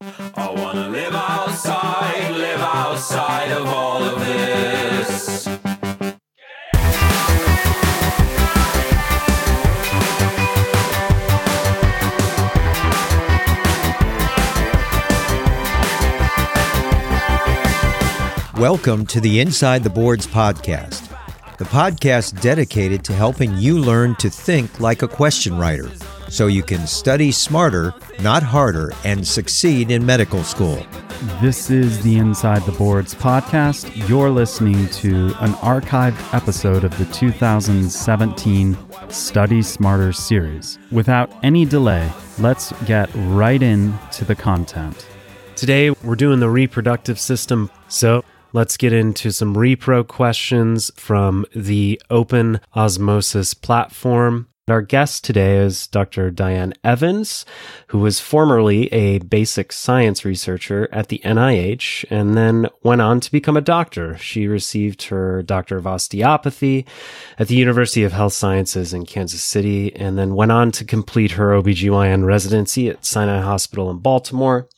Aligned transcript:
I 0.00 0.54
wanna 0.54 0.90
live 0.90 1.12
outside, 1.12 2.30
live 2.30 2.60
outside 2.60 3.50
of 3.50 3.66
all 3.66 4.00
of 4.00 4.20
this. 4.20 5.44
Welcome 18.56 19.04
to 19.06 19.20
the 19.20 19.40
Inside 19.40 19.82
the 19.82 19.90
Boards 19.90 20.28
podcast, 20.28 21.08
the 21.56 21.64
podcast 21.64 22.40
dedicated 22.40 23.02
to 23.06 23.12
helping 23.14 23.56
you 23.56 23.80
learn 23.80 24.14
to 24.16 24.30
think 24.30 24.78
like 24.78 25.02
a 25.02 25.08
question 25.08 25.58
writer 25.58 25.90
so 26.28 26.46
you 26.46 26.62
can 26.62 26.86
study 26.86 27.32
smarter, 27.32 27.94
not 28.20 28.42
harder, 28.42 28.92
and 29.04 29.26
succeed 29.26 29.90
in 29.90 30.04
medical 30.04 30.44
school. 30.44 30.84
This 31.40 31.70
is 31.70 32.00
the 32.02 32.16
Inside 32.18 32.62
the 32.62 32.72
Boards 32.72 33.14
podcast. 33.14 34.08
You're 34.08 34.30
listening 34.30 34.88
to 34.88 35.34
an 35.40 35.52
archived 35.54 36.34
episode 36.34 36.84
of 36.84 36.96
the 36.96 37.06
2017 37.06 38.76
Study 39.08 39.62
Smarter 39.62 40.12
series. 40.12 40.78
Without 40.92 41.30
any 41.42 41.64
delay, 41.64 42.10
let's 42.38 42.72
get 42.84 43.10
right 43.14 43.62
into 43.62 44.24
the 44.24 44.36
content. 44.36 45.06
Today, 45.56 45.90
we're 45.90 46.14
doing 46.14 46.38
the 46.38 46.48
reproductive 46.48 47.18
system. 47.18 47.68
So, 47.88 48.24
let's 48.52 48.76
get 48.76 48.92
into 48.92 49.32
some 49.32 49.56
repro 49.56 50.06
questions 50.06 50.92
from 50.94 51.46
the 51.54 52.00
Open 52.10 52.60
Osmosis 52.76 53.54
platform. 53.54 54.46
Our 54.70 54.82
guest 54.82 55.24
today 55.24 55.56
is 55.58 55.86
Dr. 55.86 56.30
Diane 56.30 56.74
Evans, 56.84 57.46
who 57.86 57.98
was 57.98 58.20
formerly 58.20 58.92
a 58.92 59.18
basic 59.20 59.72
science 59.72 60.26
researcher 60.26 60.88
at 60.92 61.08
the 61.08 61.22
NIH 61.24 62.04
and 62.10 62.36
then 62.36 62.68
went 62.82 63.00
on 63.00 63.20
to 63.20 63.32
become 63.32 63.56
a 63.56 63.62
doctor. 63.62 64.18
She 64.18 64.46
received 64.46 65.04
her 65.04 65.42
Doctor 65.42 65.78
of 65.78 65.86
Osteopathy 65.86 66.84
at 67.38 67.48
the 67.48 67.54
University 67.54 68.04
of 68.04 68.12
Health 68.12 68.34
Sciences 68.34 68.92
in 68.92 69.06
Kansas 69.06 69.42
City 69.42 69.94
and 69.96 70.18
then 70.18 70.34
went 70.34 70.52
on 70.52 70.70
to 70.72 70.84
complete 70.84 71.32
her 71.32 71.50
OBGYN 71.50 72.26
residency 72.26 72.90
at 72.90 73.06
Sinai 73.06 73.40
Hospital 73.40 73.90
in 73.90 73.98
Baltimore. 73.98 74.68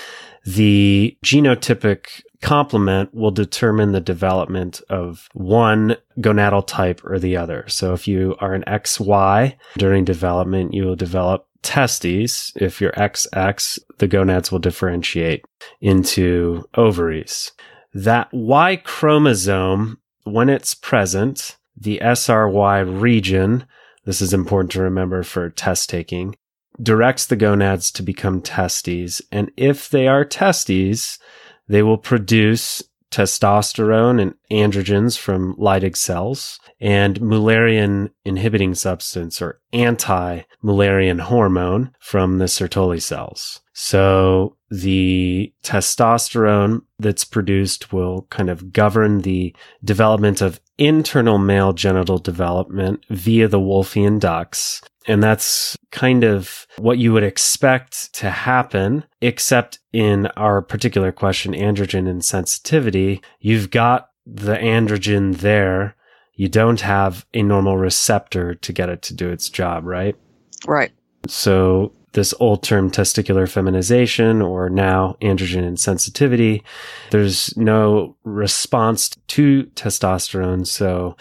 the 0.45 1.17
genotypic 1.25 2.21
complement 2.41 3.13
will 3.13 3.31
determine 3.31 3.91
the 3.91 3.99
development 3.99 4.81
of 4.89 5.27
one 5.33 5.97
gonadal 6.19 6.65
type 6.65 7.01
or 7.03 7.17
the 7.17 7.35
other. 7.35 7.65
So 7.67 7.93
if 7.93 8.07
you 8.07 8.35
are 8.39 8.53
an 8.53 8.63
XY 8.67 9.55
during 9.77 10.05
development, 10.05 10.73
you 10.73 10.85
will 10.85 10.95
develop 10.95 11.47
testes. 11.63 12.53
If 12.55 12.79
you're 12.79 12.91
XX, 12.91 13.79
the 13.97 14.07
gonads 14.07 14.51
will 14.51 14.59
differentiate 14.59 15.43
into 15.81 16.69
ovaries. 16.75 17.51
That 17.95 18.29
Y 18.31 18.75
chromosome, 18.75 19.99
when 20.25 20.49
it's 20.49 20.75
present, 20.75 21.57
the 21.75 21.99
SRY 22.03 23.01
region, 23.01 23.65
this 24.05 24.21
is 24.21 24.33
important 24.33 24.71
to 24.73 24.83
remember 24.83 25.23
for 25.23 25.49
test 25.49 25.89
taking, 25.89 26.35
directs 26.81 27.25
the 27.25 27.35
gonads 27.35 27.91
to 27.91 28.03
become 28.03 28.41
testes. 28.41 29.21
And 29.31 29.51
if 29.57 29.89
they 29.89 30.07
are 30.07 30.25
testes, 30.25 31.19
they 31.67 31.83
will 31.83 31.97
produce 31.97 32.83
testosterone 33.11 34.21
and 34.21 34.35
androgens 34.51 35.17
from 35.17 35.55
Leydig 35.55 35.95
cells 35.95 36.59
and 36.81 37.19
Mullerian 37.21 38.09
inhibiting 38.25 38.75
substance 38.75 39.41
or 39.41 39.61
anti-Mullerian 39.71 41.21
hormone 41.21 41.91
from 41.99 42.39
the 42.39 42.45
Sertoli 42.45 43.01
cells. 43.01 43.61
So 43.73 44.57
the 44.69 45.53
testosterone 45.63 46.81
that's 46.99 47.23
produced 47.23 47.93
will 47.93 48.23
kind 48.29 48.49
of 48.49 48.73
govern 48.73 49.21
the 49.21 49.55
development 49.83 50.41
of 50.41 50.59
internal 50.77 51.37
male 51.37 51.71
genital 51.71 52.17
development 52.17 53.05
via 53.09 53.47
the 53.47 53.59
Wolffian 53.59 54.19
ducts 54.19 54.81
and 55.07 55.21
that's 55.21 55.77
kind 55.91 56.23
of 56.23 56.65
what 56.77 56.97
you 56.97 57.13
would 57.13 57.23
expect 57.23 58.13
to 58.15 58.29
happen, 58.29 59.03
except 59.21 59.79
in 59.93 60.27
our 60.37 60.61
particular 60.61 61.11
question, 61.11 61.53
androgen 61.53 62.07
insensitivity. 62.07 63.23
You've 63.39 63.69
got 63.69 64.09
the 64.25 64.55
androgen 64.55 65.37
there. 65.37 65.95
You 66.33 66.49
don't 66.49 66.81
have 66.81 67.25
a 67.33 67.43
normal 67.43 67.77
receptor 67.77 68.55
to 68.55 68.73
get 68.73 68.89
it 68.89 69.01
to 69.03 69.13
do 69.13 69.29
its 69.29 69.49
job, 69.49 69.85
right? 69.85 70.15
Right. 70.67 70.91
So 71.27 71.93
this 72.15 72.33
old 72.39 72.63
term 72.63 72.89
testicular 72.89 73.47
feminization 73.49 74.41
or 74.41 74.69
now 74.69 75.17
androgen 75.21 75.63
insensitivity, 75.63 76.63
there's 77.11 77.55
no 77.55 78.15
response 78.23 79.09
to 79.27 79.65
testosterone. 79.75 80.65
So 80.65 81.15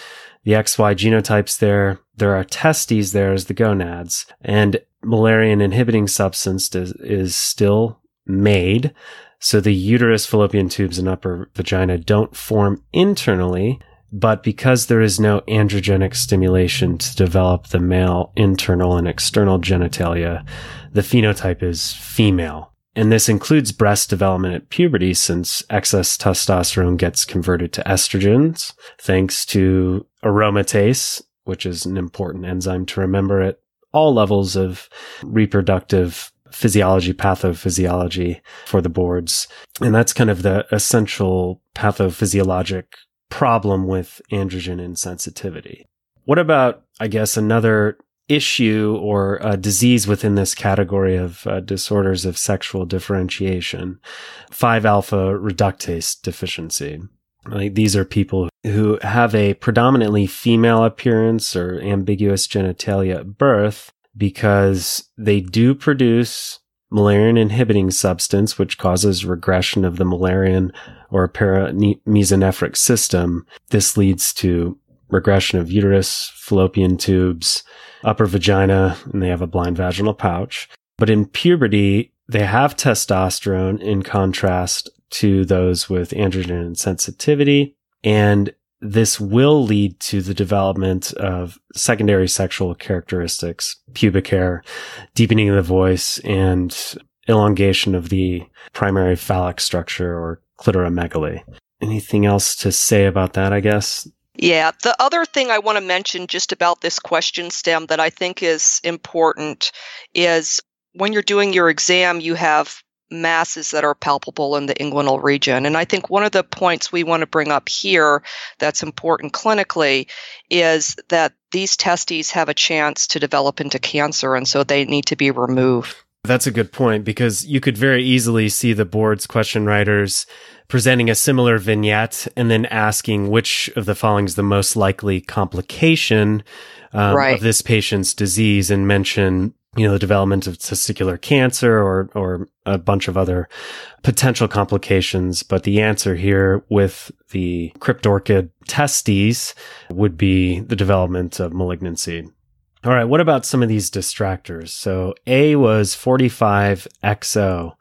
the 0.44 0.52
XY 0.52 0.94
genotypes 0.94 1.58
there. 1.58 1.98
There 2.16 2.36
are 2.36 2.44
testes 2.44 3.12
there 3.12 3.32
as 3.32 3.46
the 3.46 3.54
gonads 3.54 4.26
and 4.40 4.80
Mullerian 5.04 5.62
inhibiting 5.62 6.08
substance 6.08 6.74
is, 6.74 6.92
is 6.92 7.36
still 7.36 8.00
made. 8.26 8.94
So 9.38 9.60
the 9.60 9.74
uterus, 9.74 10.24
fallopian 10.24 10.68
tubes, 10.68 10.98
and 10.98 11.08
upper 11.08 11.50
vagina 11.54 11.98
don't 11.98 12.34
form 12.34 12.82
internally, 12.92 13.80
but 14.10 14.42
because 14.42 14.86
there 14.86 15.02
is 15.02 15.20
no 15.20 15.40
androgenic 15.42 16.14
stimulation 16.14 16.96
to 16.98 17.16
develop 17.16 17.66
the 17.66 17.80
male 17.80 18.32
internal 18.36 18.96
and 18.96 19.06
external 19.06 19.58
genitalia, 19.58 20.46
the 20.92 21.02
phenotype 21.02 21.62
is 21.62 21.92
female. 21.92 22.73
And 22.96 23.10
this 23.10 23.28
includes 23.28 23.72
breast 23.72 24.08
development 24.08 24.54
at 24.54 24.68
puberty 24.68 25.14
since 25.14 25.62
excess 25.68 26.16
testosterone 26.16 26.96
gets 26.96 27.24
converted 27.24 27.72
to 27.72 27.82
estrogens 27.82 28.72
thanks 29.00 29.44
to 29.46 30.06
aromatase, 30.22 31.22
which 31.44 31.66
is 31.66 31.84
an 31.86 31.96
important 31.96 32.44
enzyme 32.44 32.86
to 32.86 33.00
remember 33.00 33.40
at 33.40 33.58
all 33.92 34.14
levels 34.14 34.56
of 34.56 34.88
reproductive 35.22 36.32
physiology, 36.50 37.12
pathophysiology 37.12 38.40
for 38.66 38.80
the 38.80 38.88
boards. 38.88 39.48
And 39.80 39.94
that's 39.94 40.12
kind 40.12 40.30
of 40.30 40.42
the 40.42 40.66
essential 40.72 41.62
pathophysiologic 41.74 42.84
problem 43.28 43.86
with 43.86 44.20
androgen 44.30 44.80
insensitivity. 44.80 45.82
What 46.24 46.38
about, 46.38 46.84
I 47.00 47.08
guess, 47.08 47.36
another 47.36 47.98
issue 48.28 48.98
or 49.00 49.38
a 49.42 49.56
disease 49.56 50.06
within 50.06 50.34
this 50.34 50.54
category 50.54 51.16
of 51.16 51.46
uh, 51.46 51.60
disorders 51.60 52.24
of 52.24 52.38
sexual 52.38 52.86
differentiation, 52.86 53.98
5 54.50 54.86
alpha 54.86 55.38
reductase 55.38 56.20
deficiency. 56.20 57.00
Like 57.46 57.74
these 57.74 57.94
are 57.94 58.04
people 58.04 58.48
who 58.64 58.98
have 59.02 59.34
a 59.34 59.54
predominantly 59.54 60.26
female 60.26 60.84
appearance 60.84 61.54
or 61.54 61.80
ambiguous 61.80 62.46
genitalia 62.46 63.20
at 63.20 63.36
birth 63.36 63.92
because 64.16 65.10
they 65.18 65.40
do 65.40 65.74
produce 65.74 66.60
Müllerian 66.92 67.38
inhibiting 67.38 67.90
substance, 67.90 68.56
which 68.58 68.78
causes 68.78 69.24
regression 69.24 69.84
of 69.84 69.96
the 69.96 70.04
Müllerian 70.04 70.72
or 71.10 71.28
paramesonephric 71.28 72.76
system. 72.76 73.46
This 73.70 73.96
leads 73.96 74.32
to 74.34 74.78
regression 75.14 75.58
of 75.58 75.70
uterus, 75.70 76.30
fallopian 76.34 76.96
tubes, 76.96 77.62
upper 78.02 78.26
vagina, 78.26 78.98
and 79.12 79.22
they 79.22 79.28
have 79.28 79.42
a 79.42 79.46
blind 79.46 79.76
vaginal 79.76 80.14
pouch. 80.14 80.68
But 80.98 81.10
in 81.10 81.26
puberty, 81.26 82.12
they 82.28 82.44
have 82.44 82.76
testosterone 82.76 83.80
in 83.80 84.02
contrast 84.02 84.90
to 85.10 85.44
those 85.44 85.88
with 85.88 86.10
androgen 86.10 86.50
insensitivity. 86.50 87.74
And 88.02 88.54
this 88.80 89.18
will 89.18 89.62
lead 89.62 89.98
to 90.00 90.20
the 90.20 90.34
development 90.34 91.12
of 91.14 91.58
secondary 91.74 92.28
sexual 92.28 92.74
characteristics, 92.74 93.76
pubic 93.94 94.28
hair, 94.28 94.62
deepening 95.14 95.48
of 95.48 95.56
the 95.56 95.62
voice, 95.62 96.18
and 96.18 96.76
elongation 97.28 97.94
of 97.94 98.10
the 98.10 98.42
primary 98.72 99.16
phallic 99.16 99.60
structure 99.60 100.18
or 100.18 100.42
clitoromegaly. 100.58 101.42
Anything 101.80 102.26
else 102.26 102.54
to 102.56 102.70
say 102.70 103.06
about 103.06 103.32
that, 103.34 103.52
I 103.52 103.60
guess? 103.60 104.06
Yeah, 104.36 104.72
the 104.82 104.96
other 105.00 105.24
thing 105.24 105.50
I 105.50 105.58
want 105.58 105.78
to 105.78 105.84
mention 105.84 106.26
just 106.26 106.52
about 106.52 106.80
this 106.80 106.98
question 106.98 107.50
stem 107.50 107.86
that 107.86 108.00
I 108.00 108.10
think 108.10 108.42
is 108.42 108.80
important 108.82 109.70
is 110.12 110.60
when 110.92 111.12
you're 111.12 111.22
doing 111.22 111.52
your 111.52 111.70
exam, 111.70 112.20
you 112.20 112.34
have 112.34 112.82
masses 113.10 113.70
that 113.70 113.84
are 113.84 113.94
palpable 113.94 114.56
in 114.56 114.66
the 114.66 114.74
inguinal 114.74 115.22
region. 115.22 115.66
And 115.66 115.76
I 115.76 115.84
think 115.84 116.10
one 116.10 116.24
of 116.24 116.32
the 116.32 116.42
points 116.42 116.90
we 116.90 117.04
want 117.04 117.20
to 117.20 117.26
bring 117.26 117.52
up 117.52 117.68
here 117.68 118.22
that's 118.58 118.82
important 118.82 119.32
clinically 119.32 120.08
is 120.50 120.96
that 121.08 121.32
these 121.52 121.76
testes 121.76 122.30
have 122.30 122.48
a 122.48 122.54
chance 122.54 123.06
to 123.08 123.20
develop 123.20 123.60
into 123.60 123.78
cancer, 123.78 124.34
and 124.34 124.48
so 124.48 124.64
they 124.64 124.84
need 124.84 125.06
to 125.06 125.16
be 125.16 125.30
removed. 125.30 125.94
That's 126.24 126.46
a 126.46 126.50
good 126.50 126.72
point 126.72 127.04
because 127.04 127.46
you 127.46 127.60
could 127.60 127.76
very 127.76 128.02
easily 128.02 128.48
see 128.48 128.72
the 128.72 128.86
board's 128.86 129.26
question 129.26 129.66
writers 129.66 130.26
presenting 130.68 131.10
a 131.10 131.14
similar 131.14 131.58
vignette 131.58 132.26
and 132.34 132.50
then 132.50 132.64
asking 132.66 133.28
which 133.28 133.68
of 133.76 133.84
the 133.84 133.94
following 133.94 134.24
is 134.24 134.34
the 134.34 134.42
most 134.42 134.74
likely 134.74 135.20
complication 135.20 136.42
um, 136.94 137.14
right. 137.14 137.34
of 137.34 137.42
this 137.42 137.60
patient's 137.60 138.14
disease 138.14 138.70
and 138.70 138.88
mention 138.88 139.52
you 139.76 139.86
know, 139.86 139.92
the 139.92 139.98
development 139.98 140.46
of 140.46 140.58
testicular 140.58 141.20
cancer 141.20 141.78
or, 141.78 142.08
or 142.14 142.48
a 142.64 142.78
bunch 142.78 143.08
of 143.08 143.16
other 143.16 143.48
potential 144.02 144.46
complications. 144.46 145.42
But 145.42 145.64
the 145.64 145.82
answer 145.82 146.14
here 146.14 146.64
with 146.68 147.10
the 147.30 147.72
cryptorchid 147.80 148.50
testes 148.68 149.54
would 149.90 150.16
be 150.16 150.60
the 150.60 150.76
development 150.76 151.40
of 151.40 151.52
malignancy. 151.52 152.28
All 152.84 152.92
right. 152.92 153.04
What 153.04 153.20
about 153.20 153.46
some 153.46 153.62
of 153.62 153.68
these 153.68 153.90
distractors? 153.90 154.68
So 154.68 155.14
A 155.26 155.56
was 155.56 155.94
45XO 155.94 157.72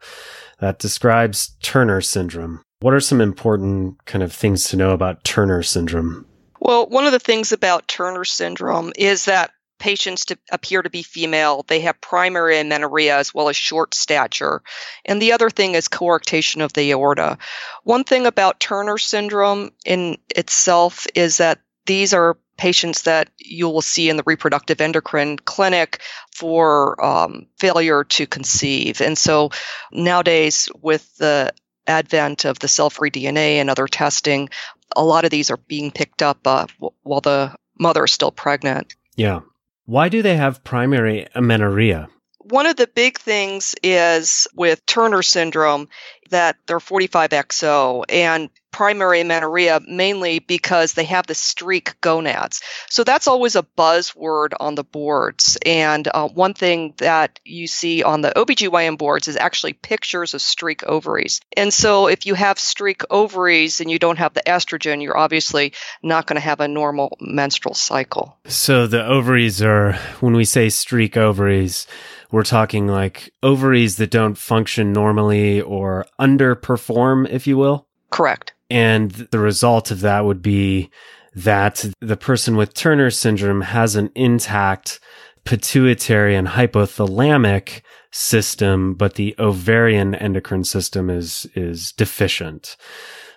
that 0.60 0.78
describes 0.78 1.56
Turner 1.62 2.00
syndrome. 2.00 2.62
What 2.80 2.94
are 2.94 3.00
some 3.00 3.20
important 3.20 4.02
kind 4.06 4.22
of 4.22 4.32
things 4.32 4.68
to 4.70 4.76
know 4.76 4.92
about 4.92 5.22
Turner 5.24 5.62
syndrome? 5.62 6.26
Well, 6.58 6.86
one 6.86 7.04
of 7.04 7.12
the 7.12 7.18
things 7.18 7.52
about 7.52 7.86
Turner 7.86 8.24
syndrome 8.24 8.92
is 8.96 9.26
that 9.26 9.50
patients 9.78 10.24
to 10.26 10.38
appear 10.50 10.80
to 10.80 10.88
be 10.88 11.02
female. 11.02 11.64
They 11.68 11.80
have 11.80 12.00
primary 12.00 12.58
amenorrhea 12.58 13.18
as 13.18 13.34
well 13.34 13.50
as 13.50 13.56
short 13.56 13.92
stature. 13.92 14.62
And 15.04 15.20
the 15.20 15.32
other 15.32 15.50
thing 15.50 15.74
is 15.74 15.88
coarctation 15.88 16.64
of 16.64 16.72
the 16.72 16.92
aorta. 16.92 17.36
One 17.82 18.04
thing 18.04 18.24
about 18.24 18.60
Turner 18.60 18.96
syndrome 18.96 19.72
in 19.84 20.16
itself 20.34 21.06
is 21.14 21.36
that 21.36 21.60
these 21.86 22.14
are 22.14 22.38
patients 22.56 23.02
that 23.02 23.30
you 23.38 23.68
will 23.68 23.82
see 23.82 24.08
in 24.08 24.16
the 24.16 24.22
reproductive 24.26 24.80
endocrine 24.80 25.38
clinic 25.38 26.00
for 26.34 27.02
um, 27.04 27.46
failure 27.58 28.04
to 28.04 28.26
conceive. 28.26 29.00
And 29.00 29.16
so 29.16 29.50
nowadays, 29.92 30.68
with 30.80 31.16
the 31.16 31.52
advent 31.86 32.44
of 32.44 32.58
the 32.58 32.68
cell 32.68 32.90
free 32.90 33.10
DNA 33.10 33.56
and 33.56 33.68
other 33.68 33.86
testing, 33.86 34.48
a 34.96 35.04
lot 35.04 35.24
of 35.24 35.30
these 35.30 35.50
are 35.50 35.56
being 35.56 35.90
picked 35.90 36.22
up 36.22 36.46
uh, 36.46 36.66
while 37.02 37.20
the 37.20 37.54
mother 37.78 38.04
is 38.04 38.12
still 38.12 38.32
pregnant. 38.32 38.94
Yeah. 39.16 39.40
Why 39.86 40.08
do 40.08 40.22
they 40.22 40.36
have 40.36 40.64
primary 40.64 41.26
amenorrhea? 41.34 42.08
One 42.38 42.66
of 42.66 42.76
the 42.76 42.86
big 42.86 43.18
things 43.18 43.74
is 43.82 44.46
with 44.54 44.84
Turner 44.86 45.22
syndrome 45.22 45.88
that 46.30 46.56
they're 46.66 46.78
45XO 46.78 48.04
and 48.08 48.50
primary 48.74 49.20
amenorrhea 49.20 49.80
mainly 49.86 50.40
because 50.40 50.94
they 50.94 51.04
have 51.04 51.28
the 51.28 51.34
streak 51.34 51.94
gonads. 52.00 52.60
So 52.90 53.04
that's 53.04 53.28
always 53.28 53.54
a 53.54 53.62
buzzword 53.62 54.48
on 54.58 54.74
the 54.74 54.82
boards. 54.82 55.56
And 55.64 56.08
uh, 56.12 56.26
one 56.26 56.54
thing 56.54 56.94
that 56.96 57.38
you 57.44 57.68
see 57.68 58.02
on 58.02 58.20
the 58.20 58.32
OBGYN 58.34 58.98
boards 58.98 59.28
is 59.28 59.36
actually 59.36 59.74
pictures 59.74 60.34
of 60.34 60.42
streak 60.42 60.82
ovaries. 60.82 61.40
And 61.56 61.72
so 61.72 62.08
if 62.08 62.26
you 62.26 62.34
have 62.34 62.58
streak 62.58 63.02
ovaries 63.10 63.80
and 63.80 63.88
you 63.88 64.00
don't 64.00 64.18
have 64.18 64.34
the 64.34 64.42
estrogen, 64.44 65.00
you're 65.00 65.16
obviously 65.16 65.72
not 66.02 66.26
going 66.26 66.34
to 66.36 66.40
have 66.40 66.58
a 66.58 66.66
normal 66.66 67.16
menstrual 67.20 67.76
cycle. 67.76 68.36
So 68.46 68.88
the 68.88 69.06
ovaries 69.06 69.62
are, 69.62 69.92
when 70.18 70.34
we 70.34 70.44
say 70.44 70.68
streak 70.68 71.16
ovaries, 71.16 71.86
we're 72.32 72.42
talking 72.42 72.88
like 72.88 73.32
ovaries 73.40 73.98
that 73.98 74.10
don't 74.10 74.36
function 74.36 74.92
normally 74.92 75.60
or 75.60 76.06
underperform, 76.20 77.30
if 77.30 77.46
you 77.46 77.56
will. 77.56 77.86
Correct. 78.10 78.53
And 78.70 79.10
the 79.10 79.38
result 79.38 79.90
of 79.90 80.00
that 80.00 80.24
would 80.24 80.42
be 80.42 80.90
that 81.34 81.84
the 82.00 82.16
person 82.16 82.56
with 82.56 82.74
Turner 82.74 83.10
syndrome 83.10 83.62
has 83.62 83.96
an 83.96 84.10
intact 84.14 85.00
pituitary 85.44 86.34
and 86.34 86.48
hypothalamic 86.48 87.82
system, 88.12 88.94
but 88.94 89.14
the 89.14 89.34
ovarian 89.38 90.14
endocrine 90.14 90.64
system 90.64 91.10
is, 91.10 91.46
is 91.54 91.92
deficient. 91.92 92.76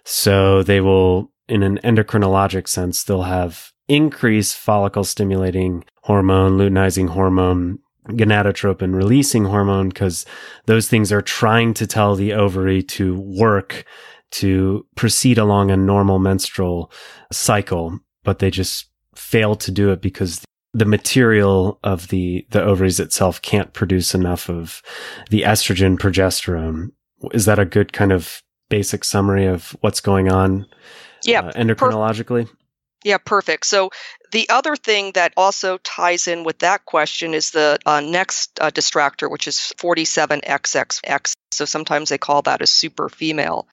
So 0.05 0.63
they 0.63 0.79
will, 0.79 1.31
in 1.49 1.63
an 1.63 1.79
endocrinologic 1.83 2.67
sense, 2.67 3.03
they'll 3.03 3.23
have 3.23 3.71
increased 3.87 4.55
follicle 4.55 5.03
stimulating 5.03 5.83
hormone, 6.03 6.57
luteinizing 6.57 7.09
hormone, 7.09 7.79
gonadotropin 8.09 8.95
releasing 8.95 9.45
hormone, 9.45 9.89
because 9.89 10.25
those 10.65 10.87
things 10.87 11.11
are 11.11 11.21
trying 11.21 11.73
to 11.73 11.87
tell 11.87 12.15
the 12.15 12.33
ovary 12.33 12.83
to 12.83 13.19
work 13.19 13.83
to 14.31 14.85
proceed 14.95 15.37
along 15.37 15.71
a 15.71 15.77
normal 15.77 16.19
menstrual 16.19 16.91
cycle, 17.31 17.99
but 18.23 18.39
they 18.39 18.49
just 18.49 18.87
fail 19.15 19.55
to 19.55 19.71
do 19.71 19.91
it 19.91 20.01
because 20.01 20.43
the 20.73 20.85
material 20.85 21.79
of 21.83 22.09
the, 22.09 22.45
the 22.51 22.61
ovaries 22.61 22.99
itself 22.99 23.41
can't 23.41 23.73
produce 23.73 24.13
enough 24.13 24.49
of 24.49 24.81
the 25.29 25.41
estrogen 25.41 25.97
progesterone. 25.97 26.91
Is 27.33 27.45
that 27.45 27.59
a 27.59 27.65
good 27.65 27.93
kind 27.93 28.11
of 28.11 28.43
basic 28.69 29.03
summary 29.03 29.45
of 29.45 29.75
what's 29.81 30.01
going 30.01 30.31
on? 30.31 30.67
Yeah. 31.23 31.41
Uh, 31.41 31.53
endocrinologically? 31.53 32.45
Per- 32.45 32.57
yeah, 33.03 33.17
perfect. 33.17 33.65
So 33.65 33.91
the 34.31 34.49
other 34.49 34.75
thing 34.75 35.13
that 35.13 35.33
also 35.37 35.77
ties 35.77 36.27
in 36.27 36.43
with 36.43 36.59
that 36.59 36.85
question 36.85 37.33
is 37.33 37.51
the 37.51 37.79
uh, 37.85 38.01
next 38.01 38.59
uh, 38.59 38.69
distractor, 38.69 39.31
which 39.31 39.47
is 39.47 39.73
47XXX. 39.77 41.33
So 41.51 41.65
sometimes 41.65 42.09
they 42.09 42.17
call 42.17 42.41
that 42.43 42.61
a 42.61 42.67
super 42.67 43.09
female. 43.09 43.67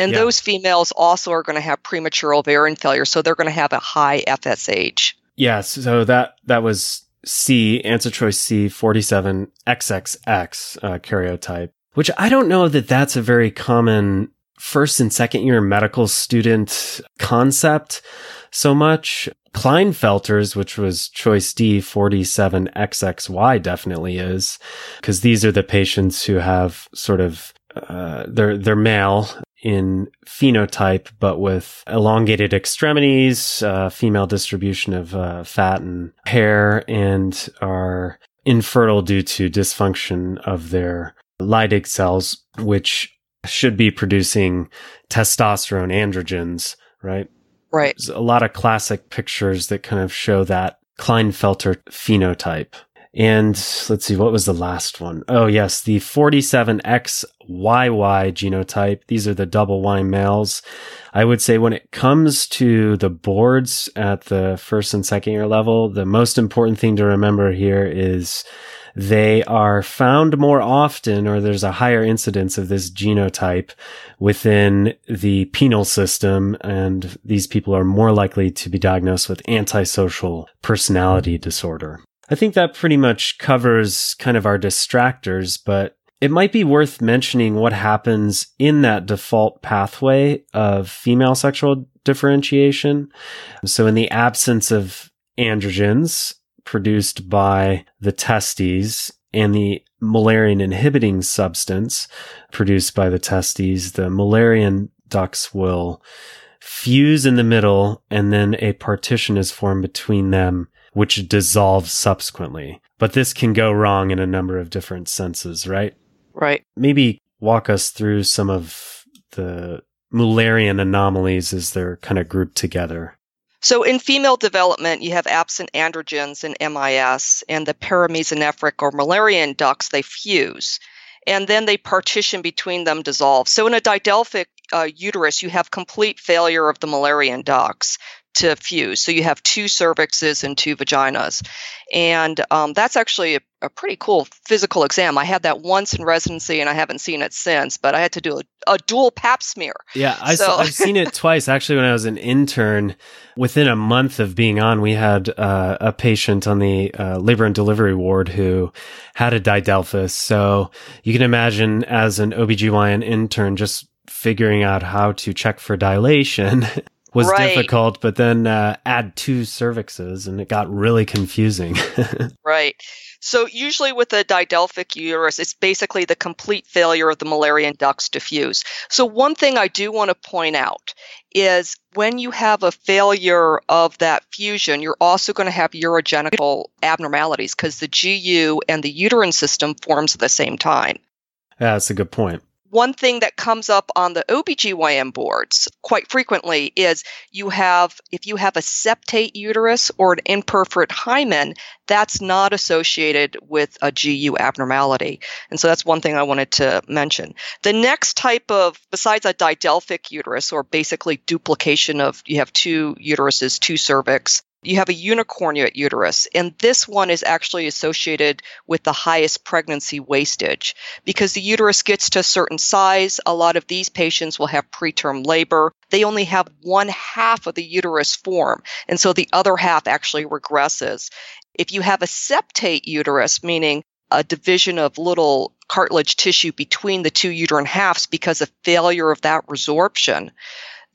And 0.00 0.12
yeah. 0.12 0.18
those 0.18 0.40
females 0.40 0.92
also 0.92 1.32
are 1.32 1.42
going 1.42 1.56
to 1.56 1.62
have 1.62 1.82
premature 1.82 2.34
ovarian 2.34 2.76
failure, 2.76 3.04
so 3.04 3.20
they're 3.20 3.34
going 3.34 3.46
to 3.46 3.52
have 3.52 3.72
a 3.72 3.78
high 3.78 4.22
FSH. 4.26 5.14
Yes, 5.36 5.70
so 5.70 6.04
that 6.04 6.34
that 6.46 6.62
was 6.62 7.04
C, 7.24 7.80
answer 7.82 8.10
choice 8.10 8.38
C, 8.38 8.66
47XXX 8.66 10.78
uh, 10.82 10.98
karyotype. 10.98 11.70
which 11.94 12.10
I 12.16 12.28
don't 12.28 12.48
know 12.48 12.68
that 12.68 12.88
that's 12.88 13.16
a 13.16 13.22
very 13.22 13.50
common 13.50 14.30
first 14.58 15.00
and 15.00 15.12
second 15.12 15.42
year 15.42 15.60
medical 15.60 16.08
student 16.08 17.00
concept 17.18 18.02
so 18.50 18.74
much. 18.74 19.28
Klinefelter's, 19.52 20.54
which 20.54 20.78
was 20.78 21.08
choice 21.08 21.52
D 21.52 21.78
47XXY 21.78 23.62
definitely 23.62 24.18
is, 24.18 24.58
because 25.00 25.22
these 25.22 25.44
are 25.44 25.52
the 25.52 25.62
patients 25.62 26.24
who 26.24 26.36
have 26.36 26.88
sort 26.94 27.20
of, 27.20 27.52
uh, 27.74 28.24
they're, 28.28 28.56
they're 28.56 28.76
male 28.76 29.28
in 29.62 30.08
phenotype, 30.26 31.08
but 31.18 31.38
with 31.38 31.84
elongated 31.86 32.54
extremities, 32.54 33.62
uh, 33.62 33.90
female 33.90 34.26
distribution 34.26 34.94
of 34.94 35.14
uh, 35.14 35.44
fat 35.44 35.80
and 35.80 36.12
hair, 36.26 36.84
and 36.88 37.48
are 37.60 38.18
infertile 38.44 39.02
due 39.02 39.22
to 39.22 39.50
dysfunction 39.50 40.38
of 40.46 40.70
their 40.70 41.14
Leydig 41.40 41.86
cells, 41.86 42.44
which 42.58 43.16
should 43.46 43.76
be 43.76 43.90
producing 43.90 44.68
testosterone 45.08 45.92
androgens, 45.92 46.76
right? 47.02 47.28
Right. 47.72 47.94
There's 47.96 48.08
a 48.08 48.20
lot 48.20 48.42
of 48.42 48.52
classic 48.52 49.10
pictures 49.10 49.68
that 49.68 49.82
kind 49.82 50.02
of 50.02 50.12
show 50.12 50.44
that 50.44 50.78
Klinefelter 50.98 51.76
phenotype. 51.90 52.74
And 53.12 53.56
let's 53.88 54.04
see, 54.04 54.14
what 54.14 54.30
was 54.30 54.44
the 54.44 54.54
last 54.54 55.00
one? 55.00 55.24
Oh, 55.28 55.46
yes, 55.46 55.82
the 55.82 55.96
47XYY 55.96 57.24
genotype. 57.48 59.00
These 59.08 59.26
are 59.26 59.34
the 59.34 59.46
double 59.46 59.82
Y 59.82 60.04
males. 60.04 60.62
I 61.12 61.24
would 61.24 61.42
say 61.42 61.58
when 61.58 61.72
it 61.72 61.90
comes 61.90 62.46
to 62.48 62.96
the 62.98 63.10
boards 63.10 63.88
at 63.96 64.26
the 64.26 64.56
first 64.62 64.94
and 64.94 65.04
second 65.04 65.32
year 65.32 65.48
level, 65.48 65.88
the 65.88 66.06
most 66.06 66.38
important 66.38 66.78
thing 66.78 66.94
to 66.96 67.04
remember 67.04 67.50
here 67.50 67.84
is 67.84 68.44
they 68.94 69.42
are 69.44 69.82
found 69.82 70.38
more 70.38 70.62
often 70.62 71.26
or 71.26 71.40
there's 71.40 71.64
a 71.64 71.72
higher 71.72 72.04
incidence 72.04 72.58
of 72.58 72.68
this 72.68 72.90
genotype 72.90 73.70
within 74.20 74.94
the 75.08 75.46
penal 75.46 75.84
system. 75.84 76.56
And 76.60 77.18
these 77.24 77.48
people 77.48 77.74
are 77.74 77.84
more 77.84 78.12
likely 78.12 78.52
to 78.52 78.68
be 78.68 78.78
diagnosed 78.78 79.28
with 79.28 79.48
antisocial 79.48 80.48
personality 80.62 81.38
disorder. 81.38 82.00
I 82.30 82.36
think 82.36 82.54
that 82.54 82.74
pretty 82.74 82.96
much 82.96 83.38
covers 83.38 84.14
kind 84.14 84.36
of 84.36 84.46
our 84.46 84.58
distractors, 84.58 85.58
but 85.64 85.96
it 86.20 86.30
might 86.30 86.52
be 86.52 86.64
worth 86.64 87.00
mentioning 87.00 87.56
what 87.56 87.72
happens 87.72 88.48
in 88.58 88.82
that 88.82 89.06
default 89.06 89.62
pathway 89.62 90.44
of 90.54 90.88
female 90.88 91.34
sexual 91.34 91.86
differentiation. 92.04 93.10
So 93.64 93.86
in 93.86 93.94
the 93.94 94.10
absence 94.10 94.70
of 94.70 95.10
androgens, 95.38 96.34
produced 96.64 97.28
by 97.28 97.84
the 98.00 98.12
testes 98.12 99.10
and 99.32 99.54
the 99.54 99.82
Mullerian 100.02 100.62
inhibiting 100.62 101.22
substance 101.22 102.06
produced 102.52 102.94
by 102.94 103.08
the 103.08 103.18
testes, 103.18 103.92
the 103.92 104.08
Mullerian 104.08 104.88
ducts 105.08 105.52
will 105.52 106.02
fuse 106.60 107.26
in 107.26 107.36
the 107.36 107.44
middle 107.44 108.04
and 108.10 108.32
then 108.32 108.56
a 108.60 108.72
partition 108.74 109.36
is 109.36 109.50
formed 109.50 109.82
between 109.82 110.30
them, 110.30 110.68
which 110.92 111.28
dissolves 111.28 111.92
subsequently. 111.92 112.80
But 112.98 113.12
this 113.12 113.32
can 113.32 113.52
go 113.52 113.72
wrong 113.72 114.10
in 114.10 114.18
a 114.18 114.26
number 114.26 114.58
of 114.58 114.70
different 114.70 115.08
senses, 115.08 115.66
right? 115.66 115.94
Right. 116.34 116.62
Maybe 116.76 117.18
walk 117.40 117.70
us 117.70 117.90
through 117.90 118.24
some 118.24 118.50
of 118.50 119.04
the 119.32 119.82
Mullerian 120.12 120.80
anomalies 120.80 121.52
as 121.52 121.72
they're 121.72 121.96
kind 121.98 122.18
of 122.18 122.28
grouped 122.28 122.56
together. 122.56 123.16
So 123.62 123.82
in 123.82 123.98
female 123.98 124.36
development, 124.36 125.02
you 125.02 125.12
have 125.12 125.26
absent 125.26 125.70
androgens 125.74 126.44
in 126.44 126.56
MIS, 126.72 127.44
and 127.48 127.66
the 127.66 127.74
paramesonephric 127.74 128.80
or 128.80 128.90
Mullerian 128.90 129.54
ducts 129.54 129.90
they 129.90 130.02
fuse, 130.02 130.80
and 131.26 131.46
then 131.46 131.66
they 131.66 131.76
partition 131.76 132.40
between 132.40 132.84
them, 132.84 133.02
dissolve. 133.02 133.48
So 133.48 133.66
in 133.66 133.74
a 133.74 133.80
didelphic 133.80 134.46
uh, 134.72 134.88
uterus, 134.94 135.42
you 135.42 135.50
have 135.50 135.70
complete 135.70 136.18
failure 136.18 136.70
of 136.70 136.80
the 136.80 136.86
Mullerian 136.86 137.44
ducts 137.44 137.98
to 138.34 138.56
fuse. 138.56 139.00
So 139.00 139.12
you 139.12 139.24
have 139.24 139.42
two 139.42 139.64
cervixes 139.64 140.44
and 140.44 140.56
two 140.56 140.76
vaginas. 140.76 141.46
And 141.92 142.40
um, 142.50 142.72
that's 142.72 142.96
actually 142.96 143.36
a, 143.36 143.40
a, 143.62 143.68
pretty 143.68 143.96
cool 143.96 144.28
physical 144.46 144.84
exam. 144.84 145.18
I 145.18 145.24
had 145.24 145.42
that 145.42 145.60
once 145.60 145.94
in 145.94 146.04
residency 146.04 146.60
and 146.60 146.70
I 146.70 146.74
haven't 146.74 147.00
seen 147.00 147.22
it 147.22 147.32
since, 147.32 147.76
but 147.76 147.96
I 147.96 148.00
had 148.00 148.12
to 148.12 148.20
do 148.20 148.38
a, 148.38 148.74
a 148.74 148.78
dual 148.78 149.10
pap 149.10 149.42
smear. 149.42 149.74
Yeah, 149.94 150.16
I 150.20 150.36
so. 150.36 150.54
I've 150.54 150.72
seen 150.72 150.96
it 150.96 151.12
twice. 151.12 151.48
Actually, 151.48 151.76
when 151.76 151.86
I 151.86 151.92
was 151.92 152.04
an 152.04 152.16
intern, 152.16 152.94
within 153.36 153.66
a 153.66 153.74
month 153.74 154.20
of 154.20 154.36
being 154.36 154.60
on, 154.60 154.80
we 154.80 154.92
had 154.92 155.28
uh, 155.30 155.78
a 155.80 155.92
patient 155.92 156.46
on 156.46 156.60
the 156.60 156.94
uh, 156.94 157.18
labor 157.18 157.44
and 157.44 157.54
delivery 157.54 157.94
ward 157.94 158.28
who 158.28 158.72
had 159.14 159.32
a 159.32 159.40
didelphys. 159.40 160.10
So 160.10 160.70
you 161.02 161.12
can 161.12 161.22
imagine 161.22 161.82
as 161.84 162.20
an 162.20 162.30
OBGYN 162.30 163.02
intern, 163.02 163.56
just 163.56 163.88
figuring 164.06 164.62
out 164.62 164.82
how 164.82 165.12
to 165.12 165.32
check 165.32 165.58
for 165.58 165.76
dilation 165.76 166.66
was 167.14 167.28
right. 167.28 167.54
difficult, 167.54 168.00
but 168.00 168.16
then 168.16 168.46
uh, 168.46 168.76
add 168.86 169.16
two 169.16 169.42
cervixes 169.42 170.28
and 170.28 170.40
it 170.40 170.48
got 170.48 170.72
really 170.72 171.04
confusing. 171.04 171.76
right. 172.44 172.76
So 173.20 173.46
usually 173.46 173.92
with 173.92 174.12
a 174.12 174.24
didelphic 174.24 174.96
uterus, 174.96 175.38
it's 175.38 175.54
basically 175.54 176.04
the 176.04 176.16
complete 176.16 176.66
failure 176.66 177.10
of 177.10 177.18
the 177.18 177.26
Mullerian 177.26 177.76
ducts 177.76 178.10
to 178.10 178.20
fuse. 178.20 178.64
So 178.88 179.04
one 179.04 179.34
thing 179.34 179.58
I 179.58 179.68
do 179.68 179.92
want 179.92 180.08
to 180.08 180.30
point 180.30 180.56
out 180.56 180.94
is 181.34 181.76
when 181.94 182.18
you 182.18 182.30
have 182.30 182.62
a 182.62 182.72
failure 182.72 183.60
of 183.68 183.98
that 183.98 184.24
fusion, 184.32 184.80
you're 184.80 184.96
also 185.00 185.32
going 185.32 185.46
to 185.46 185.52
have 185.52 185.72
urogenital 185.72 186.66
abnormalities 186.82 187.54
because 187.54 187.78
the 187.78 187.88
GU 187.88 188.62
and 188.68 188.82
the 188.82 188.90
uterine 188.90 189.32
system 189.32 189.74
forms 189.74 190.14
at 190.14 190.20
the 190.20 190.28
same 190.28 190.56
time. 190.56 190.96
Yeah, 191.60 191.74
that's 191.74 191.90
a 191.90 191.94
good 191.94 192.10
point 192.10 192.42
one 192.70 192.92
thing 192.94 193.20
that 193.20 193.36
comes 193.36 193.68
up 193.68 193.90
on 193.96 194.14
the 194.14 194.24
OBGYN 194.28 195.12
boards 195.12 195.68
quite 195.82 196.08
frequently 196.08 196.72
is 196.76 197.04
you 197.30 197.48
have, 197.50 198.00
if 198.10 198.26
you 198.26 198.36
have 198.36 198.56
a 198.56 198.60
septate 198.60 199.32
uterus 199.34 199.90
or 199.98 200.14
an 200.14 200.20
imperforate 200.26 200.90
hymen, 200.90 201.54
that's 201.86 202.20
not 202.20 202.52
associated 202.52 203.36
with 203.42 203.76
a 203.82 203.90
GU 203.90 204.36
abnormality. 204.38 205.20
And 205.50 205.58
so 205.58 205.68
that's 205.68 205.84
one 205.84 206.00
thing 206.00 206.14
I 206.14 206.22
wanted 206.22 206.52
to 206.52 206.82
mention. 206.88 207.34
The 207.62 207.72
next 207.72 208.16
type 208.16 208.50
of, 208.50 208.80
besides 208.90 209.26
a 209.26 209.34
didelphic 209.34 210.10
uterus, 210.12 210.52
or 210.52 210.62
basically 210.62 211.16
duplication 211.26 212.00
of, 212.00 212.22
you 212.26 212.38
have 212.38 212.52
two 212.52 212.94
uteruses, 212.94 213.58
two 213.58 213.76
cervix, 213.76 214.42
you 214.62 214.76
have 214.76 214.88
a 214.90 214.94
unicornuate 214.94 215.74
uterus, 215.74 216.28
and 216.34 216.54
this 216.58 216.86
one 216.86 217.08
is 217.10 217.22
actually 217.22 217.66
associated 217.66 218.42
with 218.66 218.82
the 218.82 218.92
highest 218.92 219.44
pregnancy 219.44 220.00
wastage 220.00 220.74
because 221.04 221.32
the 221.32 221.40
uterus 221.40 221.82
gets 221.82 222.10
to 222.10 222.18
a 222.18 222.22
certain 222.22 222.58
size. 222.58 223.20
A 223.24 223.34
lot 223.34 223.56
of 223.56 223.66
these 223.66 223.88
patients 223.88 224.38
will 224.38 224.48
have 224.48 224.70
preterm 224.70 225.26
labor. 225.26 225.72
They 225.88 226.04
only 226.04 226.24
have 226.24 226.48
one 226.62 226.88
half 226.88 227.46
of 227.46 227.54
the 227.54 227.64
uterus 227.64 228.16
form, 228.16 228.62
and 228.86 229.00
so 229.00 229.12
the 229.12 229.28
other 229.32 229.56
half 229.56 229.86
actually 229.86 230.26
regresses. 230.26 231.10
If 231.54 231.72
you 231.72 231.80
have 231.80 232.02
a 232.02 232.06
septate 232.06 232.82
uterus, 232.84 233.42
meaning 233.42 233.82
a 234.10 234.24
division 234.24 234.78
of 234.78 234.98
little 234.98 235.54
cartilage 235.68 236.16
tissue 236.16 236.52
between 236.52 237.02
the 237.02 237.10
two 237.10 237.30
uterine 237.30 237.64
halves 237.64 238.06
because 238.06 238.40
of 238.40 238.50
failure 238.64 239.10
of 239.10 239.20
that 239.22 239.46
resorption, 239.46 240.30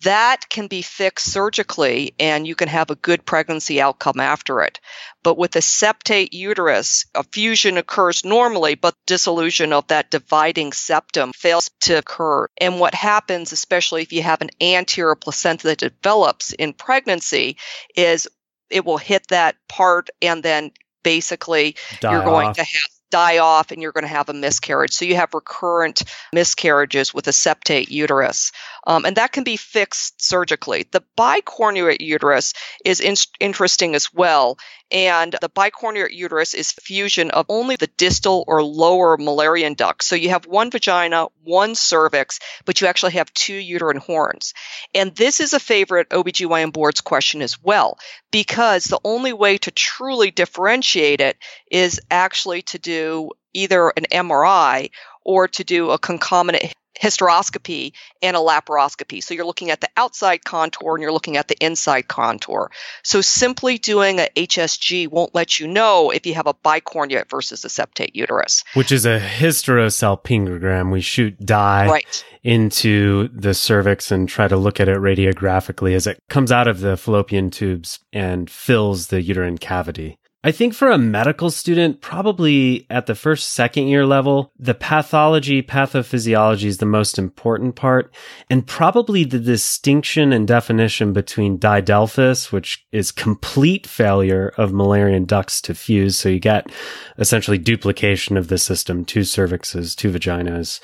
that 0.02 0.50
can 0.50 0.68
be 0.68 0.82
fixed 0.82 1.32
surgically 1.32 2.14
and 2.20 2.46
you 2.46 2.56
can 2.56 2.68
have 2.68 2.92
a 2.92 2.96
good 2.96 3.26
pregnancy 3.26 3.82
outcome 3.82 4.20
after 4.20 4.62
it. 4.62 4.80
But 5.24 5.38
with 5.38 5.56
a 5.56 5.60
septate 5.60 6.34
uterus, 6.34 7.06
a 7.16 7.24
fusion 7.24 7.78
occurs 7.78 8.26
normally, 8.26 8.76
but 8.76 8.96
dissolution 9.08 9.74
of 9.74 9.88
that 9.88 10.12
dividing 10.12 10.74
septum 10.74 11.32
fails 11.34 11.70
to 11.82 11.98
occur. 11.98 12.48
And 12.58 12.80
what 12.80 12.94
happens, 12.94 13.52
especially 13.52 14.02
if 14.02 14.14
you 14.14 14.22
have 14.24 14.42
an 14.42 14.52
anterior 14.62 15.16
placenta 15.16 15.68
that 15.68 15.80
develops 15.80 16.54
in 16.54 16.74
pregnancy, 16.74 17.58
is 17.96 18.28
it 18.70 18.86
will 18.86 18.98
hit 18.98 19.28
that 19.30 19.56
part 19.68 20.10
and 20.22 20.44
then 20.44 20.72
basically 21.04 21.76
Die 22.02 22.12
you're 22.12 22.24
going 22.24 22.50
off. 22.50 22.56
to 22.58 22.64
have 22.64 22.92
die 23.10 23.38
off 23.38 23.72
and 23.72 23.82
you're 23.82 23.92
going 23.92 24.04
to 24.04 24.08
have 24.08 24.30
a 24.30 24.34
miscarriage. 24.34 24.94
So 24.94 25.06
you 25.06 25.16
have 25.16 25.34
recurrent 25.34 26.04
miscarriages 26.34 27.14
with 27.14 27.28
a 27.28 27.32
septate 27.32 27.90
uterus. 27.90 28.52
Um, 28.86 29.06
and 29.06 29.16
that 29.18 29.32
can 29.32 29.44
be 29.44 29.58
fixed 29.58 30.22
surgically. 30.22 30.88
The 30.92 31.04
bicornuate 31.18 32.02
uterus 32.02 32.54
is 32.84 33.00
in- 33.00 33.16
interesting 33.40 33.96
as 33.96 34.14
well. 34.14 34.58
And 34.92 35.36
the 35.42 35.50
bicornuate 35.50 36.14
uterus 36.14 36.54
is 36.54 36.72
fusion 36.72 37.32
of 37.32 37.48
only 37.50 37.76
the 37.76 37.88
distal 37.98 38.44
or 38.48 38.64
lower 38.64 39.18
Mullerian 39.18 39.76
duct. 39.76 40.04
So 40.04 40.16
you 40.16 40.30
have 40.30 40.46
one 40.46 40.70
vagina, 40.70 41.28
one 41.44 41.74
cervix, 41.74 42.40
but 42.66 42.82
you 42.82 42.88
actually 42.88 43.14
have 43.14 43.34
two 43.34 43.56
uterine 43.56 43.98
horns. 43.98 44.54
And 44.94 45.16
this 45.16 45.40
is 45.40 45.54
a 45.54 45.60
favorite 45.60 46.10
OBGYN 46.10 46.72
board's 46.72 47.02
question 47.02 47.42
as 47.42 47.62
well, 47.62 47.98
because 48.32 48.86
the 48.86 49.00
only 49.04 49.34
way 49.34 49.58
to 49.60 49.72
truly 49.72 50.30
differentiate 50.32 51.20
it 51.20 51.38
is 51.76 52.00
actually 52.10 52.62
to 52.62 52.80
do 52.80 53.32
either 53.54 53.90
an 53.98 54.06
MRI 54.10 54.90
or 55.26 55.50
to 55.50 55.64
do 55.66 55.92
a 55.92 56.00
concomitant 56.00 56.74
hysteroscopy 57.02 57.92
and 58.22 58.38
a 58.38 58.40
laparoscopy. 58.40 59.22
So 59.22 59.34
you're 59.34 59.46
looking 59.46 59.70
at 59.72 59.82
the 59.82 59.90
outside 59.98 60.46
contour 60.46 60.96
and 60.96 61.02
you're 61.02 61.12
looking 61.12 61.36
at 61.36 61.50
the 61.50 61.58
inside 61.60 62.08
contour. 62.08 62.72
So 63.04 63.20
simply 63.20 63.78
doing 63.78 64.20
a 64.20 64.30
HSG 64.38 65.10
won't 65.10 65.36
let 65.36 65.60
you 65.60 65.68
know 65.68 66.12
if 66.12 66.26
you 66.26 66.34
have 66.36 66.48
a 66.48 66.54
bicornua 66.54 67.30
versus 67.30 67.66
a 67.66 67.68
septate 67.68 68.12
uterus. 68.14 68.64
Which 68.76 68.94
is 68.94 69.06
a 69.06 69.20
hysterosalpingogram. 69.20 70.90
We 70.90 71.02
shoot 71.02 71.38
dye 71.46 71.88
Right. 71.90 72.24
into 72.44 73.28
the 73.34 73.54
cervix 73.54 74.10
and 74.10 74.30
try 74.30 74.48
to 74.48 74.56
look 74.56 74.80
at 74.80 74.88
it 74.88 74.98
radiographically 74.98 75.94
as 75.96 76.08
it 76.08 76.18
comes 76.30 76.50
out 76.50 76.70
of 76.70 76.80
the 76.80 76.96
fallopian 76.96 77.52
tubes 77.52 78.00
and 78.14 78.50
fills 78.50 79.08
the 79.08 79.22
uterine 79.22 79.58
cavity. 79.58 80.18
I 80.46 80.52
think 80.52 80.76
for 80.76 80.92
a 80.92 81.00
medical 81.00 81.50
student, 81.50 82.02
probably 82.02 82.86
at 82.92 83.08
the 83.08 83.16
first, 83.16 83.54
second 83.54 83.88
year 83.88 84.06
level, 84.06 84.52
the 84.60 84.76
pathology, 84.76 85.64
pathophysiology 85.64 86.66
is 86.66 86.78
the 86.78 86.86
most 86.86 87.18
important 87.18 87.76
part. 87.76 88.14
And 88.48 88.68
probably 88.68 89.24
the 89.24 89.40
distinction 89.40 90.32
and 90.32 90.48
definition 90.48 91.14
between 91.14 91.58
didelphys, 91.58 92.52
which 92.52 92.86
is 92.92 93.12
complete 93.12 93.88
failure 93.88 94.54
of 94.56 94.70
Mullerian 94.70 95.26
ducts 95.26 95.62
to 95.62 95.74
fuse. 95.74 96.16
So 96.16 96.30
you 96.30 96.40
get 96.40 96.72
essentially 97.18 97.58
duplication 97.58 98.38
of 98.38 98.48
the 98.48 98.60
system, 98.60 99.04
two 99.04 99.22
cervixes, 99.22 99.96
two 99.96 100.12
vaginas, 100.12 100.80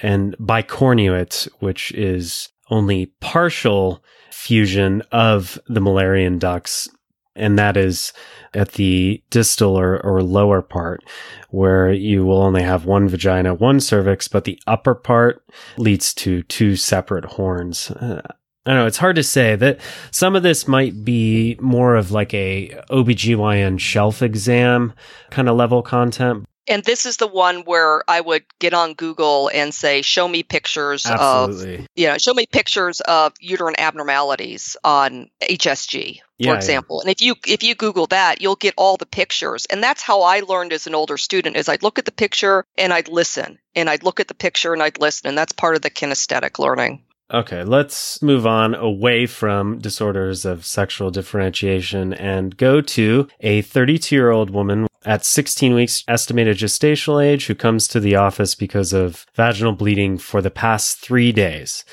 and 0.00 0.36
bicornuate, 0.38 1.48
which 1.60 1.92
is 1.92 2.48
only 2.68 3.06
partial 3.20 4.02
fusion 4.32 5.04
of 5.12 5.56
the 5.68 5.78
Mullerian 5.78 6.40
ducts 6.40 6.88
and 7.36 7.58
that 7.58 7.76
is 7.76 8.12
at 8.52 8.72
the 8.72 9.22
distal 9.30 9.78
or, 9.78 10.00
or 10.04 10.22
lower 10.22 10.62
part 10.62 11.04
where 11.50 11.92
you 11.92 12.24
will 12.24 12.42
only 12.42 12.62
have 12.62 12.84
one 12.84 13.08
vagina, 13.08 13.54
one 13.54 13.80
cervix, 13.80 14.28
but 14.28 14.44
the 14.44 14.58
upper 14.66 14.94
part 14.94 15.42
leads 15.76 16.14
to 16.14 16.42
two 16.44 16.76
separate 16.76 17.24
horns. 17.24 17.90
Uh, 17.90 18.20
I 18.66 18.70
don't 18.70 18.80
know. 18.80 18.86
It's 18.86 18.98
hard 18.98 19.16
to 19.16 19.22
say 19.22 19.56
that 19.56 19.78
some 20.10 20.34
of 20.34 20.42
this 20.42 20.66
might 20.66 21.04
be 21.04 21.56
more 21.60 21.96
of 21.96 22.12
like 22.12 22.32
a 22.32 22.80
OBGYN 22.90 23.78
shelf 23.78 24.22
exam 24.22 24.94
kind 25.30 25.48
of 25.48 25.56
level 25.56 25.82
content. 25.82 26.46
And 26.66 26.82
this 26.84 27.04
is 27.04 27.18
the 27.18 27.26
one 27.26 27.60
where 27.64 28.02
I 28.08 28.20
would 28.20 28.44
get 28.58 28.72
on 28.74 28.94
Google 28.94 29.50
and 29.52 29.74
say, 29.74 30.02
show 30.02 30.26
me 30.26 30.42
pictures 30.42 31.06
of, 31.06 31.62
you 31.94 32.06
know, 32.06 32.16
show 32.18 32.32
me 32.34 32.46
pictures 32.46 33.00
of 33.02 33.32
uterine 33.40 33.74
abnormalities 33.78 34.76
on 34.82 35.28
HSG, 35.42 36.18
for 36.20 36.24
Yeah, 36.38 36.50
yeah. 36.50 36.54
example. 36.56 37.00
And 37.00 37.10
if 37.10 37.20
you 37.20 37.34
if 37.46 37.62
you 37.62 37.74
Google 37.74 38.06
that, 38.08 38.40
you'll 38.40 38.56
get 38.56 38.74
all 38.76 38.96
the 38.96 39.06
pictures. 39.06 39.66
And 39.66 39.82
that's 39.82 40.02
how 40.02 40.22
I 40.22 40.40
learned 40.40 40.72
as 40.72 40.86
an 40.86 40.94
older 40.94 41.16
student 41.18 41.56
is 41.56 41.68
I'd 41.68 41.82
look 41.82 41.98
at 41.98 42.06
the 42.06 42.12
picture 42.12 42.64
and 42.78 42.92
I'd 42.92 43.08
listen. 43.08 43.58
And 43.74 43.90
I'd 43.90 44.04
look 44.04 44.20
at 44.20 44.28
the 44.28 44.34
picture 44.34 44.72
and 44.72 44.82
I'd 44.82 44.98
listen. 44.98 45.28
And 45.28 45.36
that's 45.36 45.52
part 45.52 45.76
of 45.76 45.82
the 45.82 45.90
kinesthetic 45.90 46.58
learning. 46.58 47.02
Okay, 47.32 47.64
let's 47.64 48.22
move 48.22 48.46
on 48.46 48.74
away 48.74 49.26
from 49.26 49.78
disorders 49.78 50.44
of 50.44 50.64
sexual 50.64 51.10
differentiation 51.10 52.12
and 52.12 52.56
go 52.56 52.80
to 52.80 53.28
a 53.40 53.62
32 53.62 54.14
year 54.14 54.30
old 54.30 54.50
woman 54.50 54.86
at 55.04 55.24
16 55.24 55.74
weeks 55.74 56.04
estimated 56.08 56.56
gestational 56.56 57.24
age 57.24 57.46
who 57.46 57.54
comes 57.54 57.86
to 57.88 58.00
the 58.00 58.16
office 58.16 58.54
because 58.54 58.92
of 58.92 59.26
vaginal 59.34 59.72
bleeding 59.72 60.18
for 60.18 60.40
the 60.40 60.50
past 60.50 60.98
three 60.98 61.32
days. 61.32 61.84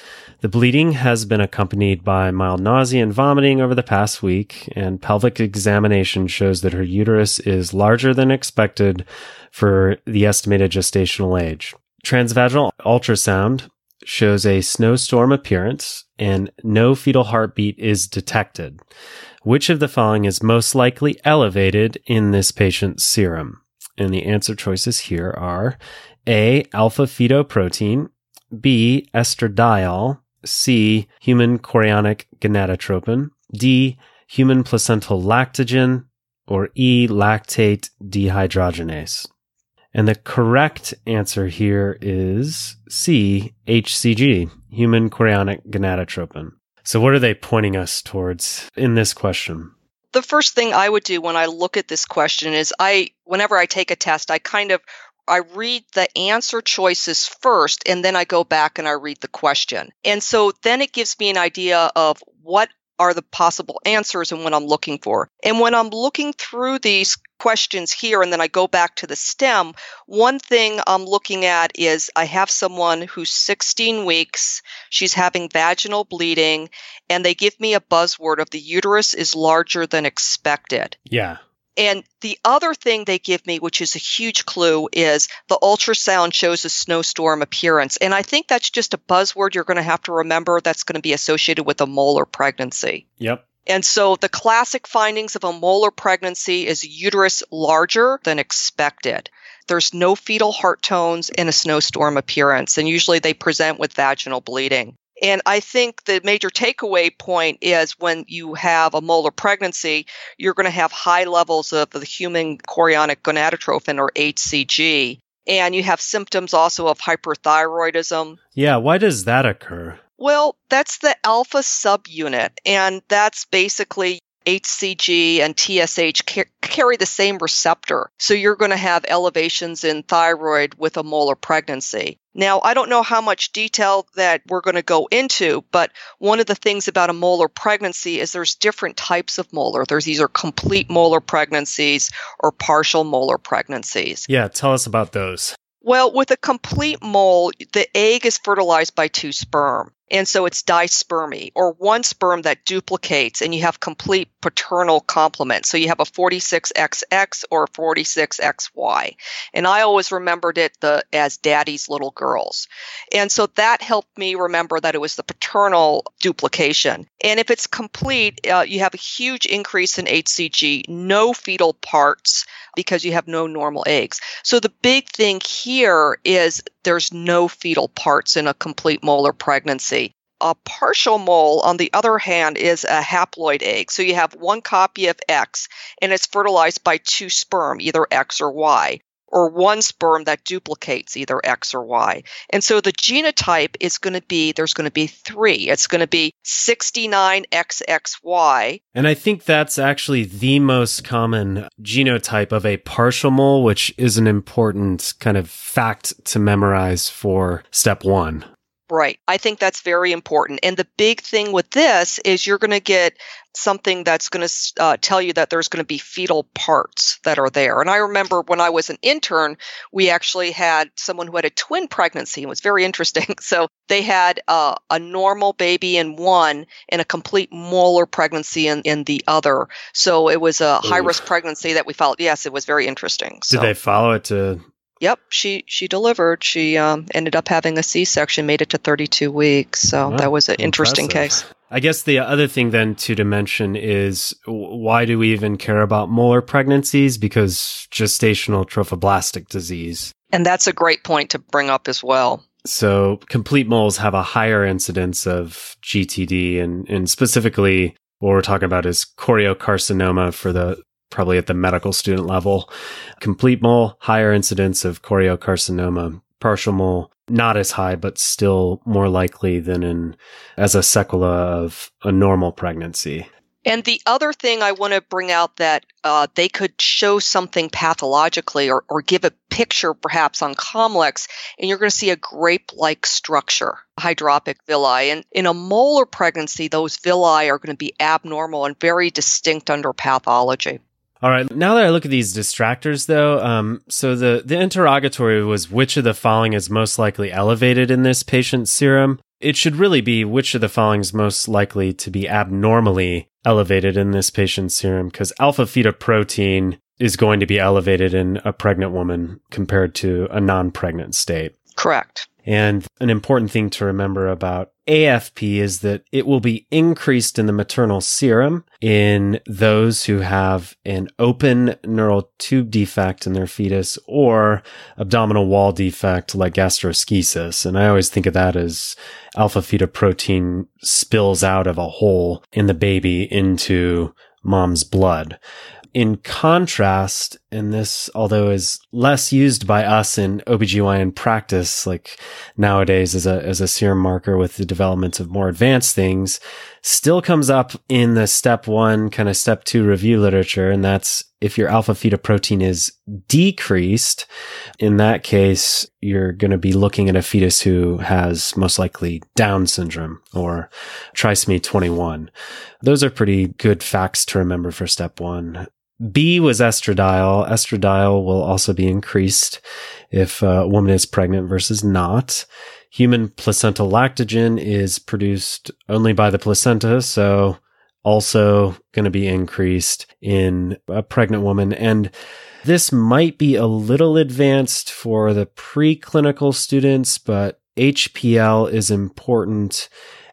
The 0.41 0.50
bleeding 0.50 0.93
has 0.93 1.26
been 1.26 1.41
accompanied 1.41 2.04
by 2.04 2.32
mild 2.32 2.62
nausea 2.62 3.04
and 3.04 3.13
vomiting 3.13 3.62
over 3.62 3.76
the 3.76 3.84
past 3.84 4.24
week, 4.24 4.71
and 4.76 5.02
pelvic 5.02 5.39
examination 5.39 6.28
shows 6.28 6.62
that 6.62 6.74
her 6.74 6.84
uterus 6.84 7.39
is 7.39 7.74
larger 7.74 8.13
than 8.13 8.32
expected 8.32 9.06
for 9.52 9.97
the 10.06 10.26
estimated 10.26 10.71
gestational 10.71 11.39
age. 11.39 11.76
Transvaginal 12.04 12.71
ultrasound 12.80 13.69
shows 14.06 14.46
a 14.46 14.62
snowstorm 14.62 15.32
appearance 15.32 16.06
and 16.18 16.52
no 16.64 16.96
fetal 16.96 17.26
heartbeat 17.26 17.78
is 17.78 18.08
detected. 18.08 18.80
Which 19.44 19.70
of 19.70 19.80
the 19.80 19.88
following 19.88 20.26
is 20.26 20.44
most 20.44 20.76
likely 20.76 21.20
elevated 21.26 21.98
in 22.06 22.32
this 22.32 22.52
patient's 22.52 23.04
serum? 23.04 23.62
And 23.98 24.14
the 24.14 24.26
answer 24.26 24.56
choices 24.56 25.00
here 25.00 25.34
are 25.38 25.78
A, 26.28 26.66
alpha 26.74 27.04
fetoprotein, 27.04 28.10
B, 28.60 29.08
estradiol, 29.14 30.20
C, 30.46 31.08
human 31.20 31.60
chorionic 31.60 32.26
gonadotropin, 32.40 33.30
D, 33.54 33.98
human 34.28 34.64
placental 34.64 35.22
lactogen, 35.22 36.06
or 36.48 36.70
E, 36.76 37.08
lactate 37.08 37.90
dehydrogenase. 38.04 39.28
And 39.93 40.08
the 40.08 40.15
correct 40.15 40.93
answer 41.06 41.47
here 41.47 41.97
is 42.01 42.77
C, 42.89 43.54
HCG, 43.67 44.49
human 44.69 45.10
chorionic 45.10 45.67
gonadotropin. 45.67 46.54
So 46.84 46.99
what 46.99 47.13
are 47.13 47.19
they 47.19 47.34
pointing 47.34 47.75
us 47.75 48.01
towards 48.01 48.69
in 48.75 48.95
this 48.95 49.13
question? 49.13 49.71
the 50.12 50.21
first 50.21 50.54
thing 50.56 50.73
I 50.73 50.89
would 50.89 51.04
do 51.04 51.21
when 51.21 51.36
I 51.36 51.45
look 51.45 51.77
at 51.77 51.88
this 51.88 52.06
question 52.06 52.54
is 52.54 52.73
I 52.77 53.10
whenever 53.23 53.58
I 53.58 53.65
take 53.65 53.91
a 53.91 53.95
test, 53.95 54.32
I 54.32 54.39
kind 54.39 54.71
of 54.71 54.82
I 55.27 55.38
read 55.38 55.84
the 55.93 56.17
answer 56.17 56.62
choices 56.62 57.27
first 57.27 57.88
and 57.88 58.04
then 58.04 58.15
I 58.15 58.25
go 58.25 58.43
back 58.43 58.80
and 58.80 58.88
I 58.88 58.91
read 58.91 59.21
the 59.21 59.27
question. 59.27 59.91
And 60.04 60.21
so 60.21 60.51
then 60.63 60.82
it 60.82 60.91
gives 60.91 61.17
me 61.19 61.30
an 61.30 61.38
idea 61.38 61.91
of 61.95 62.21
what 62.41 62.69
are 63.02 63.16
the 63.16 63.24
possible 63.24 63.82
answers 63.84 64.32
and 64.32 64.44
what 64.44 64.54
I'm 64.54 64.66
looking 64.66 65.00
for. 65.00 65.28
And 65.44 65.60
when 65.60 65.74
I'm 65.74 65.90
looking 65.90 66.34
through 66.34 66.78
these 66.80 67.18
questions 67.40 67.92
here 67.92 68.22
and 68.22 68.32
then 68.32 68.40
I 68.40 68.48
go 68.48 68.68
back 68.68 68.98
to 68.98 69.08
the 69.08 69.16
STEM, 69.16 69.74
one 70.06 70.38
thing 70.38 70.80
I'm 70.86 71.06
looking 71.06 71.46
at 71.46 71.72
is 71.80 72.12
I 72.16 72.26
have 72.26 72.52
someone 72.52 73.02
who's 73.02 73.32
16 73.32 74.06
weeks, 74.06 74.62
she's 74.92 75.16
having 75.16 75.50
vaginal 75.50 76.04
bleeding, 76.04 76.70
and 77.10 77.26
they 77.26 77.34
give 77.34 77.60
me 77.60 77.74
a 77.74 77.80
buzzword 77.80 78.38
of 78.38 78.52
the 78.52 78.60
uterus 78.60 79.16
is 79.16 79.36
larger 79.36 79.88
than 79.88 80.06
expected. 80.06 80.96
Yeah. 81.04 81.38
And 81.78 82.04
the 82.20 82.38
other 82.44 82.74
thing 82.74 83.06
they 83.06 83.20
give 83.20 83.46
me, 83.48 83.60
which 83.60 83.82
is 83.82 83.96
a 83.96 84.00
huge 84.00 84.46
clue, 84.46 84.90
is 84.92 85.30
the 85.48 85.58
ultrasound 85.62 86.34
shows 86.34 86.66
a 86.66 86.70
snowstorm 86.70 87.42
appearance. 87.42 87.98
And 87.98 88.14
I 88.14 88.24
think 88.24 88.48
that's 88.48 88.70
just 88.70 88.94
a 88.94 88.98
buzzword 88.98 89.56
you're 89.56 89.64
going 89.64 89.78
to 89.78 89.84
have 89.84 90.02
to 90.04 90.12
remember 90.12 90.60
that's 90.60 90.84
going 90.84 90.96
to 90.96 91.02
be 91.02 91.14
associated 91.14 91.64
with 91.64 91.80
a 91.82 91.88
molar 91.88 92.26
pregnancy. 92.26 93.08
Yep. 93.20 93.46
And 93.68 93.86
so 93.86 94.16
the 94.16 94.28
classic 94.28 94.88
findings 94.88 95.36
of 95.36 95.44
a 95.44 95.54
molar 95.54 95.92
pregnancy 95.92 96.68
is 96.68 96.84
uterus 96.84 97.44
larger 97.52 98.20
than 98.24 98.40
expected. 98.40 99.30
There's 99.68 99.94
no 99.94 100.16
fetal 100.16 100.52
heart 100.52 100.82
tones 100.82 101.30
and 101.30 101.48
a 101.48 101.54
snowstorm 101.54 102.18
appearance. 102.18 102.78
And 102.78 102.90
usually 102.90 103.20
they 103.20 103.34
present 103.34 103.80
with 103.80 103.94
vaginal 103.94 104.42
bleeding. 104.42 104.98
And 105.22 105.42
I 105.46 105.60
think 105.60 106.04
the 106.06 106.22
major 106.24 106.50
takeaway 106.50 107.16
point 107.16 107.60
is 107.62 108.00
when 108.00 108.26
you 108.28 108.56
have 108.56 108.96
a 108.96 109.02
molar 109.02 109.32
pregnancy, 109.32 110.08
you're 110.38 110.56
going 110.56 110.66
to 110.66 110.72
have 110.72 110.92
high 110.92 111.26
levels 111.26 111.74
of 111.74 111.92
the 111.92 112.04
human 112.04 112.58
chorionic 112.58 113.18
gonadotropin 113.18 114.00
or 114.00 114.12
HCG. 114.16 115.20
And 115.48 115.76
you 115.76 115.84
have 115.84 116.02
symptoms 116.02 116.54
also 116.54 116.88
of 116.88 117.00
hyperthyroidism. 117.00 118.38
Yeah. 118.54 118.78
Why 118.78 118.98
does 118.98 119.26
that 119.26 119.46
occur? 119.46 120.00
Well, 120.18 120.56
that's 120.70 121.00
the 121.00 121.16
alpha 121.24 121.60
subunit, 121.60 122.52
and 122.64 123.02
that's 123.08 123.46
basically 123.46 124.20
HCG 124.46 125.40
and 125.40 125.60
TSH 125.60 126.22
ca- 126.28 126.52
carry 126.62 126.98
the 126.98 127.08
same 127.08 127.40
receptor. 127.40 128.10
So 128.20 128.36
you're 128.36 128.56
going 128.56 128.72
to 128.72 128.78
have 128.78 129.06
elevations 129.08 129.84
in 129.84 130.04
thyroid 130.04 130.76
with 130.76 130.98
a 130.98 131.04
molar 131.04 131.36
pregnancy. 131.36 132.20
Now, 132.34 132.62
I 132.63 132.74
don't 132.74 132.89
know 132.89 133.04
how 133.04 133.22
much 133.22 133.52
detail 133.52 134.08
that 134.15 134.41
we're 134.48 134.62
going 134.62 134.76
to 134.76 134.82
go 134.82 135.08
into, 135.12 135.63
but 135.72 135.91
one 136.20 136.39
of 136.39 136.46
the 136.46 136.56
things 136.56 136.88
about 136.88 137.10
a 137.10 137.13
molar 137.13 137.48
pregnancy 137.48 138.20
is 138.20 138.32
there's 138.32 138.56
different 138.56 138.98
types 138.98 139.38
of 139.38 139.52
molar. 139.52 139.86
There's 139.86 140.08
either 140.08 140.28
complete 140.28 140.89
molar 140.89 141.20
pregnancies 141.20 142.10
or 142.39 142.52
partial 142.52 143.04
molar 143.04 143.38
pregnancies. 143.38 144.26
Yeah. 144.30 144.48
Tell 144.48 144.74
us 144.74 144.86
about 144.86 145.12
those. 145.12 145.56
Well, 145.82 146.13
with 146.13 146.32
a 146.32 146.38
complete 146.38 147.02
mole, 147.02 147.52
the 147.74 147.88
egg 147.98 148.26
is 148.26 148.38
fertilized 148.38 148.96
by 148.96 149.08
two 149.08 149.32
sperm. 149.32 149.91
And 150.12 150.28
so 150.28 150.45
it's 150.45 150.62
dispermy, 150.62 151.52
or 151.56 151.71
one 151.71 152.04
sperm 152.04 152.41
that 152.41 152.65
duplicates, 152.65 153.41
and 153.41 153.56
you 153.56 153.62
have 153.62 153.80
complete 153.80 154.28
paternal 154.41 155.00
complement. 155.00 155.65
So 155.65 155.78
you 155.78 155.88
have 155.88 156.02
a 156.02 156.06
46XX 156.06 157.45
or 157.50 157.67
46XY. 157.67 159.15
And 159.54 159.65
I 159.65 159.82
always 159.82 160.12
remembered 160.12 160.58
it 160.58 160.78
the, 160.82 161.06
as 161.13 161.38
daddy's 161.38 161.88
little 161.88 162.12
girls. 162.12 162.67
And 163.13 163.32
so 163.32 163.47
that 163.56 163.82
helped 163.82 164.17
me 164.17 164.36
remember 164.36 164.80
that 164.80 164.95
it 164.95 165.02
was 165.02 165.15
the 165.15 165.24
paternal 165.24 166.04
duplication. 166.19 167.08
And 167.24 167.39
if 167.39 167.50
it's 167.50 167.67
complete, 167.67 168.45
uh, 168.47 168.65
you 168.67 168.80
have 168.80 168.93
a 168.93 168.97
huge 168.97 169.45
increase 169.45 169.97
in 169.97 170.06
HCG, 170.06 170.89
no 170.89 171.32
fetal 171.32 171.74
parts 171.74 172.45
because 172.76 173.06
you 173.06 173.13
have 173.13 173.28
no 173.28 173.47
normal 173.47 173.84
eggs. 173.88 174.21
So 174.43 174.60
the 174.60 174.74
big 174.82 175.08
thing 175.10 175.41
here 175.45 176.19
is 176.24 176.63
there's 176.84 177.13
no 177.13 177.47
fetal 177.47 177.89
parts 177.89 178.38
in 178.38 178.47
a 178.47 178.54
complete 178.54 179.04
molar 179.04 179.34
pregnancy. 179.34 180.01
A 180.43 180.56
partial 180.65 181.19
mole, 181.19 181.60
on 181.60 181.77
the 181.77 181.93
other 181.93 182.17
hand, 182.17 182.58
is 182.58 182.84
a 182.84 182.99
haploid 182.99 183.62
egg. 183.62 183.91
So 183.91 184.01
you 184.01 184.15
have 184.15 184.34
one 184.34 184.62
copy 184.62 185.08
of 185.08 185.19
X 185.30 185.67
and 186.01 186.12
it's 186.12 186.25
fertilized 186.25 186.84
by 186.84 186.97
two 186.97 187.30
sperm, 187.30 187.80
either 187.80 188.08
X 188.10 188.41
or 188.41 188.51
Y. 188.51 189.01
or 189.32 189.49
one 189.49 189.82
sperm 189.82 190.25
that 190.25 190.43
duplicates 190.43 191.17
either 191.17 191.41
X 191.43 191.73
or 191.73 191.84
Y. 191.84 192.21
And 192.49 192.63
so 192.63 192.80
the 192.82 192.91
genotype 192.91 193.75
is 193.80 193.97
going 193.97 194.13
to 194.13 194.21
be 194.21 194.51
there's 194.51 194.73
going 194.73 194.86
to 194.86 194.91
be 194.91 195.08
three. 195.08 195.69
It's 195.69 195.88
going 195.88 196.01
to 196.01 196.08
be 196.08 196.34
69XXY. 196.45 198.82
And 198.93 199.08
I 199.08 199.13
think 199.13 199.45
that's 199.45 199.80
actually 199.80 200.25
the 200.25 200.60
most 200.60 201.06
common 201.06 201.69
genotype 201.82 202.51
of 202.51 202.65
a 202.65 202.75
partial 202.77 203.32
mole, 203.32 203.63
which 203.63 203.93
is 203.97 204.17
an 204.17 204.27
important 204.27 205.13
kind 205.19 205.38
of 205.38 205.49
fact 205.49 206.25
to 206.25 206.39
memorize 206.39 207.08
for 207.10 207.63
step 207.71 208.04
one. 208.04 208.43
Right. 208.91 209.19
I 209.25 209.38
think 209.38 209.58
that's 209.58 209.80
very 209.80 210.12
important. 210.12 210.60
And 210.63 210.75
the 210.75 210.88
big 210.97 211.21
thing 211.21 211.54
with 211.54 211.69
this 211.69 212.19
is 212.19 212.45
you're 212.45 212.58
going 212.58 212.71
to 212.71 212.82
get 212.82 213.17
something 213.56 214.04
that's 214.04 214.27
going 214.27 214.45
to 214.45 214.73
uh, 214.84 214.97
tell 214.99 215.21
you 215.21 215.32
that 215.32 215.49
there's 215.49 215.69
going 215.69 215.82
to 215.82 215.88
be 215.88 215.97
fetal 215.97 216.43
parts 216.54 217.17
that 217.23 217.39
are 217.39 217.49
there. 217.49 217.80
And 217.80 217.89
I 217.89 217.97
remember 217.97 218.41
when 218.41 218.60
I 218.60 218.69
was 218.69 218.89
an 218.89 218.97
intern, 219.01 219.56
we 219.93 220.10
actually 220.10 220.51
had 220.51 220.89
someone 220.97 221.27
who 221.27 221.38
had 221.38 221.45
a 221.45 221.49
twin 221.49 221.88
pregnancy. 221.88 222.41
It 222.41 222.49
was 222.49 222.60
very 222.60 222.84
interesting. 222.91 223.36
So 223.39 223.69
they 223.88 224.01
had 224.01 224.41
uh, 224.49 224.75
a 224.89 224.99
normal 224.99 225.54
baby 225.54 225.95
in 225.95 226.17
one 226.17 226.65
and 226.89 226.99
a 226.99 227.06
complete 227.06 227.54
molar 227.54 228.06
pregnancy 228.06 228.67
in, 228.67 228.82
in 228.82 229.06
the 229.06 229.23
other. 229.25 229.69
So 229.93 230.30
it 230.30 230.41
was 230.41 230.60
a 230.60 230.80
high 230.80 230.97
risk 230.97 231.25
pregnancy 231.25 231.73
that 231.73 231.88
we 231.88 231.93
followed. 231.93 232.19
Yes, 232.19 232.45
it 232.45 232.51
was 232.51 232.65
very 232.65 232.88
interesting. 232.88 233.39
So. 233.41 233.58
Did 233.58 233.67
they 233.67 233.73
follow 233.73 234.12
it 234.12 234.25
to 234.25 234.60
Yep, 235.02 235.20
she 235.30 235.64
she 235.66 235.88
delivered. 235.88 236.44
She 236.44 236.78
um, 236.78 237.08
ended 237.14 237.36
up 237.36 237.48
having 237.48 237.78
a 237.80 237.84
C-section, 237.84 238.46
made 238.46 238.62
it 238.62 238.70
to 238.70 238.78
32 238.78 239.32
weeks. 239.32 239.82
So 239.82 240.10
Wow, 240.10 240.18
that 240.18 240.32
was 240.32 240.48
an 240.48 240.58
interesting 240.60 241.08
case. 241.08 241.44
I 241.72 241.80
guess 241.80 242.04
the 242.04 242.20
other 242.20 242.48
thing 242.48 242.70
then 242.70 242.94
to 242.96 243.16
to 243.16 243.24
mention 243.24 243.76
is 243.76 244.36
why 244.46 245.06
do 245.06 245.18
we 245.18 245.34
even 245.34 245.58
care 245.58 245.82
about 245.82 246.10
molar 246.10 246.42
pregnancies? 246.42 247.18
Because 247.18 247.88
gestational 247.92 248.64
trophoblastic 248.64 249.48
disease. 249.48 250.14
And 250.32 250.46
that's 250.46 250.68
a 250.68 250.74
great 250.74 251.04
point 251.04 251.32
to 251.32 251.40
bring 251.40 251.72
up 251.72 251.88
as 251.88 252.04
well. 252.04 252.44
So 252.66 253.20
complete 253.28 253.68
moles 253.68 253.98
have 253.98 254.14
a 254.14 254.22
higher 254.22 254.64
incidence 254.64 255.26
of 255.26 255.76
GTD 255.82 256.62
and, 256.62 256.88
and 256.88 257.10
specifically 257.10 257.96
what 258.20 258.30
we're 258.30 258.42
talking 258.42 258.68
about 258.68 258.86
is 258.86 259.06
choriocarcinoma 259.18 260.32
for 260.32 260.54
the 260.54 260.80
probably 261.12 261.38
at 261.38 261.45
the 261.45 261.54
medical 261.54 261.93
student 261.93 262.26
level. 262.26 262.69
Complete 263.19 263.62
mole, 263.62 263.97
higher 264.00 264.34
incidence 264.34 264.84
of 264.84 265.04
choriocarcinoma. 265.04 266.21
Partial 266.39 266.74
mole, 266.74 267.12
not 267.30 267.56
as 267.56 267.71
high, 267.71 267.95
but 267.95 268.17
still 268.17 268.82
more 268.86 269.08
likely 269.08 269.60
than 269.60 269.84
in 269.84 270.15
as 270.58 270.74
a 270.74 270.80
sequela 270.80 271.63
of 271.63 271.91
a 272.04 272.12
normal 272.12 272.52
pregnancy. 272.52 273.28
And 273.63 273.84
the 273.84 274.02
other 274.08 274.34
thing 274.34 274.63
I 274.63 274.71
want 274.71 274.93
to 274.93 275.02
bring 275.02 275.32
out 275.32 275.58
that 275.58 275.86
uh, 276.04 276.26
they 276.34 276.50
could 276.50 276.82
show 276.82 277.19
something 277.19 277.69
pathologically 277.69 278.71
or, 278.71 278.84
or 278.89 279.04
give 279.04 279.24
a 279.24 279.34
picture 279.52 279.93
perhaps 279.93 280.41
on 280.41 280.56
Comlex, 280.56 281.28
and 281.60 281.69
you're 281.69 281.78
going 281.78 281.91
to 281.91 281.95
see 281.95 282.10
a 282.10 282.15
grape 282.15 282.71
like 282.74 283.06
structure, 283.06 283.78
hydropic 284.00 284.56
villi. 284.65 285.12
And 285.12 285.24
in 285.32 285.45
a 285.45 285.54
molar 285.54 286.08
pregnancy, 286.08 286.69
those 286.69 286.97
villi 286.97 287.52
are 287.52 287.60
going 287.60 287.76
to 287.76 287.78
be 287.78 287.93
abnormal 288.00 288.65
and 288.65 288.80
very 288.80 289.12
distinct 289.12 289.69
under 289.69 289.93
pathology. 289.93 290.80
All 291.22 291.30
right. 291.30 291.50
Now 291.56 291.76
that 291.76 291.86
I 291.86 291.90
look 291.90 292.06
at 292.06 292.12
these 292.12 292.36
distractors, 292.36 293.06
though, 293.06 293.40
um, 293.40 293.84
so 293.88 294.16
the 294.16 294.42
the 294.44 294.60
interrogatory 294.60 295.44
was 295.44 295.70
which 295.70 295.98
of 295.98 296.04
the 296.04 296.16
following 296.16 296.54
is 296.54 296.70
most 296.70 296.98
likely 296.98 297.32
elevated 297.32 297.92
in 297.92 298.04
this 298.04 298.24
patient's 298.24 298.72
serum. 298.72 299.20
It 299.40 299.56
should 299.56 299.76
really 299.76 300.02
be 300.02 300.26
which 300.26 300.56
of 300.56 300.62
the 300.62 300.70
following 300.70 301.02
is 301.02 301.14
most 301.14 301.48
likely 301.48 301.94
to 301.94 302.12
be 302.12 302.28
abnormally 302.28 303.28
elevated 303.46 303.98
in 303.98 304.12
this 304.12 304.30
patient's 304.30 304.76
serum, 304.76 305.10
because 305.10 305.34
alpha 305.40 305.64
fetoprotein 305.64 306.78
is 307.00 307.16
going 307.16 307.40
to 307.40 307.48
be 307.48 307.60
elevated 307.60 308.14
in 308.14 308.38
a 308.46 308.54
pregnant 308.54 308.92
woman 308.92 309.40
compared 309.50 309.96
to 309.96 310.28
a 310.30 310.40
non-pregnant 310.40 311.16
state. 311.16 311.56
Correct. 311.76 312.28
And 312.46 312.86
an 313.00 313.10
important 313.10 313.50
thing 313.52 313.70
to 313.72 313.86
remember 313.86 314.28
about 314.28 314.72
AFP 314.91 315.56
is 315.56 315.80
that 315.80 316.04
it 316.12 316.27
will 316.27 316.41
be 316.41 316.67
increased 316.69 317.39
in 317.39 317.45
the 317.45 317.54
maternal 317.54 318.01
serum 318.01 318.65
in 318.82 319.39
those 319.47 320.04
who 320.04 320.19
have 320.19 320.75
an 320.84 321.08
open 321.17 321.75
neural 321.86 322.30
tube 322.39 322.69
defect 322.69 323.25
in 323.25 323.32
their 323.32 323.47
fetus 323.47 323.97
or 324.06 324.62
abdominal 324.97 325.47
wall 325.47 325.71
defect 325.71 326.36
like 326.36 326.56
gastroschisis. 326.56 327.65
And 327.65 327.80
I 327.80 327.88
always 327.88 328.10
think 328.10 328.25
of 328.25 328.34
that 328.34 328.58
as 328.58 328.97
alpha 329.38 329.60
fetoprotein 329.60 330.67
spills 330.82 331.41
out 331.41 331.67
of 331.67 331.77
a 331.77 331.88
hole 331.88 332.43
in 332.51 332.65
the 332.65 332.73
baby 332.73 333.32
into 333.32 334.13
mom's 334.43 334.84
blood. 334.84 335.39
In 335.93 336.17
contrast, 336.17 337.38
and 337.51 337.73
this, 337.73 338.10
although 338.15 338.49
is 338.49 338.80
less 338.93 339.34
used 339.34 339.67
by 339.67 339.84
us 339.84 340.17
in 340.17 340.41
OBGYN 340.47 341.13
practice, 341.13 341.86
like 341.86 342.17
nowadays 342.56 343.13
as 343.13 343.25
a, 343.25 343.45
as 343.45 343.60
a 343.60 343.67
serum 343.67 343.99
marker 343.99 344.38
with 344.38 344.56
the 344.56 344.65
development 344.65 345.19
of 345.19 345.30
more 345.30 345.49
advanced 345.49 345.93
things, 345.93 346.39
still 346.82 347.21
comes 347.21 347.49
up 347.49 347.73
in 347.89 348.13
the 348.13 348.25
step 348.25 348.67
one, 348.67 349.10
kind 349.10 349.27
of 349.27 349.36
step 349.36 349.65
two 349.65 349.86
review 349.86 350.21
literature. 350.21 350.71
And 350.71 350.82
that's 350.82 351.25
if 351.41 351.58
your 351.58 351.67
alpha 351.67 351.93
fetoprotein 351.93 352.62
is 352.62 352.93
decreased, 353.27 354.27
in 354.80 354.97
that 354.97 355.23
case, 355.23 355.88
you're 355.99 356.32
going 356.32 356.51
to 356.51 356.58
be 356.58 356.71
looking 356.71 357.10
at 357.10 357.15
a 357.15 357.21
fetus 357.21 357.62
who 357.62 357.97
has 357.97 358.56
most 358.56 358.80
likely 358.80 359.21
Down 359.36 359.67
syndrome 359.67 360.21
or 360.34 360.69
trisomy 361.15 361.62
21. 361.62 362.30
Those 362.82 363.04
are 363.04 363.10
pretty 363.10 363.47
good 363.47 363.84
facts 363.84 364.23
to 364.27 364.39
remember 364.39 364.71
for 364.71 364.88
step 364.88 365.19
one. 365.19 365.67
B 366.10 366.40
was 366.40 366.60
estradiol. 366.60 367.48
Estradiol 367.50 368.26
will 368.26 368.42
also 368.42 368.74
be 368.74 368.88
increased 368.88 369.62
if 370.10 370.42
a 370.42 370.68
woman 370.68 370.92
is 370.92 371.06
pregnant 371.06 371.48
versus 371.48 371.84
not. 371.84 372.46
Human 372.92 373.30
placental 373.30 373.90
lactogen 373.90 374.60
is 374.60 375.00
produced 375.00 375.72
only 375.88 376.14
by 376.14 376.30
the 376.30 376.40
placenta, 376.40 377.02
so 377.02 377.58
also 378.04 378.76
going 378.94 379.06
to 379.06 379.12
be 379.12 379.28
increased 379.28 380.14
in 380.22 380.78
a 380.88 381.04
pregnant 381.04 381.44
woman. 381.44 381.72
And 381.72 382.12
this 382.64 382.92
might 382.92 383.38
be 383.38 383.56
a 383.56 383.66
little 383.66 384.18
advanced 384.18 384.92
for 384.92 385.34
the 385.34 385.46
preclinical 385.46 386.54
students, 386.54 387.18
but 387.18 387.62
HPL 387.78 388.72
is 388.72 388.92
important 388.92 389.90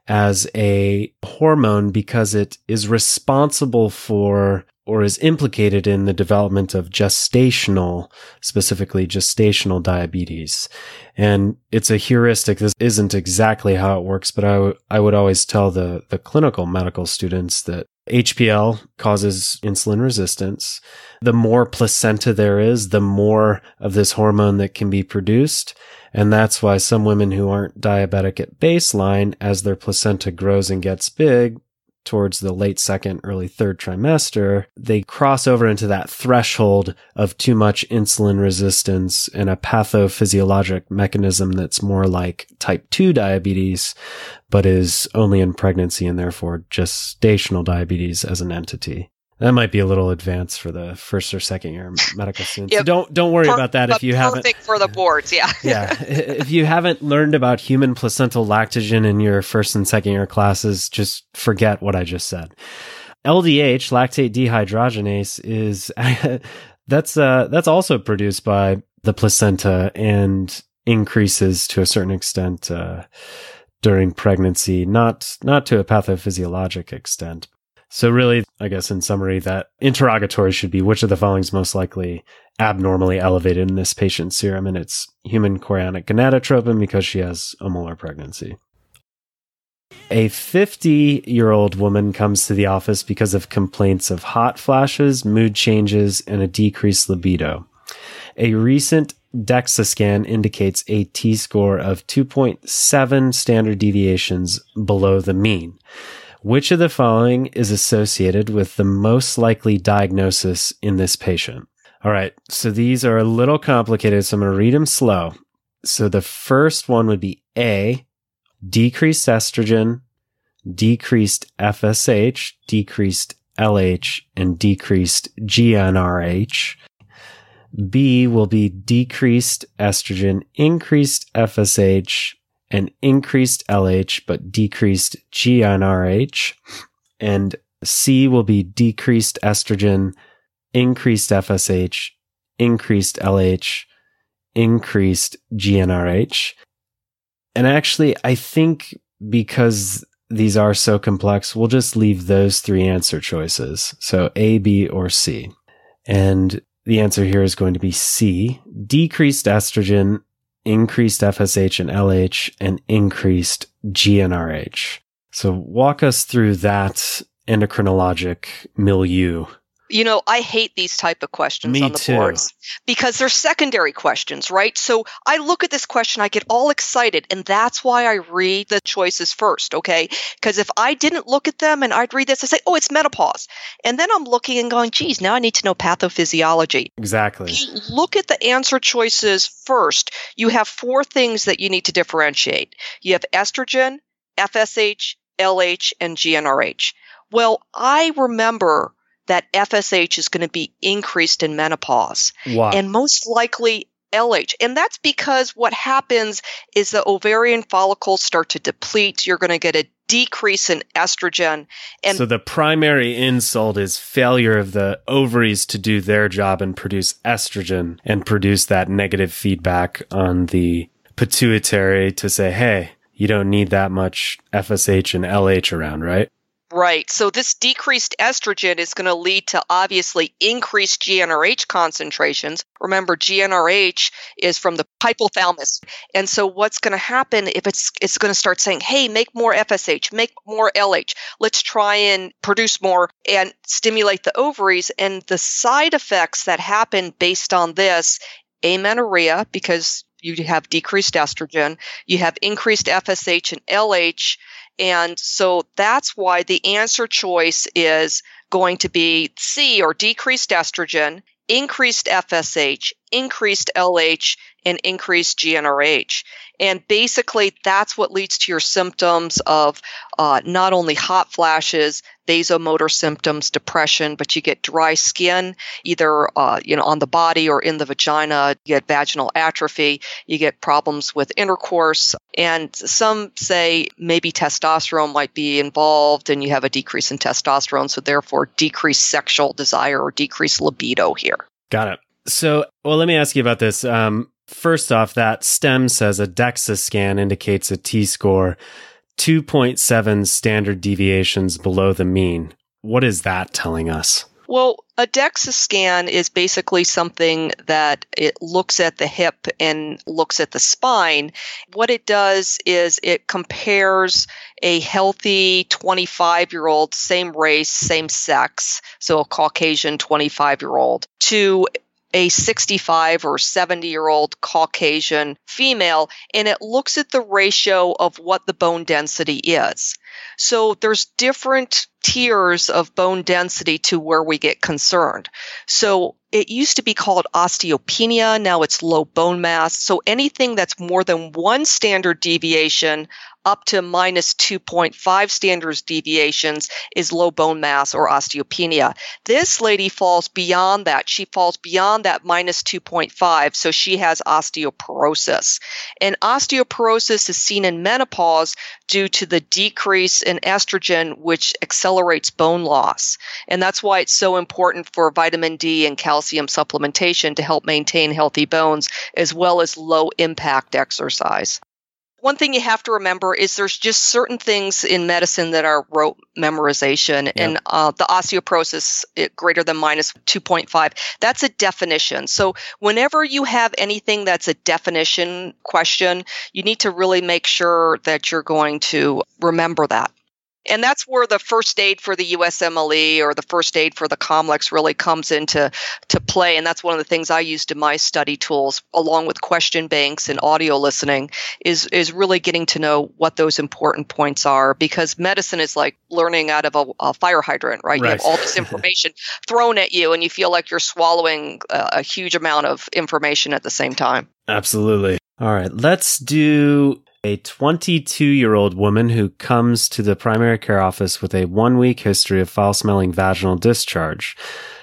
as 0.07 0.49
a 0.55 1.13
hormone 1.25 1.91
because 1.91 2.35
it 2.35 2.59
is 2.67 2.89
responsible 2.89 3.91
for 3.91 4.65
or 4.89 5.03
is 5.03 5.19
implicated 5.19 5.87
in 5.87 6.07
the 6.07 6.15
development 6.15 6.75
of 6.75 6.89
gestational, 6.89 8.11
specifically 8.41 9.07
gestational 9.07 9.83
diabetes. 9.83 10.67
And 11.15 11.59
it's 11.71 11.91
a 11.91 11.99
heuristic. 11.99 12.57
This 12.57 12.73
isn't 12.81 13.13
exactly 13.13 13.75
how 13.75 13.99
it 13.99 14.05
works, 14.05 14.31
but 14.31 14.45
I, 14.45 14.55
w- 14.55 14.79
I 14.91 14.99
would 14.99 15.13
always 15.13 15.45
tell 15.45 15.71
the, 15.71 16.05
the 16.09 16.17
clinical 16.17 16.65
medical 16.65 17.05
students 17.05 17.61
that 17.65 17.85
HPL 18.09 18.81
causes 18.97 19.61
insulin 19.63 20.01
resistance. 20.01 20.81
The 21.21 21.35
more 21.35 21.67
placenta 21.67 22.33
there 22.33 22.59
is, 22.59 22.89
the 22.89 23.03
more 23.03 23.61
of 23.79 23.93
this 23.93 24.13
hormone 24.13 24.57
that 24.57 24.73
can 24.73 24.89
be 24.89 25.03
produced. 25.03 25.77
And 26.15 26.33
that's 26.33 26.63
why 26.63 26.79
some 26.79 27.05
women 27.05 27.33
who 27.33 27.51
aren't 27.51 27.79
diabetic 27.79 28.41
at 28.41 28.59
baseline, 28.59 29.35
as 29.39 29.65
their 29.65 29.77
placenta 29.77 30.31
grows 30.31 30.71
and 30.71 30.81
gets 30.81 31.11
big, 31.11 31.61
towards 32.05 32.41
the 32.41 32.53
late 32.53 32.79
second, 32.79 33.21
early 33.25 33.49
third 33.49 33.79
trimester, 33.79 34.67
they 34.77 35.03
cross 35.03 35.47
over 35.47 35.67
into 35.67 35.87
that 35.87 36.09
threshold 36.09 36.95
of 37.17 37.37
too 37.37 37.55
much 37.55 37.89
insulin 37.89 38.41
resistance 38.41 39.29
and 39.29 39.51
a 39.51 39.57
pathophysiologic 39.57 40.91
mechanism 40.91 41.53
that's 41.53 41.83
more 41.83 42.07
like 42.07 42.49
type 42.59 42.89
2 42.91 43.13
diabetes, 43.13 43.95
but 44.51 44.65
is 44.65 45.09
only 45.15 45.41
in 45.41 45.55
pregnancy 45.55 46.07
and 46.07 46.19
therefore 46.19 46.65
gestational 46.71 47.65
diabetes 47.65 48.25
as 48.25 48.41
an 48.41 48.53
entity. 48.53 49.11
That 49.39 49.53
might 49.53 49.71
be 49.71 49.79
a 49.79 49.87
little 49.87 50.11
advanced 50.11 50.61
for 50.61 50.73
the 50.73 50.97
first 50.97 51.33
or 51.33 51.39
second 51.39 51.73
year 51.73 51.93
medical 52.17 52.45
students. 52.45 52.77
So 52.77 52.83
don't 52.83 53.13
don't 53.15 53.33
worry 53.33 53.47
Per- 53.47 53.55
about 53.55 53.73
that 53.73 53.91
if 53.91 54.03
you 54.03 54.15
haven't 54.15 54.43
perfect 54.43 54.63
for 54.63 54.79
the 54.79 54.89
boards, 54.89 55.33
yeah. 55.33 55.53
yeah. 55.63 55.95
If 56.03 56.51
you 56.51 56.67
haven't 56.67 57.03
learned 57.03 57.35
about 57.35 57.61
human 57.61 57.95
placental 57.95 58.47
lactogen 58.47 59.07
in 59.07 59.21
your 59.21 59.43
first 59.43 59.77
and 59.77 59.87
second 59.87 60.13
year 60.13 60.27
classes, 60.27 60.89
just 60.89 61.25
forget 61.35 61.81
what 61.81 61.95
I 61.95 62.05
just 62.05 62.29
said. 62.29 62.55
LDH, 63.25 63.91
lactate 63.91 64.33
dehydrogenase, 64.33 65.41
is 65.45 65.93
that's 66.89 67.17
uh, 67.17 67.49
that's 67.49 67.69
also 67.69 67.99
produced 67.99 68.45
by 68.45 68.83
the 69.03 69.15
placenta 69.15 69.93
and 69.95 70.63
increases 70.87 71.69
to 71.69 71.81
a 71.81 71.87
certain 71.87 72.11
extent 72.11 72.71
uh, 72.71 73.05
during 73.83 74.11
pregnancy, 74.11 74.85
not 74.85 75.37
not 75.45 75.67
to 75.67 75.79
a 75.79 75.85
pathophysiologic 75.85 76.93
extent. 76.93 77.47
So 77.91 78.11
really, 78.11 78.45
I 78.61 78.69
guess 78.69 78.91
in 78.91 79.01
summary, 79.01 79.39
that 79.41 79.69
interrogatory 79.81 80.53
should 80.53 80.71
be 80.71 80.83
which 80.83 81.03
of 81.03 81.09
the 81.09 81.17
following 81.17 81.41
is 81.41 81.53
most 81.53 81.75
likely 81.75 82.23
abnormally 82.61 83.19
elevated 83.19 83.71
in 83.71 83.77
this 83.77 83.95
patient's 83.95 84.37
serum, 84.37 84.67
and 84.67 84.77
it's 84.77 85.07
human 85.25 85.59
chorionic 85.59 86.05
gonadotropin 86.05 86.79
because 86.79 87.07
she 87.07 87.21
has 87.21 87.55
a 87.61 87.71
molar 87.71 87.97
pregnancy. 87.97 88.59
A 90.11 90.29
50 90.29 91.25
year 91.27 91.51
old 91.51 91.77
woman 91.77 92.13
comes 92.13 92.47
to 92.47 92.55
the 92.55 92.67
office 92.67 93.03
because 93.03 93.35
of 93.35 93.49
complaints 93.49 94.11
of 94.11 94.23
hot 94.23 94.59
flashes, 94.59 95.25
mood 95.25 95.55
changes, 95.55 96.21
and 96.23 96.43
a 96.43 96.47
decreased 96.47 97.09
libido. 97.09 97.67
A 98.37 98.55
recent 98.55 99.15
DEXA 99.35 99.87
scan 99.87 100.25
indicates 100.25 100.85
a 100.89 101.05
T 101.05 101.37
score 101.37 101.79
of 101.79 102.07
2.7 102.07 103.35
standard 103.35 103.79
deviations 103.79 104.61
below 104.73 105.21
the 105.21 105.35
mean. 105.35 105.79
Which 106.43 106.71
of 106.71 106.79
the 106.79 106.89
following 106.89 107.47
is 107.47 107.73
associated 107.73 108.49
with 108.49 108.77
the 108.77 108.85
most 108.85 109.39
likely 109.39 109.77
diagnosis 109.77 110.73
in 110.81 110.97
this 110.97 111.17
patient? 111.17 111.67
All 112.05 112.13
right, 112.13 112.33
so 112.49 112.71
these 112.71 113.05
are 113.05 113.19
a 113.19 113.25
little 113.25 113.59
complicated, 113.59 114.25
so 114.25 114.37
I'm 114.37 114.41
going 114.41 114.53
to 114.53 114.57
read 114.57 114.75
them 114.75 114.87
slow. 114.87 115.35
So 115.85 116.09
the 116.09 116.23
first 116.23 116.89
one 116.89 117.09
would 117.09 117.19
be 117.19 117.43
A, 117.57 118.07
decreased 118.67 119.27
estrogen, 119.27 120.03
decreased 120.73 121.51
FSH, 121.59 122.53
decreased 122.69 123.35
LH, 123.59 124.23
and 124.37 124.57
decreased 124.57 125.35
GnRH. 125.41 126.77
B 127.91 128.27
will 128.29 128.47
be 128.47 128.69
decreased 128.69 129.65
estrogen, 129.79 130.43
increased 130.55 131.33
FSH, 131.35 132.35
and 132.71 132.91
increased 133.03 133.67
LH, 133.69 134.23
but 134.27 134.53
decreased 134.53 135.17
GnRH. 135.33 136.55
And 137.21 137.57
C 137.83 138.29
will 138.29 138.43
be 138.43 138.63
decreased 138.63 139.39
estrogen, 139.43 140.13
increased 140.73 141.31
FSH, 141.31 142.11
increased 142.59 143.17
LH, 143.17 143.85
increased 144.55 145.37
GnRH. 145.53 146.55
And 147.55 147.67
actually, 147.67 148.17
I 148.25 148.35
think 148.35 148.99
because 149.29 150.05
these 150.31 150.57
are 150.57 150.75
so 150.75 150.99
complex, 150.99 151.57
we'll 151.57 151.69
just 151.69 151.97
leave 151.97 152.27
those 152.27 152.61
three 152.61 152.87
answer 152.87 153.21
choices. 153.21 153.95
So 153.99 154.31
A, 154.37 154.59
B, 154.59 154.87
or 154.89 155.09
C. 155.09 155.51
And 156.07 156.61
the 156.85 157.01
answer 157.01 157.25
here 157.25 157.43
is 157.43 157.55
going 157.55 157.75
to 157.75 157.81
be 157.81 157.91
C, 157.91 158.61
decreased 158.87 159.47
estrogen, 159.47 160.23
increased 160.69 161.23
FSH 161.23 161.81
and 161.81 161.91
LH, 161.91 162.55
and 162.61 162.81
increased 162.89 163.67
GnRH. 163.87 164.99
So 165.33 165.53
walk 165.53 166.03
us 166.03 166.25
through 166.25 166.57
that 166.57 167.23
endocrinologic 167.49 168.47
milieu. 168.77 169.47
You 169.91 170.05
know, 170.05 170.23
I 170.27 170.41
hate 170.41 170.75
these 170.77 170.97
type 170.97 171.23
of 171.23 171.31
questions 171.31 171.73
Me 171.73 171.83
on 171.83 171.93
the 171.93 171.99
too. 171.99 172.15
boards 172.15 172.53
because 172.87 173.19
they're 173.19 173.29
secondary 173.29 173.93
questions, 173.93 174.51
right? 174.51 174.77
So 174.77 175.05
I 175.27 175.39
look 175.39 175.65
at 175.65 175.71
this 175.71 175.87
question, 175.87 176.23
I 176.23 176.29
get 176.29 176.45
all 176.49 176.71
excited, 176.71 177.27
and 177.31 177.45
that's 177.45 177.83
why 177.83 178.07
I 178.07 178.15
read 178.15 178.69
the 178.69 178.81
choices 178.81 179.33
first, 179.33 179.75
okay? 179.75 180.09
Because 180.37 180.59
if 180.59 180.71
I 180.77 180.95
didn't 180.95 181.27
look 181.27 181.49
at 181.49 181.59
them 181.59 181.83
and 181.83 181.93
I'd 181.93 182.15
read 182.15 182.29
this, 182.29 182.45
I 182.45 182.47
say, 182.47 182.59
oh, 182.67 182.75
it's 182.75 182.91
menopause. 182.91 183.49
And 183.85 183.99
then 183.99 184.09
I'm 184.15 184.25
looking 184.25 184.59
and 184.59 184.71
going, 184.71 184.91
geez, 184.91 185.21
now 185.21 185.35
I 185.35 185.39
need 185.39 185.55
to 185.55 185.65
know 185.65 185.75
pathophysiology. 185.75 186.93
Exactly. 186.97 187.53
Look 187.91 188.17
at 188.17 188.27
the 188.27 188.43
answer 188.43 188.79
choices 188.79 189.47
first, 189.47 190.11
you 190.37 190.49
have 190.49 190.69
four 190.69 191.05
things 191.05 191.45
that 191.47 191.61
you 191.61 191.71
need 191.71 191.87
to 191.87 191.93
differentiate. 191.93 192.75
You 193.01 193.15
have 193.15 193.25
estrogen, 193.33 193.99
FSH, 194.37 195.17
LH, 195.39 195.93
and 196.01 196.17
GnRH. 196.17 196.95
Well, 197.31 197.63
I 197.75 198.13
remember 198.17 198.95
that 199.29 199.51
FSH 199.53 200.19
is 200.19 200.29
going 200.29 200.43
to 200.43 200.53
be 200.53 200.73
increased 200.83 201.43
in 201.43 201.57
menopause 201.57 202.33
Why? 202.45 202.73
and 202.73 202.91
most 202.91 203.27
likely 203.27 203.89
LH. 204.13 204.55
And 204.61 204.77
that's 204.77 204.99
because 204.99 205.51
what 205.51 205.73
happens 205.73 206.43
is 206.75 206.91
the 206.91 207.07
ovarian 207.07 207.63
follicles 207.63 208.23
start 208.23 208.51
to 208.51 208.59
deplete. 208.59 209.27
You're 209.27 209.39
going 209.39 209.51
to 209.51 209.59
get 209.59 209.77
a 209.77 209.89
decrease 210.09 210.71
in 210.71 210.83
estrogen. 210.95 211.67
And 212.03 212.17
so 212.17 212.27
the 212.27 212.39
primary 212.39 213.15
insult 213.15 213.77
is 213.77 213.99
failure 213.99 214.57
of 214.57 214.73
the 214.73 215.01
ovaries 215.07 215.67
to 215.67 215.79
do 215.79 216.01
their 216.01 216.29
job 216.29 216.63
and 216.63 216.75
produce 216.75 217.15
estrogen 217.25 217.99
and 218.05 218.25
produce 218.25 218.65
that 218.67 218.89
negative 218.89 219.33
feedback 219.33 220.03
on 220.11 220.47
the 220.47 220.89
pituitary 221.17 222.11
to 222.13 222.31
say, 222.31 222.51
hey, 222.51 222.93
you 223.13 223.27
don't 223.27 223.51
need 223.51 223.69
that 223.71 223.91
much 223.91 224.39
FSH 224.53 225.15
and 225.15 225.25
LH 225.25 225.77
around, 225.77 226.03
right? 226.03 226.29
Right. 226.71 227.11
So 227.11 227.31
this 227.31 227.55
decreased 227.55 228.15
estrogen 228.21 228.79
is 228.79 228.93
going 228.93 229.07
to 229.07 229.15
lead 229.15 229.47
to 229.49 229.63
obviously 229.71 230.35
increased 230.39 231.01
GnRH 231.01 231.67
concentrations. 231.67 232.63
Remember, 232.79 233.17
GnRH 233.17 234.11
is 234.37 234.59
from 234.59 234.77
the 234.77 234.87
hypothalamus. 235.03 235.83
And 236.15 236.29
so 236.29 236.47
what's 236.47 236.79
going 236.79 236.93
to 236.93 236.99
happen 236.99 237.49
if 237.49 237.67
it's 237.67 237.91
it's 238.03 238.19
going 238.19 238.31
to 238.31 238.39
start 238.39 238.61
saying, 238.61 238.81
"Hey, 238.81 239.09
make 239.09 239.35
more 239.35 239.55
FSH, 239.55 240.13
make 240.13 240.33
more 240.47 240.71
LH. 240.77 241.15
Let's 241.41 241.63
try 241.63 241.95
and 241.95 242.33
produce 242.43 242.83
more 242.83 243.09
and 243.27 243.51
stimulate 243.67 244.23
the 244.23 244.37
ovaries." 244.37 244.91
And 244.99 245.23
the 245.23 245.39
side 245.39 245.95
effects 245.95 246.45
that 246.45 246.61
happen 246.61 247.15
based 247.19 247.55
on 247.55 247.73
this, 247.73 248.19
amenorrhea 248.63 249.47
because 249.53 250.05
you 250.21 250.43
have 250.45 250.69
decreased 250.69 251.15
estrogen, 251.15 251.79
you 252.07 252.19
have 252.19 252.39
increased 252.43 252.87
FSH 252.87 253.53
and 253.53 253.67
LH 253.67 254.37
and 254.79 255.19
so 255.19 255.63
that's 255.77 256.17
why 256.17 256.45
the 256.45 256.77
answer 256.77 257.07
choice 257.07 257.67
is 257.75 258.23
going 258.51 258.79
to 258.79 258.89
be 258.89 259.33
C 259.37 259.83
or 259.83 259.93
decreased 259.93 260.51
estrogen, 260.51 261.23
increased 261.49 262.07
FSH, 262.07 262.93
increased 263.11 263.71
LH, 263.75 264.37
and 264.69 264.79
increased 264.85 265.39
GnRH. 265.39 266.25
And 266.61 266.87
basically, 266.89 267.55
that's 267.65 267.97
what 267.97 268.13
leads 268.13 268.39
to 268.39 268.53
your 268.53 268.61
symptoms 268.61 269.41
of 269.47 269.81
uh, 270.19 270.41
not 270.45 270.73
only 270.73 270.95
hot 270.95 271.33
flashes, 271.33 272.03
vasomotor 272.27 272.91
symptoms, 272.91 273.51
depression, 273.51 274.17
but 274.17 274.37
you 274.37 274.43
get 274.43 274.61
dry 274.61 274.95
skin, 274.95 275.57
either 275.85 276.29
uh, 276.37 276.61
you 276.63 276.77
know 276.77 276.83
on 276.83 276.99
the 276.99 277.07
body 277.07 277.49
or 277.49 277.61
in 277.63 277.79
the 277.79 277.87
vagina. 277.87 278.57
You 278.65 278.75
get 278.75 278.89
vaginal 278.89 279.31
atrophy. 279.35 280.03
You 280.27 280.37
get 280.37 280.61
problems 280.61 281.15
with 281.15 281.33
intercourse, 281.37 282.15
and 282.37 282.75
some 282.75 283.33
say 283.37 283.89
maybe 283.97 284.33
testosterone 284.33 285.15
might 285.15 285.33
be 285.33 285.61
involved, 285.61 286.29
and 286.29 286.43
you 286.43 286.51
have 286.51 286.65
a 286.65 286.69
decrease 286.69 287.13
in 287.13 287.19
testosterone, 287.19 287.89
so 287.89 288.01
therefore 288.01 288.51
decreased 288.57 289.07
sexual 289.07 289.53
desire 289.53 290.01
or 290.03 290.11
decreased 290.11 290.61
libido 290.61 291.15
here. 291.15 291.47
Got 291.71 291.89
it. 291.89 292.01
So, 292.27 292.67
well, 292.85 292.97
let 292.97 293.09
me 293.09 293.17
ask 293.17 293.37
you 293.37 293.41
about 293.41 293.59
this. 293.59 293.85
Um, 293.85 294.31
first 294.49 294.91
off, 294.91 295.15
that 295.15 295.45
STEM 295.45 295.89
says 295.89 296.19
a 296.19 296.27
DEXA 296.27 296.79
scan 296.79 297.19
indicates 297.19 297.71
a 297.71 297.77
T 297.77 298.05
score 298.05 298.57
2.7 299.19 300.27
standard 300.27 300.81
deviations 300.81 301.59
below 301.59 301.93
the 301.93 302.05
mean. 302.05 302.55
What 302.83 303.05
is 303.05 303.23
that 303.23 303.53
telling 303.53 303.91
us? 303.91 304.25
Well, 304.49 304.83
a 304.97 305.07
DEXA 305.07 305.53
scan 305.53 306.09
is 306.09 306.31
basically 306.31 306.85
something 306.85 307.53
that 307.67 308.07
it 308.17 308.39
looks 308.41 308.81
at 308.81 308.97
the 308.97 309.07
hip 309.07 309.47
and 309.61 310.03
looks 310.07 310.41
at 310.41 310.53
the 310.53 310.59
spine. 310.59 311.33
What 311.75 311.91
it 311.91 312.07
does 312.07 312.59
is 312.65 312.99
it 313.03 313.27
compares 313.27 314.27
a 314.63 314.81
healthy 314.81 315.65
25 315.65 316.53
year 316.55 316.67
old, 316.67 316.95
same 316.95 317.33
race, 317.33 317.69
same 317.69 318.09
sex, 318.09 318.81
so 318.99 319.21
a 319.21 319.25
Caucasian 319.27 319.99
25 319.99 320.63
year 320.63 320.77
old, 320.77 321.07
to 321.21 321.67
a 322.15 322.29
65 322.29 323.25
or 323.25 323.39
70 323.39 323.89
year 323.89 324.09
old 324.09 324.41
Caucasian 324.41 325.37
female, 325.47 326.11
and 326.33 326.49
it 326.49 326.61
looks 326.61 326.99
at 326.99 327.11
the 327.11 327.21
ratio 327.21 327.93
of 327.93 328.19
what 328.19 328.47
the 328.47 328.55
bone 328.55 328.85
density 328.85 329.37
is. 329.37 329.97
So 330.37 330.75
there's 330.75 331.07
different 331.17 331.87
tiers 332.03 332.71
of 332.71 332.95
bone 332.95 333.23
density 333.23 333.79
to 333.79 333.99
where 333.99 334.23
we 334.23 334.39
get 334.39 334.61
concerned. 334.61 335.29
So 335.67 336.15
it 336.31 336.49
used 336.49 336.77
to 336.77 336.83
be 336.83 336.95
called 336.95 337.27
osteopenia, 337.35 338.41
now 338.41 338.63
it's 338.63 338.83
low 338.83 339.05
bone 339.05 339.41
mass. 339.41 339.77
So 339.77 340.03
anything 340.07 340.55
that's 340.55 340.79
more 340.79 341.05
than 341.05 341.33
one 341.33 341.65
standard 341.65 342.21
deviation 342.21 343.09
up 343.49 343.65
to 343.65 343.81
minus 343.81 344.35
2.5 344.35 345.31
standards 345.31 345.81
deviations 345.81 346.69
is 346.95 347.15
low 347.15 347.31
bone 347.31 347.61
mass 347.61 347.95
or 347.95 348.07
osteopenia. 348.07 348.95
This 349.25 349.63
lady 349.63 349.89
falls 349.89 350.29
beyond 350.29 350.85
that. 350.85 351.09
She 351.09 351.25
falls 351.25 351.57
beyond 351.57 352.05
that 352.05 352.27
minus 352.27 352.63
2.5, 352.63 353.57
so 353.57 353.71
she 353.71 353.97
has 353.97 354.21
osteoporosis. 354.27 355.61
And 355.99 356.21
osteoporosis 356.21 357.31
is 357.31 357.39
seen 357.39 357.65
in 357.65 357.83
menopause 357.83 358.55
due 358.87 359.09
to 359.09 359.25
the 359.25 359.41
decrease 359.41 360.21
in 360.21 360.41
estrogen, 360.43 361.17
which 361.17 361.55
accelerates 361.63 362.29
bone 362.29 362.65
loss. 362.65 363.17
And 363.49 363.63
that's 363.63 363.83
why 363.83 364.01
it's 364.01 364.13
so 364.13 364.37
important 364.37 364.91
for 364.93 365.11
vitamin 365.11 365.57
D 365.57 365.87
and 365.87 365.97
calcium 365.97 366.49
supplementation 366.49 367.37
to 367.37 367.43
help 367.43 367.65
maintain 367.65 368.13
healthy 368.13 368.45
bones, 368.45 368.91
as 369.17 369.33
well 369.33 369.63
as 369.63 369.79
low 369.79 370.11
impact 370.19 370.75
exercise. 370.75 371.63
One 372.21 372.37
thing 372.37 372.53
you 372.53 372.61
have 372.61 372.83
to 372.85 372.93
remember 372.93 373.33
is 373.35 373.55
there's 373.55 373.79
just 373.79 374.03
certain 374.05 374.39
things 374.39 374.85
in 374.85 375.07
medicine 375.07 375.53
that 375.53 375.65
are 375.65 375.87
rote 375.91 376.19
memorization, 376.37 377.31
and 377.37 377.59
uh, 377.65 377.93
the 377.93 378.05
osteoporosis 378.05 379.05
it, 379.15 379.37
greater 379.37 379.63
than 379.63 379.77
minus 379.77 380.13
2.5, 380.27 380.93
that's 381.21 381.43
a 381.45 381.49
definition. 381.49 382.27
So 382.27 382.55
whenever 382.81 383.23
you 383.23 383.45
have 383.45 383.73
anything 383.79 384.25
that's 384.25 384.49
a 384.49 384.55
definition 384.55 385.55
question, 385.63 386.25
you 386.53 386.65
need 386.65 386.81
to 386.81 386.91
really 386.91 387.21
make 387.21 387.47
sure 387.47 387.99
that 388.05 388.33
you're 388.33 388.43
going 388.43 388.81
to 388.81 389.23
remember 389.41 389.87
that. 389.87 390.11
And 390.69 390.83
that's 390.83 391.05
where 391.05 391.27
the 391.27 391.39
first 391.39 391.79
aid 391.81 392.01
for 392.01 392.17
the 392.17 392.33
USMLE 392.33 393.21
or 393.21 393.35
the 393.35 393.43
first 393.43 393.77
aid 393.77 393.95
for 393.95 394.09
the 394.09 394.17
Comlex 394.17 394.73
really 394.73 394.95
comes 394.95 395.31
into 395.31 395.71
to 396.09 396.21
play. 396.21 396.57
And 396.57 396.67
that's 396.67 396.85
one 396.85 396.95
of 396.95 396.99
the 396.99 397.05
things 397.05 397.31
I 397.31 397.41
used 397.41 397.71
in 397.71 397.79
my 397.79 397.97
study 397.97 398.37
tools, 398.37 398.83
along 398.93 399.27
with 399.27 399.41
question 399.41 399.89
banks 399.89 400.29
and 400.29 400.39
audio 400.43 400.79
listening, 400.79 401.31
is 401.65 401.87
is 401.87 402.13
really 402.13 402.41
getting 402.41 402.67
to 402.67 402.79
know 402.79 403.13
what 403.17 403.37
those 403.37 403.59
important 403.59 404.09
points 404.09 404.47
are. 404.47 404.75
Because 404.75 405.19
medicine 405.19 405.61
is 405.61 405.77
like 405.77 405.97
learning 406.11 406.51
out 406.51 406.65
of 406.65 406.75
a, 406.77 406.85
a 407.01 407.15
fire 407.15 407.43
hydrant, 407.43 407.83
right? 407.85 408.01
right? 408.01 408.07
You 408.07 408.13
have 408.13 408.23
all 408.23 408.37
this 408.37 408.57
information 408.59 409.13
thrown 409.47 409.79
at 409.79 409.93
you, 409.93 410.13
and 410.13 410.23
you 410.23 410.31
feel 410.31 410.51
like 410.51 410.71
you're 410.71 410.81
swallowing 410.81 411.61
a, 411.71 411.89
a 411.95 412.03
huge 412.03 412.35
amount 412.35 412.67
of 412.67 412.89
information 412.93 413.53
at 413.55 413.63
the 413.63 413.71
same 413.71 413.95
time. 413.95 414.29
Absolutely. 414.47 415.19
All 415.41 415.53
right, 415.53 415.73
let's 415.73 416.19
do 416.19 417.01
a 417.25 417.37
22 417.39 418.25
year 418.25 418.55
old 418.55 418.75
woman 418.75 419.09
who 419.11 419.31
comes 419.31 419.89
to 419.89 420.03
the 420.03 420.17
primary 420.17 420.59
care 420.59 420.81
office 420.81 421.21
with 421.21 421.35
a 421.35 421.47
one 421.47 421.79
week 421.79 422.01
history 422.01 422.41
of 422.41 422.49
foul 422.49 422.73
smelling 422.73 423.13
vaginal 423.13 423.57
discharge. 423.57 424.37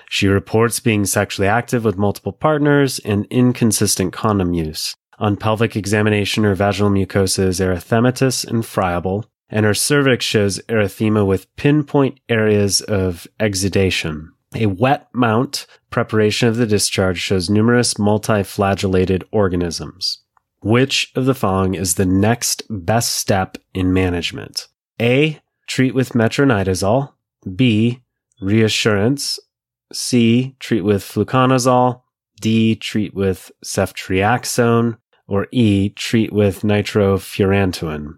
She 0.09 0.27
reports 0.27 0.79
being 0.79 1.05
sexually 1.05 1.47
active 1.47 1.83
with 1.83 1.97
multiple 1.97 2.33
partners 2.33 2.99
and 2.99 3.25
inconsistent 3.29 4.13
condom 4.13 4.53
use. 4.53 4.95
On 5.17 5.37
pelvic 5.37 5.75
examination, 5.75 6.43
her 6.43 6.55
vaginal 6.55 6.91
mucosa 6.91 7.47
is 7.47 7.59
erythematous 7.59 8.45
and 8.45 8.65
friable, 8.65 9.25
and 9.49 9.65
her 9.65 9.73
cervix 9.73 10.25
shows 10.25 10.59
erythema 10.67 11.25
with 11.25 11.53
pinpoint 11.55 12.19
areas 12.27 12.81
of 12.81 13.27
exudation. 13.39 14.31
A 14.53 14.67
wet 14.67 15.07
mount 15.13 15.67
preparation 15.89 16.49
of 16.49 16.57
the 16.57 16.67
discharge 16.67 17.19
shows 17.19 17.49
numerous 17.49 17.95
multiflagellated 17.95 19.23
organisms. 19.31 20.24
Which 20.65 21.11
of 21.13 21.25
the 21.25 21.35
following 21.35 21.75
is 21.75 21.93
the 21.93 22.07
next 22.07 22.63
best 22.71 23.13
step 23.13 23.59
in 23.75 23.93
management? 23.93 24.67
A. 24.99 25.39
Treat 25.67 25.93
with 25.93 26.13
metronidazole. 26.13 27.13
B. 27.55 28.01
Reassurance. 28.41 29.39
C. 29.93 30.55
Treat 30.59 30.81
with 30.81 31.03
fluconazole. 31.03 32.01
D. 32.41 32.75
Treat 32.75 33.13
with 33.13 33.51
ceftriaxone. 33.63 34.97
Or 35.27 35.45
E. 35.51 35.89
Treat 35.89 36.33
with 36.33 36.61
nitrofurantoin. 36.61 38.17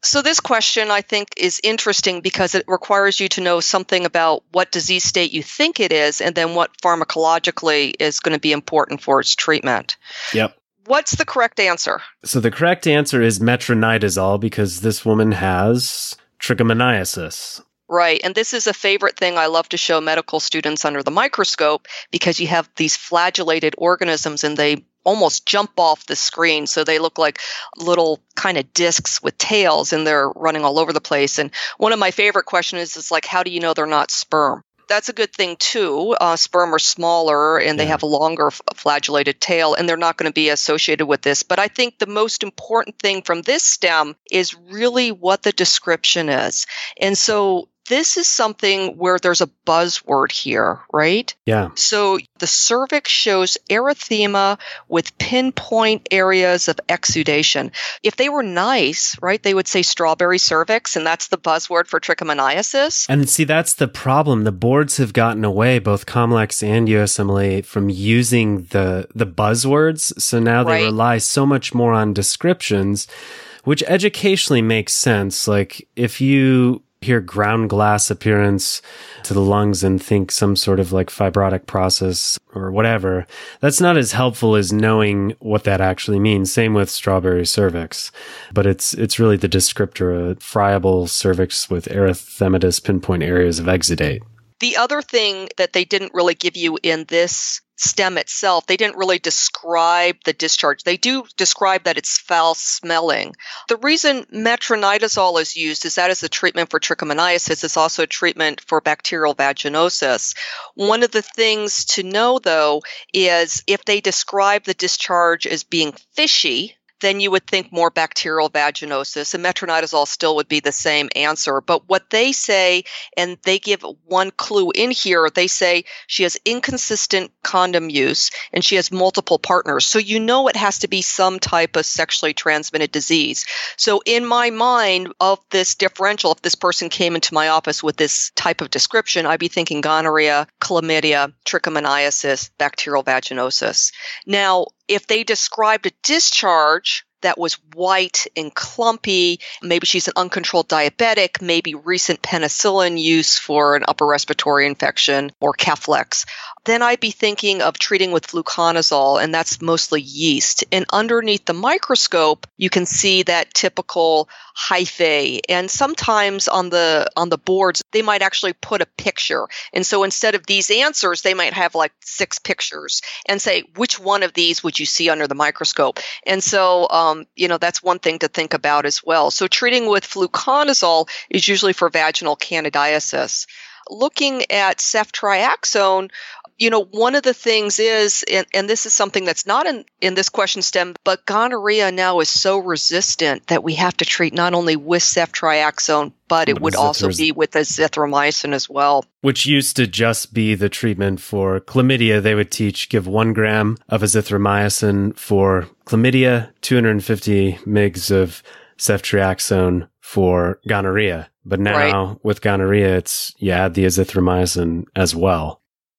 So, 0.00 0.22
this 0.22 0.38
question 0.38 0.92
I 0.92 1.00
think 1.00 1.30
is 1.36 1.60
interesting 1.64 2.20
because 2.20 2.54
it 2.54 2.64
requires 2.68 3.18
you 3.18 3.28
to 3.30 3.40
know 3.40 3.58
something 3.58 4.04
about 4.04 4.44
what 4.52 4.70
disease 4.70 5.02
state 5.02 5.32
you 5.32 5.42
think 5.42 5.80
it 5.80 5.92
is 5.92 6.20
and 6.20 6.36
then 6.36 6.54
what 6.54 6.78
pharmacologically 6.80 7.94
is 7.98 8.20
going 8.20 8.36
to 8.36 8.40
be 8.40 8.52
important 8.52 9.02
for 9.02 9.18
its 9.18 9.34
treatment. 9.34 9.96
Yep. 10.32 10.54
What's 10.88 11.16
the 11.16 11.26
correct 11.26 11.60
answer? 11.60 12.00
So 12.24 12.40
the 12.40 12.50
correct 12.50 12.86
answer 12.86 13.20
is 13.20 13.40
metronidazole 13.40 14.40
because 14.40 14.80
this 14.80 15.04
woman 15.04 15.32
has 15.32 16.16
trichomoniasis. 16.40 17.60
Right. 17.90 18.22
And 18.24 18.34
this 18.34 18.54
is 18.54 18.66
a 18.66 18.72
favorite 18.72 19.18
thing 19.18 19.36
I 19.36 19.46
love 19.46 19.68
to 19.68 19.76
show 19.76 20.00
medical 20.00 20.40
students 20.40 20.86
under 20.86 21.02
the 21.02 21.10
microscope 21.10 21.88
because 22.10 22.40
you 22.40 22.46
have 22.46 22.70
these 22.76 22.96
flagellated 22.96 23.74
organisms 23.76 24.44
and 24.44 24.56
they 24.56 24.82
almost 25.04 25.44
jump 25.44 25.72
off 25.76 26.06
the 26.06 26.16
screen. 26.16 26.66
So 26.66 26.84
they 26.84 26.98
look 26.98 27.18
like 27.18 27.40
little 27.76 28.22
kind 28.34 28.56
of 28.56 28.72
discs 28.72 29.22
with 29.22 29.36
tails 29.36 29.92
and 29.92 30.06
they're 30.06 30.30
running 30.30 30.64
all 30.64 30.78
over 30.78 30.94
the 30.94 31.02
place. 31.02 31.38
And 31.38 31.50
one 31.76 31.92
of 31.92 31.98
my 31.98 32.12
favorite 32.12 32.46
questions 32.46 32.82
is, 32.82 32.96
is 32.96 33.10
like, 33.10 33.26
how 33.26 33.42
do 33.42 33.50
you 33.50 33.60
know 33.60 33.74
they're 33.74 33.84
not 33.84 34.10
sperm? 34.10 34.62
That's 34.88 35.08
a 35.08 35.12
good 35.12 35.32
thing 35.32 35.56
too. 35.56 36.16
Uh, 36.20 36.36
sperm 36.36 36.74
are 36.74 36.78
smaller 36.78 37.58
and 37.58 37.78
they 37.78 37.86
have 37.86 38.02
a 38.02 38.06
longer 38.06 38.50
flagellated 38.74 39.40
tail, 39.40 39.74
and 39.74 39.88
they're 39.88 39.96
not 39.96 40.16
going 40.16 40.30
to 40.30 40.34
be 40.34 40.48
associated 40.48 41.06
with 41.06 41.22
this. 41.22 41.42
But 41.42 41.58
I 41.58 41.68
think 41.68 41.98
the 41.98 42.06
most 42.06 42.42
important 42.42 42.98
thing 42.98 43.22
from 43.22 43.42
this 43.42 43.62
stem 43.62 44.16
is 44.30 44.54
really 44.54 45.12
what 45.12 45.42
the 45.42 45.52
description 45.52 46.28
is. 46.28 46.66
And 47.00 47.16
so 47.16 47.68
this 47.88 48.16
is 48.16 48.26
something 48.26 48.96
where 48.96 49.18
there's 49.18 49.40
a 49.40 49.50
buzzword 49.66 50.30
here, 50.30 50.80
right? 50.92 51.34
Yeah. 51.46 51.70
So 51.74 52.18
the 52.38 52.46
cervix 52.46 53.10
shows 53.10 53.58
erythema 53.68 54.58
with 54.88 55.16
pinpoint 55.18 56.08
areas 56.10 56.68
of 56.68 56.78
exudation. 56.88 57.72
If 58.02 58.16
they 58.16 58.28
were 58.28 58.42
nice, 58.42 59.16
right, 59.20 59.42
they 59.42 59.54
would 59.54 59.68
say 59.68 59.82
strawberry 59.82 60.38
cervix, 60.38 60.96
and 60.96 61.06
that's 61.06 61.28
the 61.28 61.38
buzzword 61.38 61.86
for 61.86 62.00
trichomoniasis. 62.00 63.06
And 63.08 63.28
see, 63.28 63.44
that's 63.44 63.74
the 63.74 63.88
problem. 63.88 64.44
The 64.44 64.52
boards 64.52 64.98
have 64.98 65.12
gotten 65.12 65.44
away, 65.44 65.78
both 65.78 66.06
Comlex 66.06 66.66
and 66.66 66.88
USMLE, 66.88 67.64
from 67.64 67.88
using 67.88 68.64
the 68.64 69.08
the 69.14 69.26
buzzwords. 69.26 70.18
So 70.20 70.38
now 70.38 70.62
they 70.62 70.72
right. 70.72 70.84
rely 70.84 71.18
so 71.18 71.46
much 71.46 71.74
more 71.74 71.92
on 71.92 72.12
descriptions 72.12 73.08
which 73.64 73.82
educationally 73.86 74.62
makes 74.62 74.94
sense. 74.94 75.46
Like 75.46 75.86
if 75.94 76.22
you 76.22 76.82
hear 77.00 77.20
ground 77.20 77.70
glass 77.70 78.10
appearance 78.10 78.82
to 79.22 79.32
the 79.32 79.40
lungs 79.40 79.84
and 79.84 80.02
think 80.02 80.30
some 80.30 80.56
sort 80.56 80.80
of 80.80 80.92
like 80.92 81.10
fibrotic 81.10 81.66
process 81.66 82.38
or 82.54 82.70
whatever. 82.70 83.26
That's 83.60 83.80
not 83.80 83.96
as 83.96 84.12
helpful 84.12 84.56
as 84.56 84.72
knowing 84.72 85.34
what 85.38 85.64
that 85.64 85.80
actually 85.80 86.18
means. 86.18 86.52
Same 86.52 86.74
with 86.74 86.90
strawberry 86.90 87.46
cervix, 87.46 88.10
but 88.52 88.66
it's, 88.66 88.94
it's 88.94 89.18
really 89.18 89.36
the 89.36 89.48
descriptor, 89.48 90.40
friable 90.42 91.06
cervix 91.06 91.70
with 91.70 91.86
erythematous 91.86 92.82
pinpoint 92.82 93.22
areas 93.22 93.58
of 93.58 93.66
exudate. 93.66 94.22
The 94.60 94.76
other 94.76 95.02
thing 95.02 95.48
that 95.56 95.72
they 95.72 95.84
didn't 95.84 96.14
really 96.14 96.34
give 96.34 96.56
you 96.56 96.78
in 96.82 97.04
this 97.08 97.60
stem 97.80 98.18
itself, 98.18 98.66
they 98.66 98.76
didn't 98.76 98.96
really 98.96 99.18
describe 99.18 100.16
the 100.24 100.32
discharge. 100.32 100.82
They 100.82 100.96
do 100.96 101.24
describe 101.36 101.84
that 101.84 101.98
it's 101.98 102.18
foul 102.18 102.54
smelling. 102.54 103.34
The 103.68 103.76
reason 103.76 104.24
metronidazole 104.34 105.40
is 105.40 105.56
used 105.56 105.84
is 105.84 105.94
that 105.96 106.10
as 106.10 106.22
a 106.22 106.28
treatment 106.28 106.70
for 106.70 106.80
trichomoniasis. 106.80 107.64
It's 107.64 107.76
also 107.76 108.02
a 108.02 108.06
treatment 108.06 108.60
for 108.66 108.80
bacterial 108.80 109.34
vaginosis. 109.34 110.34
One 110.74 111.02
of 111.02 111.10
the 111.10 111.22
things 111.22 111.84
to 111.86 112.02
know 112.02 112.38
though 112.38 112.82
is 113.12 113.62
if 113.66 113.84
they 113.84 114.00
describe 114.00 114.64
the 114.64 114.74
discharge 114.74 115.46
as 115.46 115.64
being 115.64 115.94
fishy, 116.14 116.77
then 117.00 117.20
you 117.20 117.30
would 117.30 117.46
think 117.46 117.72
more 117.72 117.90
bacterial 117.90 118.50
vaginosis, 118.50 119.34
and 119.34 119.44
metronidazole 119.44 120.06
still 120.06 120.36
would 120.36 120.48
be 120.48 120.60
the 120.60 120.72
same 120.72 121.08
answer. 121.14 121.60
But 121.60 121.88
what 121.88 122.10
they 122.10 122.32
say, 122.32 122.84
and 123.16 123.38
they 123.42 123.58
give 123.58 123.84
one 124.04 124.30
clue 124.30 124.70
in 124.70 124.90
here, 124.90 125.28
they 125.30 125.46
say 125.46 125.84
she 126.06 126.22
has 126.24 126.38
inconsistent 126.44 127.32
condom 127.42 127.90
use 127.90 128.30
and 128.52 128.64
she 128.64 128.76
has 128.76 128.92
multiple 128.92 129.38
partners. 129.38 129.86
So 129.86 129.98
you 129.98 130.20
know 130.20 130.48
it 130.48 130.56
has 130.56 130.80
to 130.80 130.88
be 130.88 131.02
some 131.02 131.38
type 131.38 131.76
of 131.76 131.86
sexually 131.86 132.34
transmitted 132.34 132.92
disease. 132.92 133.46
So 133.76 134.02
in 134.04 134.26
my 134.26 134.50
mind 134.50 135.12
of 135.20 135.38
this 135.50 135.74
differential, 135.74 136.32
if 136.32 136.42
this 136.42 136.54
person 136.54 136.88
came 136.88 137.14
into 137.14 137.34
my 137.34 137.48
office 137.48 137.82
with 137.82 137.96
this 137.96 138.32
type 138.34 138.60
of 138.60 138.70
description, 138.70 139.26
I'd 139.26 139.40
be 139.40 139.48
thinking 139.48 139.80
gonorrhea, 139.80 140.46
chlamydia, 140.60 141.32
trichomoniasis, 141.44 142.50
bacterial 142.58 143.04
vaginosis. 143.04 143.92
Now, 144.26 144.66
if 144.88 145.06
they 145.06 145.24
described 145.24 145.86
a 145.86 145.92
discharge 146.02 147.04
that 147.22 147.38
was 147.38 147.54
white 147.74 148.26
and 148.36 148.54
clumpy. 148.54 149.40
Maybe 149.62 149.86
she's 149.86 150.08
an 150.08 150.14
uncontrolled 150.16 150.68
diabetic, 150.68 151.42
maybe 151.42 151.74
recent 151.74 152.22
penicillin 152.22 153.00
use 153.00 153.38
for 153.38 153.76
an 153.76 153.84
upper 153.88 154.06
respiratory 154.06 154.66
infection 154.66 155.32
or 155.40 155.52
Keflex 155.52 156.26
then 156.64 156.82
I'd 156.82 157.00
be 157.00 157.10
thinking 157.10 157.62
of 157.62 157.78
treating 157.78 158.12
with 158.12 158.26
fluconazole, 158.26 159.22
and 159.22 159.34
that's 159.34 159.60
mostly 159.60 160.00
yeast. 160.00 160.64
And 160.72 160.86
underneath 160.92 161.44
the 161.44 161.54
microscope, 161.54 162.46
you 162.56 162.70
can 162.70 162.86
see 162.86 163.22
that 163.24 163.54
typical 163.54 164.28
hyphae. 164.58 165.40
And 165.48 165.70
sometimes 165.70 166.48
on 166.48 166.70
the 166.70 167.08
on 167.16 167.28
the 167.28 167.38
boards, 167.38 167.82
they 167.92 168.02
might 168.02 168.22
actually 168.22 168.52
put 168.52 168.82
a 168.82 168.86
picture. 168.86 169.46
And 169.72 169.86
so 169.86 170.04
instead 170.04 170.34
of 170.34 170.46
these 170.46 170.70
answers, 170.70 171.22
they 171.22 171.34
might 171.34 171.52
have 171.52 171.74
like 171.74 171.92
six 172.00 172.38
pictures 172.38 173.02
and 173.26 173.40
say 173.40 173.64
which 173.76 173.98
one 173.98 174.22
of 174.22 174.32
these 174.34 174.62
would 174.62 174.78
you 174.78 174.86
see 174.86 175.10
under 175.10 175.26
the 175.26 175.34
microscope. 175.34 176.00
And 176.26 176.42
so, 176.42 176.88
um, 176.90 177.26
you 177.36 177.48
know, 177.48 177.58
that's 177.58 177.82
one 177.82 177.98
thing 177.98 178.18
to 178.20 178.28
think 178.28 178.54
about 178.54 178.86
as 178.86 179.02
well. 179.04 179.30
So 179.30 179.46
treating 179.46 179.86
with 179.86 180.04
fluconazole 180.04 181.08
is 181.30 181.46
usually 181.46 181.72
for 181.72 181.88
vaginal 181.88 182.36
candidiasis 182.36 183.46
looking 183.90 184.50
at 184.50 184.78
ceftriaxone, 184.78 186.10
you 186.58 186.70
know, 186.70 186.84
one 186.84 187.14
of 187.14 187.22
the 187.22 187.34
things 187.34 187.78
is, 187.78 188.24
and, 188.30 188.46
and, 188.52 188.68
this 188.68 188.84
is 188.84 188.92
something 188.92 189.24
that's 189.24 189.46
not 189.46 189.66
in, 189.66 189.84
in 190.00 190.14
this 190.14 190.28
question 190.28 190.60
stem, 190.60 190.94
but 191.04 191.24
gonorrhea 191.24 191.92
now 191.92 192.18
is 192.18 192.28
so 192.28 192.58
resistant 192.58 193.46
that 193.46 193.62
we 193.62 193.74
have 193.74 193.96
to 193.98 194.04
treat 194.04 194.34
not 194.34 194.54
only 194.54 194.74
with 194.74 195.02
ceftriaxone, 195.02 196.12
but 196.26 196.48
it 196.48 196.60
would 196.60 196.74
also 196.74 197.10
be 197.10 197.32
with 197.32 197.52
azithromycin 197.52 198.52
as 198.52 198.68
well. 198.68 199.04
Which 199.20 199.46
used 199.46 199.76
to 199.76 199.86
just 199.86 200.34
be 200.34 200.54
the 200.54 200.68
treatment 200.68 201.20
for 201.20 201.60
chlamydia. 201.60 202.20
They 202.20 202.34
would 202.34 202.50
teach 202.50 202.88
give 202.88 203.06
one 203.06 203.32
gram 203.32 203.78
of 203.88 204.02
azithromycin 204.02 205.16
for 205.16 205.68
chlamydia, 205.86 206.50
250 206.60 207.52
mgs 207.66 208.10
of 208.10 208.42
ceftriaxone 208.78 209.88
for 210.00 210.60
gonorrhea. 210.66 211.30
But 211.44 211.60
now 211.60 212.06
right. 212.06 212.16
with 212.22 212.42
gonorrhea, 212.42 212.96
it's 212.98 213.32
you 213.38 213.52
add 213.52 213.74
the 213.74 213.86
azithromycin 213.86 214.84
as 214.94 215.14
well. 215.14 215.57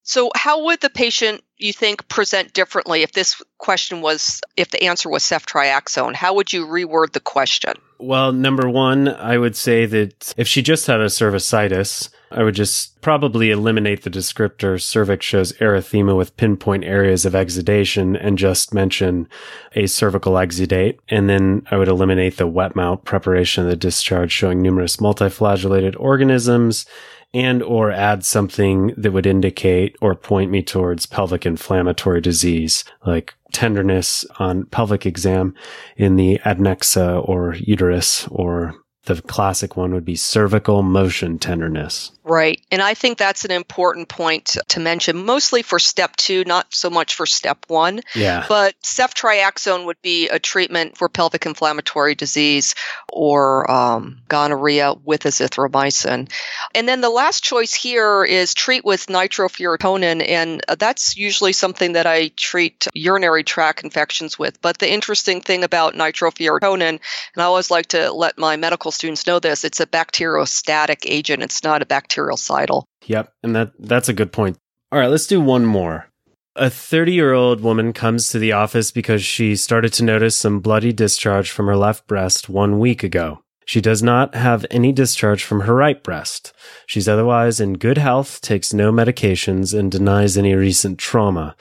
So, 0.10 0.32
how 0.36 0.64
would 0.64 0.82
the 0.82 0.90
patient 0.90 1.44
you 1.60 1.72
think 1.72 2.08
present 2.08 2.54
differently 2.54 3.04
if 3.04 3.12
this 3.12 3.44
question 3.60 4.02
was 4.02 4.42
if 4.58 4.72
the 4.72 4.84
answer 4.86 5.08
was 5.08 5.22
ceftriaxone? 5.22 6.16
How 6.16 6.34
would 6.34 6.52
you 6.52 6.66
reword 6.66 7.12
the 7.12 7.20
question? 7.20 7.74
Well, 8.00 8.32
number 8.32 8.68
one, 8.68 9.08
I 9.08 9.38
would 9.38 9.56
say 9.56 9.86
that 9.86 10.34
if 10.36 10.48
she 10.48 10.64
just 10.64 10.88
had 10.88 11.00
a 11.00 11.06
cervicitis, 11.10 12.10
I 12.32 12.42
would 12.42 12.56
just 12.56 13.00
probably 13.02 13.52
eliminate 13.52 14.02
the 14.02 14.10
descriptor 14.10 14.82
cervix 14.82 15.28
shows 15.28 15.54
erythema 15.54 16.18
with 16.18 16.36
pinpoint 16.38 16.86
areas 16.86 17.24
of 17.24 17.36
exudation 17.36 18.16
and 18.16 18.36
just 18.36 18.74
mention 18.74 19.28
a 19.76 19.86
cervical 19.86 20.34
exudate. 20.34 20.98
And 21.10 21.30
then 21.30 21.68
I 21.70 21.78
would 21.78 21.88
eliminate 21.88 22.38
the 22.38 22.48
wet 22.48 22.76
mount 22.76 23.06
preparation 23.06 23.64
of 23.64 23.70
the 23.70 23.76
discharge 23.76 24.32
showing 24.32 24.64
numerous 24.64 24.98
multiflagellated 24.98 25.96
organisms 26.00 26.88
and 27.34 27.62
or 27.62 27.92
add 27.92 28.26
something 28.26 28.94
that 28.98 29.12
would 29.12 29.26
indicate 29.26 29.96
or 30.02 30.16
point 30.16 30.50
me 30.50 30.64
towards 30.64 31.06
pelvic 31.06 31.46
inflammatory 31.46 32.22
disease 32.22 32.84
like 33.06 33.36
tenderness 33.52 34.26
on 34.40 34.66
pelvic 34.66 35.06
exam 35.06 35.54
in 35.96 36.16
the 36.16 36.40
adnexa 36.46 37.28
or 37.28 37.56
uterus 37.56 38.28
or 38.30 38.76
the 39.06 39.22
classic 39.24 39.76
one 39.76 39.94
would 39.94 40.06
be 40.06 40.16
cervical 40.16 40.84
motion 40.84 41.40
tenderness. 41.40 42.12
Right. 42.30 42.62
And 42.70 42.80
I 42.80 42.94
think 42.94 43.18
that's 43.18 43.44
an 43.44 43.50
important 43.52 44.08
point 44.08 44.56
to 44.68 44.80
mention, 44.80 45.26
mostly 45.26 45.64
for 45.64 45.80
step 45.80 46.16
two, 46.16 46.44
not 46.46 46.68
so 46.70 46.92
much 46.92 47.16
for 47.16 47.26
step 47.26 47.66
one. 47.68 48.02
Yeah. 48.14 48.46
But 48.48 48.76
ceftriaxone 48.84 49.86
would 49.86 50.00
be 50.04 50.30
a 50.30 50.38
treatment 50.38 50.96
for 50.96 51.10
pelvic 51.10 51.48
inflammatory 51.48 52.14
disease 52.14 52.76
or 53.12 53.70
um, 53.70 54.20
gonorrhea 54.28 54.94
with 55.04 55.24
azithromycin. 55.24 56.30
And 56.76 56.88
then 56.88 57.02
the 57.02 57.10
last 57.10 57.44
choice 57.44 57.74
here 57.74 58.24
is 58.24 58.54
treat 58.54 58.86
with 58.86 59.08
nitrofurantoin. 59.08 60.24
And 60.30 60.62
that's 60.78 61.18
usually 61.18 61.54
something 61.54 61.94
that 61.94 62.06
I 62.06 62.28
treat 62.36 62.88
urinary 62.94 63.44
tract 63.44 63.84
infections 63.84 64.38
with. 64.38 64.62
But 64.62 64.78
the 64.78 64.92
interesting 64.92 65.42
thing 65.42 65.64
about 65.64 65.96
nitrofurantoin, 65.96 66.82
and 66.82 67.00
I 67.36 67.42
always 67.42 67.72
like 67.72 67.88
to 67.88 68.14
let 68.14 68.38
my 68.38 68.56
medical 68.56 68.92
students 68.92 69.26
know 69.26 69.40
this, 69.40 69.64
it's 69.64 69.80
a 69.80 69.88
bacteriostatic 69.88 71.06
agent. 71.08 71.42
It's 71.42 71.64
not 71.64 71.82
a 71.82 71.88
bactericidal. 72.20 72.84
Yep, 73.06 73.34
and 73.44 73.56
that 73.56 73.72
that's 73.80 74.10
a 74.10 74.14
good 74.14 74.32
point. 74.32 74.58
All 74.92 75.00
right, 75.00 75.08
let's 75.08 75.28
do 75.28 75.40
one 75.42 75.66
more. 75.66 76.08
A 76.56 76.66
30-year-old 76.66 77.62
woman 77.62 77.94
comes 77.94 78.30
to 78.30 78.40
the 78.40 78.52
office 78.52 78.92
because 78.92 79.24
she 79.24 79.56
started 79.56 79.94
to 79.94 80.04
notice 80.04 80.36
some 80.36 80.60
bloody 80.60 80.92
discharge 80.92 81.52
from 81.52 81.68
her 81.68 81.78
left 81.78 82.08
breast 82.08 82.50
1 82.50 82.80
week 82.80 83.04
ago. 83.04 83.42
She 83.66 83.82
does 83.82 84.02
not 84.02 84.34
have 84.34 84.66
any 84.72 84.92
discharge 84.92 85.44
from 85.44 85.62
her 85.62 85.76
right 85.76 86.04
breast. 86.04 86.52
She's 86.88 87.08
otherwise 87.08 87.62
in 87.62 87.74
good 87.74 88.00
health, 88.00 88.42
takes 88.42 88.74
no 88.74 88.92
medications, 88.92 89.78
and 89.78 89.92
denies 89.92 90.38
any 90.38 90.56
recent 90.56 90.98
trauma. 90.98 91.56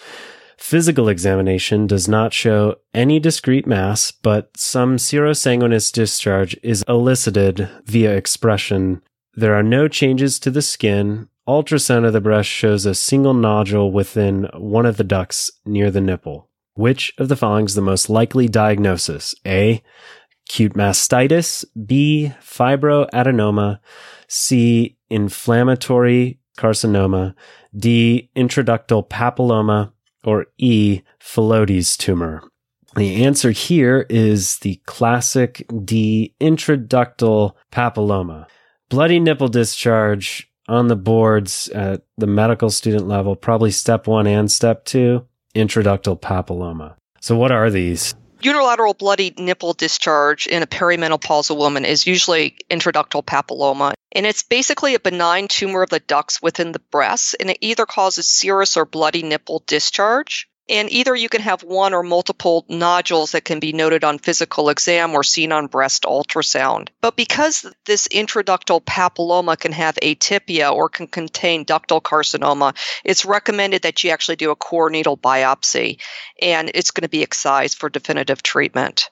Physical 0.56 1.08
examination 1.08 1.86
does 1.86 2.08
not 2.08 2.32
show 2.32 2.76
any 2.92 3.20
discrete 3.20 3.66
mass, 3.66 4.10
but 4.10 4.50
some 4.56 4.96
serosanguinous 4.96 5.92
discharge 5.92 6.56
is 6.62 6.82
elicited 6.88 7.68
via 7.84 8.16
expression. 8.16 9.02
There 9.38 9.54
are 9.54 9.62
no 9.62 9.86
changes 9.86 10.40
to 10.40 10.50
the 10.50 10.62
skin. 10.62 11.28
Ultrasound 11.46 12.04
of 12.04 12.12
the 12.12 12.20
breast 12.20 12.48
shows 12.48 12.84
a 12.84 12.92
single 12.92 13.34
nodule 13.34 13.92
within 13.92 14.48
one 14.52 14.84
of 14.84 14.96
the 14.96 15.04
ducts 15.04 15.48
near 15.64 15.92
the 15.92 16.00
nipple. 16.00 16.50
Which 16.74 17.12
of 17.18 17.28
the 17.28 17.36
following 17.36 17.66
is 17.66 17.76
the 17.76 17.80
most 17.80 18.10
likely 18.10 18.48
diagnosis? 18.48 19.36
A. 19.46 19.80
Acute 20.48 20.72
mastitis. 20.74 21.64
B. 21.86 22.32
Fibroadenoma. 22.42 23.78
C. 24.26 24.96
Inflammatory 25.08 26.40
carcinoma. 26.56 27.36
D. 27.76 28.30
Intraductal 28.34 29.08
papilloma 29.08 29.92
or 30.24 30.46
E. 30.58 31.02
Phyllodes 31.20 31.96
tumor? 31.96 32.42
The 32.96 33.24
answer 33.24 33.52
here 33.52 34.04
is 34.10 34.58
the 34.58 34.80
classic 34.86 35.64
D. 35.84 36.34
Intraductal 36.40 37.52
papilloma. 37.70 38.48
Bloody 38.90 39.20
nipple 39.20 39.48
discharge 39.48 40.50
on 40.66 40.88
the 40.88 40.96
boards 40.96 41.68
at 41.68 42.04
the 42.16 42.26
medical 42.26 42.70
student 42.70 43.06
level, 43.06 43.36
probably 43.36 43.70
step 43.70 44.06
one 44.06 44.26
and 44.26 44.50
step 44.50 44.86
two, 44.86 45.26
intraductal 45.54 46.18
papilloma. 46.18 46.94
So, 47.20 47.36
what 47.36 47.52
are 47.52 47.68
these? 47.68 48.14
Unilateral 48.40 48.94
bloody 48.94 49.34
nipple 49.36 49.74
discharge 49.74 50.46
in 50.46 50.62
a 50.62 50.66
perimenopausal 50.66 51.56
woman 51.56 51.84
is 51.84 52.06
usually 52.06 52.56
intraductal 52.70 53.22
papilloma. 53.22 53.92
And 54.12 54.24
it's 54.24 54.42
basically 54.42 54.94
a 54.94 55.00
benign 55.00 55.48
tumor 55.48 55.82
of 55.82 55.90
the 55.90 56.00
ducts 56.00 56.40
within 56.40 56.72
the 56.72 56.78
breast, 56.78 57.36
and 57.38 57.50
it 57.50 57.58
either 57.60 57.84
causes 57.84 58.26
serous 58.26 58.78
or 58.78 58.86
bloody 58.86 59.22
nipple 59.22 59.62
discharge. 59.66 60.48
And 60.68 60.90
either 60.90 61.14
you 61.14 61.28
can 61.28 61.40
have 61.40 61.62
one 61.62 61.94
or 61.94 62.02
multiple 62.02 62.64
nodules 62.68 63.32
that 63.32 63.44
can 63.44 63.60
be 63.60 63.72
noted 63.72 64.04
on 64.04 64.18
physical 64.18 64.68
exam 64.68 65.14
or 65.14 65.22
seen 65.22 65.52
on 65.52 65.66
breast 65.66 66.02
ultrasound. 66.02 66.88
But 67.00 67.16
because 67.16 67.66
this 67.86 68.08
intraductal 68.08 68.82
papilloma 68.82 69.58
can 69.58 69.72
have 69.72 69.96
atypia 69.96 70.72
or 70.72 70.88
can 70.88 71.06
contain 71.06 71.64
ductal 71.64 72.02
carcinoma, 72.02 72.76
it's 73.04 73.24
recommended 73.24 73.82
that 73.82 74.04
you 74.04 74.10
actually 74.10 74.36
do 74.36 74.50
a 74.50 74.56
core 74.56 74.90
needle 74.90 75.16
biopsy 75.16 76.00
and 76.40 76.70
it's 76.74 76.90
going 76.90 77.02
to 77.02 77.08
be 77.08 77.22
excised 77.22 77.78
for 77.78 77.88
definitive 77.88 78.42
treatment. 78.42 79.10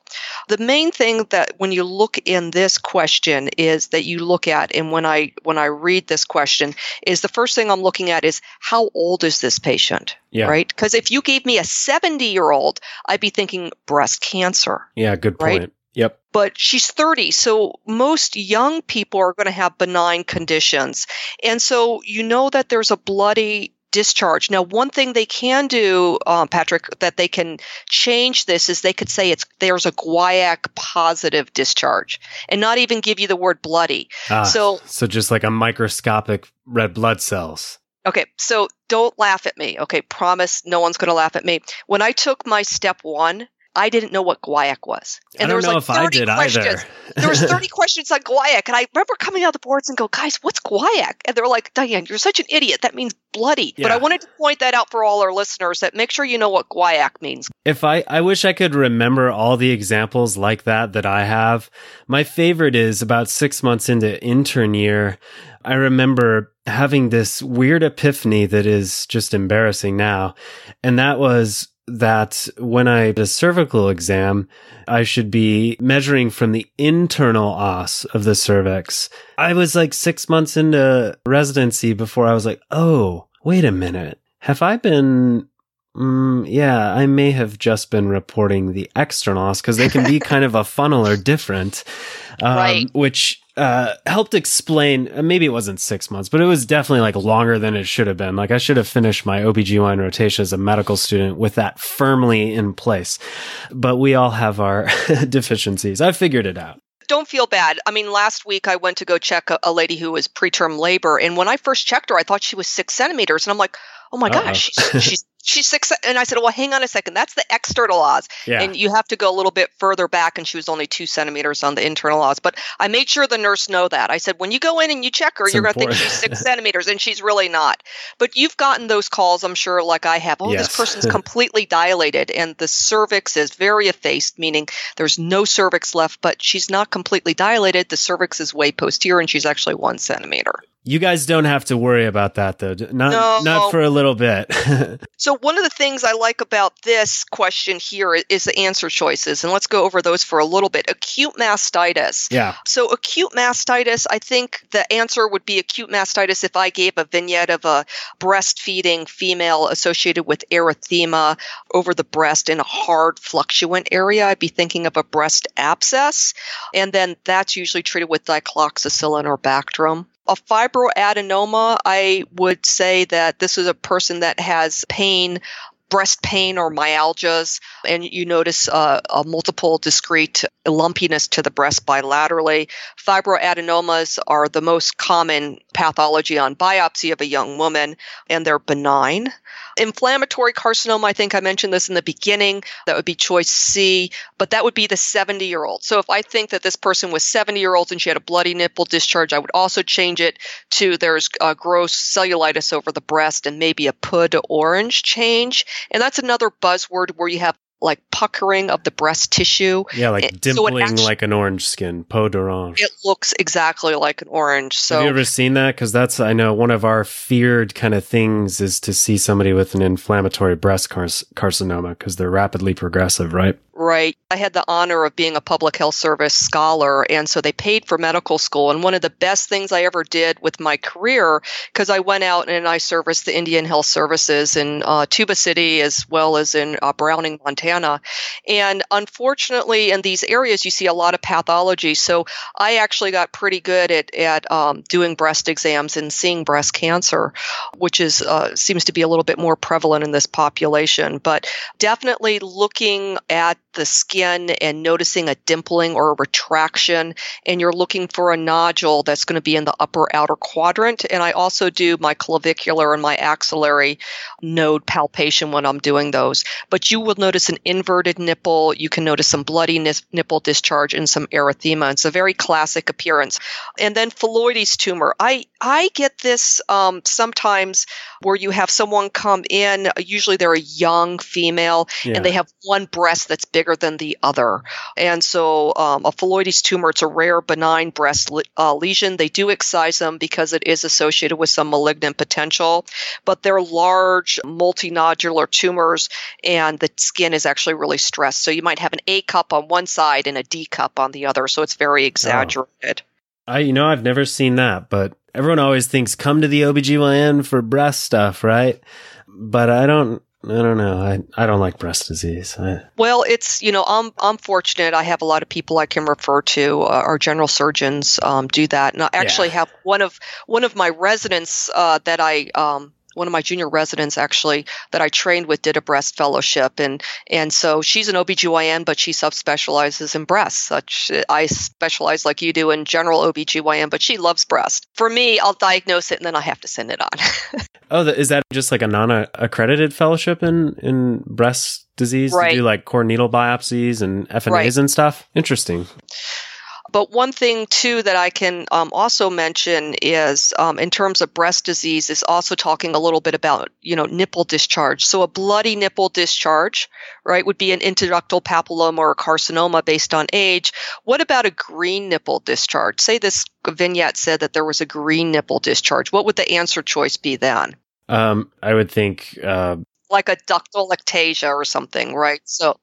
The 0.48 0.58
main 0.58 0.92
thing 0.92 1.26
that 1.30 1.54
when 1.58 1.72
you 1.72 1.84
look 1.84 2.18
in 2.24 2.50
this 2.50 2.78
question 2.78 3.48
is 3.56 3.88
that 3.88 4.04
you 4.04 4.20
look 4.20 4.48
at 4.48 4.74
and 4.74 4.92
when 4.92 5.04
I 5.04 5.32
when 5.42 5.58
I 5.58 5.66
read 5.66 6.06
this 6.06 6.24
question 6.24 6.74
is 7.06 7.20
the 7.20 7.28
first 7.28 7.54
thing 7.54 7.70
I'm 7.70 7.82
looking 7.82 8.10
at 8.10 8.24
is 8.24 8.40
how 8.60 8.90
old 8.94 9.24
is 9.24 9.40
this 9.40 9.58
patient? 9.58 10.16
Yeah. 10.36 10.48
Right? 10.48 10.68
Because 10.68 10.92
if 10.92 11.10
you 11.10 11.22
gave 11.22 11.46
me 11.46 11.58
a 11.58 11.64
70 11.64 12.26
year 12.26 12.50
old, 12.50 12.80
I'd 13.06 13.20
be 13.20 13.30
thinking 13.30 13.72
breast 13.86 14.20
cancer. 14.20 14.82
Yeah, 14.94 15.16
good 15.16 15.38
point. 15.38 15.60
Right? 15.60 15.72
Yep. 15.94 16.20
But 16.32 16.58
she's 16.58 16.90
30, 16.90 17.30
so 17.30 17.80
most 17.86 18.36
young 18.36 18.82
people 18.82 19.20
are 19.20 19.32
going 19.32 19.46
to 19.46 19.50
have 19.50 19.78
benign 19.78 20.24
conditions. 20.24 21.06
And 21.42 21.62
so 21.62 22.02
you 22.04 22.22
know 22.22 22.50
that 22.50 22.68
there's 22.68 22.90
a 22.90 22.98
bloody 22.98 23.72
discharge. 23.92 24.50
Now, 24.50 24.60
one 24.60 24.90
thing 24.90 25.14
they 25.14 25.24
can 25.24 25.68
do, 25.68 26.18
um, 26.26 26.48
Patrick, 26.48 26.98
that 26.98 27.16
they 27.16 27.28
can 27.28 27.56
change 27.88 28.44
this 28.44 28.68
is 28.68 28.82
they 28.82 28.92
could 28.92 29.08
say 29.08 29.30
it's 29.30 29.46
there's 29.58 29.86
a 29.86 29.92
guaiac 29.92 30.74
positive 30.74 31.50
discharge, 31.54 32.20
and 32.50 32.60
not 32.60 32.76
even 32.76 33.00
give 33.00 33.18
you 33.18 33.26
the 33.26 33.36
word 33.36 33.62
bloody. 33.62 34.10
Ah, 34.28 34.42
So 34.42 34.80
so 34.84 35.06
just 35.06 35.30
like 35.30 35.44
a 35.44 35.50
microscopic 35.50 36.52
red 36.66 36.92
blood 36.92 37.22
cells. 37.22 37.78
Okay, 38.04 38.26
so 38.36 38.68
don't 38.88 39.18
laugh 39.18 39.46
at 39.46 39.56
me. 39.56 39.78
Okay, 39.78 40.02
promise 40.02 40.62
no 40.64 40.80
one's 40.80 40.96
going 40.96 41.08
to 41.08 41.14
laugh 41.14 41.36
at 41.36 41.44
me. 41.44 41.60
When 41.86 42.02
I 42.02 42.12
took 42.12 42.46
my 42.46 42.62
step 42.62 43.00
one, 43.02 43.48
I 43.76 43.90
didn't 43.90 44.10
know 44.10 44.22
what 44.22 44.40
guaiac 44.40 44.78
was. 44.86 45.20
Don't 45.38 45.48
there 45.48 45.56
was 45.56 45.66
like 45.66 45.76
if 45.76 45.90
I 45.90 46.04
30 46.04 46.18
did 46.18 46.28
questions. 46.28 46.66
either. 46.66 46.82
there 47.14 47.28
was 47.28 47.42
30 47.42 47.68
questions 47.68 48.10
on 48.10 48.20
guaiac, 48.20 48.62
and 48.66 48.74
I 48.74 48.86
remember 48.94 49.14
coming 49.18 49.44
out 49.44 49.48
of 49.48 49.52
the 49.52 49.58
boards 49.58 49.90
and 49.90 49.98
go, 49.98 50.08
guys, 50.08 50.36
what's 50.42 50.60
guaiac? 50.60 51.16
And 51.26 51.36
they 51.36 51.42
were 51.42 51.48
like, 51.48 51.74
Diane, 51.74 52.06
you're 52.08 52.16
such 52.18 52.40
an 52.40 52.46
idiot. 52.48 52.80
That 52.82 52.94
means 52.94 53.14
bloody. 53.32 53.74
But 53.76 53.90
I 53.90 53.98
wanted 53.98 54.22
to 54.22 54.28
point 54.38 54.60
that 54.60 54.72
out 54.72 54.90
for 54.90 55.04
all 55.04 55.20
our 55.20 55.32
listeners 55.32 55.80
that 55.80 55.94
make 55.94 56.10
sure 56.10 56.24
you 56.24 56.38
know 56.38 56.48
what 56.48 56.70
guaiac 56.70 57.20
means. 57.20 57.50
If 57.66 57.84
I, 57.84 58.02
I 58.08 58.22
wish 58.22 58.46
I 58.46 58.54
could 58.54 58.74
remember 58.74 59.30
all 59.30 59.58
the 59.58 59.70
examples 59.70 60.38
like 60.38 60.62
that 60.62 60.94
that 60.94 61.04
I 61.04 61.24
have. 61.24 61.70
My 62.08 62.24
favorite 62.24 62.74
is 62.74 63.02
about 63.02 63.28
six 63.28 63.62
months 63.62 63.90
into 63.90 64.22
intern 64.24 64.72
year. 64.72 65.18
I 65.64 65.74
remember 65.74 66.54
having 66.66 67.10
this 67.10 67.42
weird 67.42 67.82
epiphany 67.82 68.46
that 68.46 68.66
is 68.66 69.04
just 69.06 69.34
embarrassing 69.34 69.96
now. 69.96 70.34
And 70.82 70.98
that 70.98 71.18
was 71.18 71.68
that 71.86 72.48
when 72.58 72.88
I 72.88 73.06
did 73.06 73.18
a 73.20 73.26
cervical 73.26 73.88
exam, 73.88 74.48
I 74.88 75.02
should 75.04 75.30
be 75.30 75.76
measuring 75.80 76.30
from 76.30 76.52
the 76.52 76.66
internal 76.78 77.48
os 77.52 78.04
of 78.06 78.24
the 78.24 78.34
cervix. 78.34 79.08
I 79.38 79.52
was 79.52 79.74
like 79.74 79.94
six 79.94 80.28
months 80.28 80.56
into 80.56 81.16
residency 81.24 81.92
before 81.92 82.26
I 82.26 82.34
was 82.34 82.44
like, 82.46 82.60
oh, 82.70 83.28
wait 83.44 83.64
a 83.64 83.72
minute. 83.72 84.20
Have 84.40 84.62
I 84.62 84.76
been 84.76 85.48
Mm, 85.96 86.44
yeah, 86.46 86.92
I 86.92 87.06
may 87.06 87.30
have 87.30 87.58
just 87.58 87.90
been 87.90 88.06
reporting 88.08 88.72
the 88.74 88.90
externals 88.94 89.62
because 89.62 89.78
they 89.78 89.88
can 89.88 90.04
be 90.04 90.20
kind 90.20 90.44
of 90.44 90.54
a 90.54 90.62
funnel 90.62 91.06
or 91.06 91.16
different, 91.16 91.84
um, 92.42 92.56
Right. 92.56 92.90
which 92.92 93.40
uh, 93.56 93.94
helped 94.06 94.34
explain. 94.34 95.10
uh, 95.16 95.22
Maybe 95.22 95.46
it 95.46 95.50
wasn't 95.50 95.80
six 95.80 96.10
months, 96.10 96.28
but 96.28 96.40
it 96.40 96.44
was 96.44 96.66
definitely 96.66 97.00
like 97.00 97.16
longer 97.16 97.58
than 97.58 97.74
it 97.76 97.84
should 97.84 98.06
have 98.06 98.16
been. 98.16 98.36
Like 98.36 98.50
I 98.50 98.58
should 98.58 98.76
have 98.76 98.88
finished 98.88 99.24
my 99.26 99.40
OBGYN 99.40 99.98
rotation 99.98 100.42
as 100.42 100.52
a 100.52 100.58
medical 100.58 100.96
student 100.96 101.38
with 101.38 101.54
that 101.56 101.78
firmly 101.80 102.52
in 102.54 102.74
place. 102.74 103.18
But 103.70 103.96
we 103.96 104.14
all 104.14 104.30
have 104.30 104.60
our 104.60 104.88
deficiencies. 105.28 106.00
I 106.00 106.12
figured 106.12 106.46
it 106.46 106.58
out. 106.58 106.80
Don't 107.08 107.28
feel 107.28 107.46
bad. 107.46 107.78
I 107.86 107.92
mean, 107.92 108.10
last 108.10 108.44
week 108.44 108.66
I 108.66 108.76
went 108.76 108.96
to 108.98 109.04
go 109.04 109.16
check 109.18 109.50
a, 109.50 109.58
a 109.62 109.72
lady 109.72 109.96
who 109.96 110.10
was 110.12 110.26
preterm 110.26 110.76
labor, 110.78 111.18
and 111.20 111.36
when 111.36 111.46
I 111.48 111.56
first 111.56 111.86
checked 111.86 112.10
her, 112.10 112.18
I 112.18 112.24
thought 112.24 112.42
she 112.42 112.56
was 112.56 112.66
six 112.66 112.94
centimeters, 112.94 113.46
and 113.46 113.52
I'm 113.52 113.58
like, 113.58 113.76
oh 114.12 114.18
my 114.18 114.26
Uh-oh. 114.28 114.42
gosh, 114.42 114.70
she's, 114.72 115.02
she's 115.04 115.24
she's 115.46 115.66
six. 115.66 115.92
And 116.06 116.18
I 116.18 116.24
said, 116.24 116.38
well, 116.38 116.52
hang 116.52 116.74
on 116.74 116.82
a 116.82 116.88
second. 116.88 117.14
That's 117.14 117.34
the 117.34 117.44
external 117.50 117.98
os. 118.00 118.28
Yeah. 118.46 118.62
And 118.62 118.76
you 118.76 118.92
have 118.94 119.06
to 119.08 119.16
go 119.16 119.30
a 119.32 119.36
little 119.36 119.52
bit 119.52 119.70
further 119.78 120.08
back. 120.08 120.38
And 120.38 120.46
she 120.46 120.56
was 120.56 120.68
only 120.68 120.86
two 120.86 121.06
centimeters 121.06 121.62
on 121.62 121.74
the 121.74 121.86
internal 121.86 122.20
os. 122.22 122.38
But 122.38 122.56
I 122.78 122.88
made 122.88 123.08
sure 123.08 123.26
the 123.26 123.38
nurse 123.38 123.68
know 123.68 123.88
that. 123.88 124.10
I 124.10 124.18
said, 124.18 124.38
when 124.38 124.52
you 124.52 124.58
go 124.58 124.80
in 124.80 124.90
and 124.90 125.04
you 125.04 125.10
check 125.10 125.38
her, 125.38 125.46
It's 125.46 125.54
you're 125.54 125.62
going 125.62 125.74
to 125.74 125.78
think 125.80 125.92
she's 125.92 126.12
six 126.12 126.40
centimeters. 126.42 126.88
And 126.88 127.00
she's 127.00 127.22
really 127.22 127.48
not. 127.48 127.82
But 128.18 128.36
you've 128.36 128.56
gotten 128.56 128.86
those 128.86 129.08
calls, 129.08 129.44
I'm 129.44 129.54
sure, 129.54 129.82
like 129.82 130.06
I 130.06 130.18
have. 130.18 130.38
Oh, 130.40 130.52
Yes. 130.52 130.68
this 130.68 130.76
person's 130.76 131.06
completely 131.10 131.66
dilated. 131.66 132.30
And 132.30 132.56
the 132.56 132.68
cervix 132.68 133.36
is 133.36 133.54
very 133.54 133.88
effaced, 133.88 134.38
meaning 134.38 134.68
there's 134.96 135.18
no 135.18 135.44
cervix 135.44 135.94
left, 135.94 136.20
but 136.20 136.42
she's 136.42 136.70
not 136.70 136.90
completely 136.90 137.34
dilated. 137.34 137.88
The 137.88 137.96
cervix 137.96 138.40
is 138.40 138.52
way 138.52 138.72
posterior 138.72 139.20
and 139.20 139.30
she's 139.30 139.46
actually 139.46 139.74
one 139.76 139.98
centimeter. 139.98 140.54
You 140.88 141.00
guys 141.00 141.26
don't 141.26 141.46
have 141.46 141.64
to 141.66 141.76
worry 141.76 142.06
about 142.06 142.36
that 142.36 142.60
though. 142.60 142.74
Not 142.74 143.10
No. 143.10 143.40
not 143.42 143.70
for 143.72 143.80
a 143.82 143.90
little 143.90 144.14
bit. 144.14 144.50
So 145.18 145.36
one 145.38 145.56
of 145.58 145.64
the 145.64 145.70
things 145.70 146.04
I 146.04 146.12
like 146.12 146.40
about 146.42 146.82
this 146.82 147.24
question 147.24 147.78
here 147.80 148.14
is 148.14 148.44
the 148.44 148.56
answer 148.56 148.88
choices, 148.88 149.42
and 149.42 149.52
let's 149.52 149.66
go 149.66 149.84
over 149.84 150.00
those 150.02 150.22
for 150.22 150.38
a 150.38 150.44
little 150.44 150.68
bit. 150.68 150.88
Acute 150.90 151.34
mastitis. 151.36 152.28
yeah. 152.30 152.54
So 152.66 152.92
acute 152.92 153.32
mastitis, 153.32 154.06
I 154.08 154.18
think 154.18 154.60
the 154.70 154.90
answer 154.92 155.26
would 155.26 155.44
be 155.44 155.58
acute 155.58 155.90
mastitis 155.90 156.44
if 156.44 156.54
I 156.54 156.70
gave 156.70 156.92
a 156.96 157.04
vignette 157.06 157.50
of 157.50 157.64
a 157.64 157.86
breastfeeding 158.20 159.08
female 159.08 159.68
associated 159.68 160.24
with 160.24 160.44
erythema 160.52 161.38
over 161.72 161.94
the 161.94 162.04
breast 162.04 162.48
in 162.48 162.60
a 162.60 162.64
hard 162.64 163.18
fluctuant 163.18 163.88
area. 163.90 164.26
I'd 164.28 164.38
be 164.38 164.48
thinking 164.48 164.86
of 164.86 164.96
a 164.96 165.02
breast 165.02 165.48
abscess, 165.56 166.34
and 166.74 166.92
then 166.92 167.16
that's 167.24 167.56
usually 167.56 167.82
treated 167.82 168.08
with 168.10 168.24
dicloxacillin 168.26 169.24
or 169.24 169.38
Bactrim. 169.38 170.06
A 170.28 170.34
fibroadenoma, 170.34 171.78
I 171.84 172.24
would 172.32 172.66
say 172.66 173.04
that 173.06 173.38
this 173.38 173.58
is 173.58 173.66
a 173.66 173.74
person 173.74 174.20
that 174.20 174.40
has 174.40 174.84
pain 174.88 175.40
breast 175.88 176.22
pain 176.22 176.58
or 176.58 176.70
myalgias, 176.70 177.60
and 177.86 178.04
you 178.04 178.26
notice 178.26 178.68
uh, 178.68 179.00
a 179.08 179.24
multiple 179.24 179.78
discrete 179.78 180.44
lumpiness 180.66 181.28
to 181.28 181.42
the 181.42 181.50
breast 181.50 181.86
bilaterally. 181.86 182.68
Fibroadenomas 182.98 184.18
are 184.26 184.48
the 184.48 184.60
most 184.60 184.96
common 184.96 185.58
pathology 185.72 186.38
on 186.38 186.56
biopsy 186.56 187.12
of 187.12 187.20
a 187.20 187.26
young 187.26 187.58
woman, 187.58 187.96
and 188.28 188.44
they're 188.44 188.58
benign. 188.58 189.32
Inflammatory 189.76 190.52
carcinoma, 190.52 191.04
I 191.04 191.12
think 191.12 191.34
I 191.34 191.40
mentioned 191.40 191.72
this 191.72 191.88
in 191.88 191.94
the 191.94 192.02
beginning, 192.02 192.62
that 192.86 192.96
would 192.96 193.04
be 193.04 193.14
choice 193.14 193.50
C, 193.50 194.10
but 194.38 194.50
that 194.50 194.64
would 194.64 194.74
be 194.74 194.86
the 194.86 194.96
70 194.96 195.44
year 195.46 195.64
old. 195.64 195.82
So 195.82 195.98
if 195.98 196.08
I 196.10 196.22
think 196.22 196.50
that 196.50 196.62
this 196.62 196.76
person 196.76 197.10
was 197.10 197.22
70 197.22 197.60
year 197.60 197.74
old 197.74 197.92
and 197.92 198.00
she 198.00 198.10
had 198.10 198.16
a 198.16 198.20
bloody 198.20 198.54
nipple 198.54 198.84
discharge, 198.84 199.32
I 199.32 199.38
would 199.38 199.50
also 199.52 199.82
change 199.82 200.20
it 200.20 200.38
to 200.70 200.96
there's 200.96 201.28
uh, 201.40 201.54
gross 201.54 201.94
cellulitis 201.94 202.72
over 202.72 202.92
the 202.92 203.00
breast 203.00 203.46
and 203.46 203.58
maybe 203.58 203.86
a 203.86 203.92
peau 203.92 204.26
d'orange 204.26 205.02
change. 205.02 205.66
And 205.90 206.02
that's 206.02 206.18
another 206.18 206.50
buzzword 206.50 207.10
where 207.16 207.28
you 207.28 207.40
have 207.40 207.58
like 207.80 208.00
puckering 208.10 208.70
of 208.70 208.82
the 208.84 208.90
breast 208.90 209.32
tissue. 209.32 209.84
Yeah, 209.94 210.10
like 210.10 210.24
It- 210.24 210.44
so 210.44 210.66
it 210.66 210.72
dimpling 210.72 211.04
like 211.04 211.22
an 211.22 211.32
orange 211.32 211.66
skin, 211.66 212.04
peau 212.04 212.28
d'orange. 212.28 212.80
It 212.80 212.90
looks 213.04 213.34
exactly 213.38 213.94
like 213.94 214.22
an 214.22 214.28
orange. 214.28 214.78
So 214.78 214.96
Have 214.96 215.04
you 215.04 215.10
ever 215.10 215.24
seen 215.24 215.54
that? 215.54 215.74
Because 215.74 215.92
that's 215.92 216.18
I 216.18 216.32
know 216.32 216.54
one 216.54 216.70
of 216.70 216.84
our 216.84 217.04
feared 217.04 217.74
kind 217.74 217.94
of 217.94 218.04
things 218.04 218.60
is 218.60 218.80
to 218.80 218.94
see 218.94 219.18
somebody 219.18 219.52
with 219.52 219.74
an 219.74 219.82
inflammatory 219.82 220.56
breast 220.56 220.88
car- 220.90 221.04
carcinoma 221.34 221.90
because 221.90 222.16
they're 222.16 222.30
rapidly 222.30 222.72
progressive, 222.74 223.32
right? 223.34 223.58
Right. 223.78 224.16
I 224.30 224.36
had 224.36 224.54
the 224.54 224.64
honor 224.66 225.04
of 225.04 225.14
being 225.14 225.36
a 225.36 225.40
public 225.42 225.76
health 225.76 225.94
service 225.94 226.32
scholar, 226.32 227.02
and 227.12 227.28
so 227.28 227.42
they 227.42 227.52
paid 227.52 227.84
for 227.84 227.98
medical 227.98 228.38
school. 228.38 228.70
And 228.70 228.82
one 228.82 228.94
of 228.94 229.02
the 229.02 229.10
best 229.10 229.50
things 229.50 229.70
I 229.70 229.82
ever 229.82 230.02
did 230.02 230.38
with 230.40 230.58
my 230.60 230.78
career, 230.78 231.42
because 231.74 231.90
I 231.90 231.98
went 231.98 232.24
out 232.24 232.48
and 232.48 232.66
I 232.66 232.78
serviced 232.78 233.26
the 233.26 233.36
Indian 233.36 233.66
Health 233.66 233.84
Services 233.84 234.56
in 234.56 234.82
uh, 234.82 235.04
Tuba 235.10 235.34
City 235.34 235.82
as 235.82 236.06
well 236.08 236.38
as 236.38 236.54
in 236.54 236.78
uh, 236.80 236.94
Browning, 236.94 237.38
Montana. 237.44 238.00
And 238.48 238.82
unfortunately, 238.90 239.90
in 239.90 240.00
these 240.00 240.24
areas, 240.24 240.64
you 240.64 240.70
see 240.70 240.86
a 240.86 240.94
lot 240.94 241.12
of 241.12 241.20
pathology. 241.20 241.92
So 241.92 242.24
I 242.56 242.76
actually 242.76 243.10
got 243.10 243.30
pretty 243.30 243.60
good 243.60 243.90
at 243.90 244.14
at 244.14 244.50
um, 244.50 244.84
doing 244.88 245.16
breast 245.16 245.50
exams 245.50 245.98
and 245.98 246.10
seeing 246.10 246.44
breast 246.44 246.72
cancer, 246.72 247.34
which 247.76 248.00
is 248.00 248.22
uh, 248.22 248.56
seems 248.56 248.86
to 248.86 248.92
be 248.92 249.02
a 249.02 249.08
little 249.08 249.22
bit 249.22 249.38
more 249.38 249.54
prevalent 249.54 250.02
in 250.02 250.12
this 250.12 250.26
population. 250.26 251.18
But 251.18 251.46
definitely 251.78 252.38
looking 252.38 253.18
at 253.28 253.58
the 253.76 253.86
skin 253.86 254.50
and 254.50 254.82
noticing 254.82 255.28
a 255.28 255.36
dimpling 255.46 255.94
or 255.94 256.10
a 256.10 256.16
retraction, 256.18 257.14
and 257.46 257.60
you're 257.60 257.72
looking 257.72 258.08
for 258.08 258.32
a 258.32 258.36
nodule 258.36 259.04
that's 259.04 259.24
going 259.24 259.36
to 259.36 259.40
be 259.40 259.54
in 259.54 259.64
the 259.64 259.74
upper 259.78 260.08
outer 260.14 260.34
quadrant. 260.34 261.04
And 261.08 261.22
I 261.22 261.30
also 261.32 261.70
do 261.70 261.96
my 262.00 262.14
clavicular 262.14 262.92
and 262.92 263.02
my 263.02 263.14
axillary 263.14 263.98
node 264.42 264.84
palpation 264.86 265.52
when 265.52 265.64
I'm 265.66 265.78
doing 265.78 266.10
those. 266.10 266.44
But 266.70 266.90
you 266.90 267.00
will 267.00 267.14
notice 267.16 267.48
an 267.48 267.58
inverted 267.64 268.18
nipple. 268.18 268.74
You 268.74 268.88
can 268.88 269.04
notice 269.04 269.28
some 269.28 269.44
bloody 269.44 269.78
nipple 269.78 270.40
discharge 270.40 270.94
and 270.94 271.08
some 271.08 271.26
erythema. 271.28 271.92
It's 271.92 272.04
a 272.04 272.10
very 272.10 272.34
classic 272.34 272.90
appearance. 272.90 273.38
And 273.78 273.94
then 273.94 274.10
phylloides 274.10 274.76
tumor. 274.76 275.14
I 275.20 275.44
I 275.60 275.90
get 275.94 276.18
this 276.18 276.60
um, 276.68 277.02
sometimes 277.04 277.86
where 278.22 278.36
you 278.36 278.50
have 278.50 278.70
someone 278.70 279.10
come 279.10 279.44
in. 279.48 279.88
Usually 279.98 280.36
they're 280.36 280.54
a 280.54 280.58
young 280.58 281.18
female 281.18 281.88
Yeah. 282.04 282.14
and 282.16 282.24
they 282.24 282.32
have 282.32 282.48
one 282.64 282.86
breast 282.86 283.28
that's 283.28 283.44
bigger 283.44 283.65
than 283.74 283.96
the 283.96 284.18
other. 284.22 284.62
And 284.96 285.24
so, 285.24 285.74
um, 285.74 286.04
a 286.04 286.12
phylloides 286.12 286.62
tumor, 286.62 286.90
it's 286.90 287.02
a 287.02 287.06
rare 287.06 287.40
benign 287.40 287.90
breast 287.90 288.30
le- 288.30 288.42
uh, 288.56 288.74
lesion. 288.74 289.16
They 289.16 289.28
do 289.28 289.50
excise 289.50 289.98
them 289.98 290.18
because 290.18 290.52
it 290.52 290.64
is 290.66 290.84
associated 290.84 291.36
with 291.36 291.50
some 291.50 291.70
malignant 291.70 292.16
potential, 292.16 292.86
but 293.24 293.42
they're 293.42 293.60
large, 293.60 294.38
multinodular 294.44 295.50
tumors, 295.50 296.08
and 296.44 296.78
the 296.78 296.90
skin 296.96 297.32
is 297.32 297.46
actually 297.46 297.74
really 297.74 297.98
stressed. 297.98 298.42
So, 298.42 298.50
you 298.50 298.62
might 298.62 298.78
have 298.78 298.92
an 298.92 299.00
A 299.06 299.22
cup 299.22 299.52
on 299.52 299.68
one 299.68 299.86
side 299.86 300.26
and 300.26 300.38
a 300.38 300.42
D 300.42 300.66
cup 300.66 301.00
on 301.00 301.12
the 301.12 301.26
other. 301.26 301.48
So, 301.48 301.62
it's 301.62 301.74
very 301.74 302.04
exaggerated. 302.04 303.02
I 303.48 303.60
you 303.60 303.72
know 303.72 303.86
I've 303.86 304.02
never 304.02 304.24
seen 304.24 304.56
that, 304.56 304.90
but 304.90 305.16
everyone 305.34 305.58
always 305.58 305.86
thinks 305.86 306.14
come 306.14 306.40
to 306.40 306.48
the 306.48 306.62
OBGYN 306.62 307.46
for 307.46 307.62
breast 307.62 308.02
stuff, 308.02 308.42
right? 308.42 308.80
But 309.28 309.70
I 309.70 309.86
don't 309.86 310.22
I 310.48 310.62
don't 310.62 310.76
know. 310.76 310.98
I, 310.98 311.18
I 311.36 311.46
don't 311.46 311.58
like 311.58 311.78
breast 311.78 312.06
disease. 312.06 312.56
I, 312.58 312.82
Well, 312.96 313.24
it's 313.24 313.62
you 313.62 313.72
know 313.72 313.84
I'm 313.86 314.12
I'm 314.18 314.38
fortunate. 314.38 314.94
I 314.94 315.02
have 315.02 315.22
a 315.22 315.24
lot 315.24 315.42
of 315.42 315.48
people 315.48 315.78
I 315.78 315.86
can 315.86 316.04
refer 316.04 316.42
to. 316.42 316.82
Uh, 316.82 316.86
our 316.86 317.18
general 317.18 317.48
surgeons 317.48 318.20
um, 318.22 318.46
do 318.46 318.66
that, 318.68 318.94
and 318.94 319.02
I 319.02 319.10
actually 319.12 319.48
have 319.50 319.72
one 319.82 320.02
of 320.02 320.18
one 320.46 320.62
of 320.64 320.76
my 320.76 320.88
residents 320.90 321.68
uh, 321.74 321.98
that 322.04 322.20
I. 322.20 322.50
Um, 322.54 322.92
one 323.16 323.26
of 323.26 323.32
my 323.32 323.42
junior 323.42 323.68
residents 323.68 324.18
actually 324.18 324.66
that 324.92 325.00
I 325.00 325.08
trained 325.08 325.46
with 325.46 325.62
did 325.62 325.76
a 325.76 325.82
breast 325.82 326.16
fellowship 326.16 326.78
and 326.78 327.02
and 327.28 327.52
so 327.52 327.82
she's 327.82 328.08
an 328.08 328.14
OBGYN 328.16 328.84
but 328.84 328.98
she 328.98 329.12
subspecializes 329.12 330.14
in 330.14 330.24
breast 330.24 330.70
uh, 330.70 330.76
such 330.76 331.10
I 331.28 331.46
specialize 331.46 332.24
like 332.24 332.42
you 332.42 332.52
do 332.52 332.70
in 332.70 332.84
general 332.84 333.20
OBGYN 333.32 333.90
but 333.90 334.02
she 334.02 334.18
loves 334.18 334.44
breast. 334.44 334.86
For 334.94 335.08
me 335.08 335.38
I'll 335.40 335.54
diagnose 335.54 336.12
it 336.12 336.18
and 336.18 336.26
then 336.26 336.36
I 336.36 336.40
have 336.40 336.60
to 336.60 336.68
send 336.68 336.90
it 336.90 337.00
on. 337.00 337.08
oh, 337.90 338.06
is 338.06 338.28
that 338.28 338.42
just 338.52 338.70
like 338.70 338.82
a 338.82 338.86
non-accredited 338.86 339.94
fellowship 339.94 340.42
in 340.42 340.74
in 340.82 341.22
breast 341.26 341.86
disease 341.96 342.32
Right. 342.32 342.50
to 342.50 342.56
do 342.56 342.62
like 342.62 342.84
core 342.84 343.04
needle 343.04 343.28
biopsies 343.30 344.02
and 344.02 344.28
FNAs 344.28 344.50
Right. 344.50 344.76
and 344.76 344.90
stuff? 344.90 345.28
Interesting. 345.34 345.86
But 346.96 347.10
one 347.10 347.32
thing 347.32 347.66
too 347.68 348.02
that 348.02 348.16
I 348.16 348.30
can 348.30 348.64
um, 348.72 348.88
also 348.90 349.28
mention 349.28 349.96
is, 350.00 350.54
um, 350.58 350.78
in 350.78 350.88
terms 350.88 351.20
of 351.20 351.34
breast 351.34 351.66
disease, 351.66 352.08
is 352.08 352.24
also 352.26 352.54
talking 352.54 352.94
a 352.94 352.98
little 352.98 353.20
bit 353.20 353.34
about 353.34 353.68
you 353.82 353.96
know 353.96 354.06
nipple 354.06 354.44
discharge. 354.44 355.04
So 355.04 355.20
a 355.20 355.28
bloody 355.28 355.76
nipple 355.76 356.08
discharge, 356.08 356.88
right, 357.22 357.44
would 357.44 357.58
be 357.58 357.72
an 357.72 357.80
intraductal 357.80 358.40
papilloma 358.40 358.96
or 358.96 359.14
carcinoma 359.14 359.84
based 359.84 360.14
on 360.14 360.24
age. 360.32 360.72
What 361.04 361.20
about 361.20 361.44
a 361.44 361.50
green 361.50 362.08
nipple 362.08 362.40
discharge? 362.40 362.98
Say 362.98 363.18
this 363.18 363.44
vignette 363.68 364.16
said 364.16 364.40
that 364.40 364.54
there 364.54 364.64
was 364.64 364.80
a 364.80 364.86
green 364.86 365.32
nipple 365.32 365.58
discharge. 365.58 366.10
What 366.10 366.24
would 366.24 366.36
the 366.36 366.50
answer 366.52 366.80
choice 366.80 367.18
be 367.18 367.36
then? 367.36 367.76
Um, 368.08 368.50
I 368.62 368.72
would 368.72 368.90
think. 368.90 369.38
Uh, 369.44 369.76
Like 370.08 370.30
a 370.30 370.36
ductal 370.48 370.88
ectasia 370.92 371.48
or 371.48 371.66
something, 371.66 372.14
right? 372.14 372.40
So, 372.44 372.78